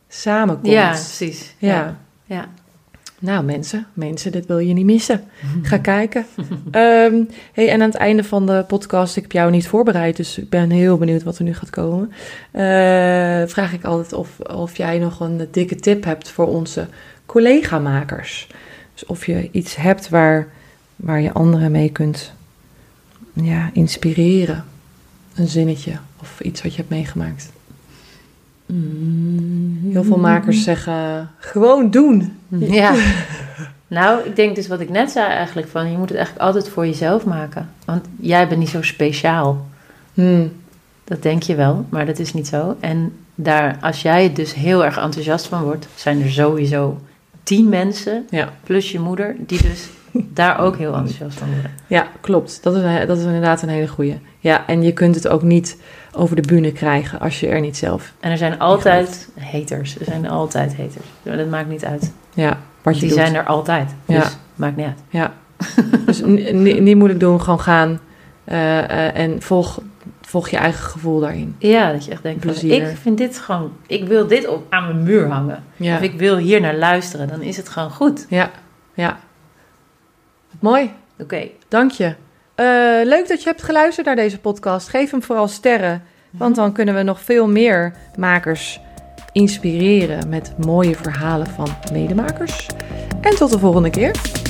samenkomt. 0.08 0.66
Ja, 0.72 0.88
precies. 0.88 1.54
Ja. 1.58 1.96
Ja. 2.24 2.48
Nou, 3.22 3.44
mensen, 3.44 3.86
mensen, 3.92 4.32
dit 4.32 4.46
wil 4.46 4.58
je 4.58 4.72
niet 4.72 4.84
missen. 4.84 5.24
Ga 5.62 5.78
kijken. 5.78 6.26
Ehm, 6.70 7.24
hey, 7.52 7.68
en 7.68 7.82
aan 7.82 7.88
het 7.88 7.94
einde 7.94 8.24
van 8.24 8.46
de 8.46 8.64
podcast, 8.66 9.16
ik 9.16 9.22
heb 9.22 9.32
jou 9.32 9.50
niet 9.50 9.68
voorbereid, 9.68 10.16
dus 10.16 10.38
ik 10.38 10.48
ben 10.48 10.70
heel 10.70 10.98
benieuwd 10.98 11.22
wat 11.22 11.38
er 11.38 11.44
nu 11.44 11.54
gaat 11.54 11.70
komen. 11.70 12.12
Eh, 12.50 12.62
vraag 13.46 13.72
ik 13.72 13.84
altijd 13.84 14.12
of, 14.12 14.40
of 14.40 14.76
jij 14.76 14.98
nog 14.98 15.20
een 15.20 15.48
dikke 15.50 15.74
tip 15.74 16.04
hebt 16.04 16.30
voor 16.30 16.46
onze 16.46 16.86
collega-makers. 17.26 18.48
Dus 18.92 19.06
of 19.06 19.26
je 19.26 19.48
iets 19.52 19.76
hebt 19.76 20.08
waar, 20.08 20.48
waar 20.96 21.20
je 21.20 21.32
anderen 21.32 21.70
mee 21.70 21.90
kunt 21.90 22.32
ja, 23.32 23.70
inspireren. 23.72 24.64
Een 25.34 25.48
zinnetje 25.48 25.98
of 26.20 26.40
iets 26.40 26.62
wat 26.62 26.70
je 26.70 26.76
hebt 26.76 26.90
meegemaakt. 26.90 27.50
Heel 29.92 30.04
veel 30.04 30.18
makers 30.18 30.64
zeggen, 30.64 31.30
gewoon 31.38 31.90
doen. 31.90 32.32
Ja. 32.58 32.94
Nou, 33.86 34.24
ik 34.24 34.36
denk 34.36 34.54
dus 34.54 34.68
wat 34.68 34.80
ik 34.80 34.90
net 34.90 35.10
zei 35.10 35.26
eigenlijk 35.26 35.68
van... 35.68 35.90
je 35.90 35.96
moet 35.98 36.08
het 36.08 36.16
eigenlijk 36.18 36.46
altijd 36.46 36.68
voor 36.68 36.86
jezelf 36.86 37.24
maken. 37.24 37.70
Want 37.84 38.06
jij 38.20 38.48
bent 38.48 38.60
niet 38.60 38.68
zo 38.68 38.82
speciaal. 38.82 39.66
Hmm. 40.14 40.52
Dat 41.04 41.22
denk 41.22 41.42
je 41.42 41.54
wel, 41.54 41.84
maar 41.88 42.06
dat 42.06 42.18
is 42.18 42.32
niet 42.32 42.46
zo. 42.46 42.76
En 42.80 43.12
daar, 43.34 43.78
als 43.80 44.02
jij 44.02 44.32
dus 44.32 44.54
heel 44.54 44.84
erg 44.84 44.98
enthousiast 44.98 45.46
van 45.46 45.62
wordt... 45.62 45.86
zijn 45.94 46.22
er 46.22 46.30
sowieso 46.30 47.00
tien 47.42 47.68
mensen, 47.68 48.26
Ja. 48.30 48.52
plus 48.64 48.92
je 48.92 49.00
moeder... 49.00 49.36
die 49.38 49.62
dus 49.62 49.88
daar 50.12 50.58
ook 50.58 50.76
heel 50.76 50.94
enthousiast 50.94 51.38
van 51.38 51.48
worden. 51.52 51.70
Ja, 51.86 52.06
klopt. 52.20 52.62
Dat 52.62 52.76
is, 52.76 53.06
dat 53.06 53.18
is 53.18 53.24
inderdaad 53.24 53.62
een 53.62 53.68
hele 53.68 53.88
goeie. 53.88 54.20
Ja, 54.38 54.66
en 54.66 54.82
je 54.82 54.92
kunt 54.92 55.14
het 55.14 55.28
ook 55.28 55.42
niet 55.42 55.76
over 56.12 56.36
de 56.36 56.42
bühne 56.42 56.72
krijgen 56.72 57.20
als 57.20 57.40
je 57.40 57.48
er 57.48 57.60
niet 57.60 57.76
zelf... 57.76 58.12
En 58.20 58.30
er 58.30 58.36
zijn 58.38 58.58
altijd 58.58 59.28
haters. 59.52 59.98
Er 59.98 60.04
zijn 60.04 60.28
altijd 60.28 60.76
haters. 60.76 61.06
Dat 61.22 61.48
maakt 61.48 61.68
niet 61.68 61.84
uit. 61.84 62.12
Ja, 62.34 62.58
wat 62.82 62.94
je 62.94 63.00
die 63.00 63.08
doet. 63.08 63.18
zijn 63.18 63.34
er 63.34 63.44
altijd. 63.44 63.94
Dus 64.06 64.16
Ja. 64.16 64.28
maakt 64.54 64.76
niet 64.76 64.86
uit. 64.86 64.98
Ja. 65.10 65.32
dus 66.06 66.20
niet 66.24 66.96
moeilijk 66.96 67.20
doen, 67.20 67.40
gewoon 67.40 67.60
gaan. 67.60 68.00
eh, 68.44 68.78
eh, 68.78 69.16
en 69.16 69.42
volg, 69.42 69.80
volg 70.20 70.48
je 70.48 70.56
eigen 70.56 70.84
gevoel 70.84 71.20
daarin. 71.20 71.54
Ja, 71.58 71.92
dat 71.92 72.04
je 72.04 72.10
echt 72.10 72.22
denkt, 72.22 72.44
van, 72.44 72.70
ik 72.70 72.86
vind 73.00 73.18
dit 73.18 73.38
gewoon... 73.38 73.72
Ik 73.86 74.06
wil 74.06 74.26
dit 74.26 74.48
op, 74.48 74.66
aan 74.70 74.84
mijn 74.84 75.02
muur 75.02 75.28
hangen. 75.28 75.62
Ja, 75.76 75.96
Of 75.96 76.02
ik 76.02 76.12
wil 76.18 76.36
hier 76.36 76.60
naar 76.60 76.76
luisteren. 76.76 77.28
Dan 77.28 77.42
is 77.42 77.56
het 77.56 77.68
gewoon 77.68 77.90
goed. 77.90 78.26
ja, 78.28 78.50
ja. 78.94 79.18
Mooi, 80.60 80.90
Oké. 81.18 81.48
dank 81.68 81.90
je. 81.90 82.14
Eh, 82.54 82.66
leuk 83.04 83.28
dat 83.28 83.42
je 83.42 83.48
hebt 83.48 83.62
geluisterd 83.62 84.06
naar 84.06 84.16
deze 84.16 84.38
podcast. 84.38 84.88
Geef 84.88 85.10
hem 85.10 85.22
vooral 85.22 85.48
sterren, 85.48 86.02
want 86.30 86.56
dan 86.56 86.72
kunnen 86.72 86.94
we 86.94 87.02
nog 87.02 87.20
veel 87.20 87.48
meer 87.48 87.92
makers 88.16 88.80
inspireren 89.32 90.28
met 90.28 90.54
mooie 90.64 90.94
verhalen 90.94 91.46
van 91.46 91.68
medemakers. 91.92 92.66
En 93.20 93.36
tot 93.36 93.50
de 93.50 93.58
volgende 93.58 93.90
keer. 93.90 94.41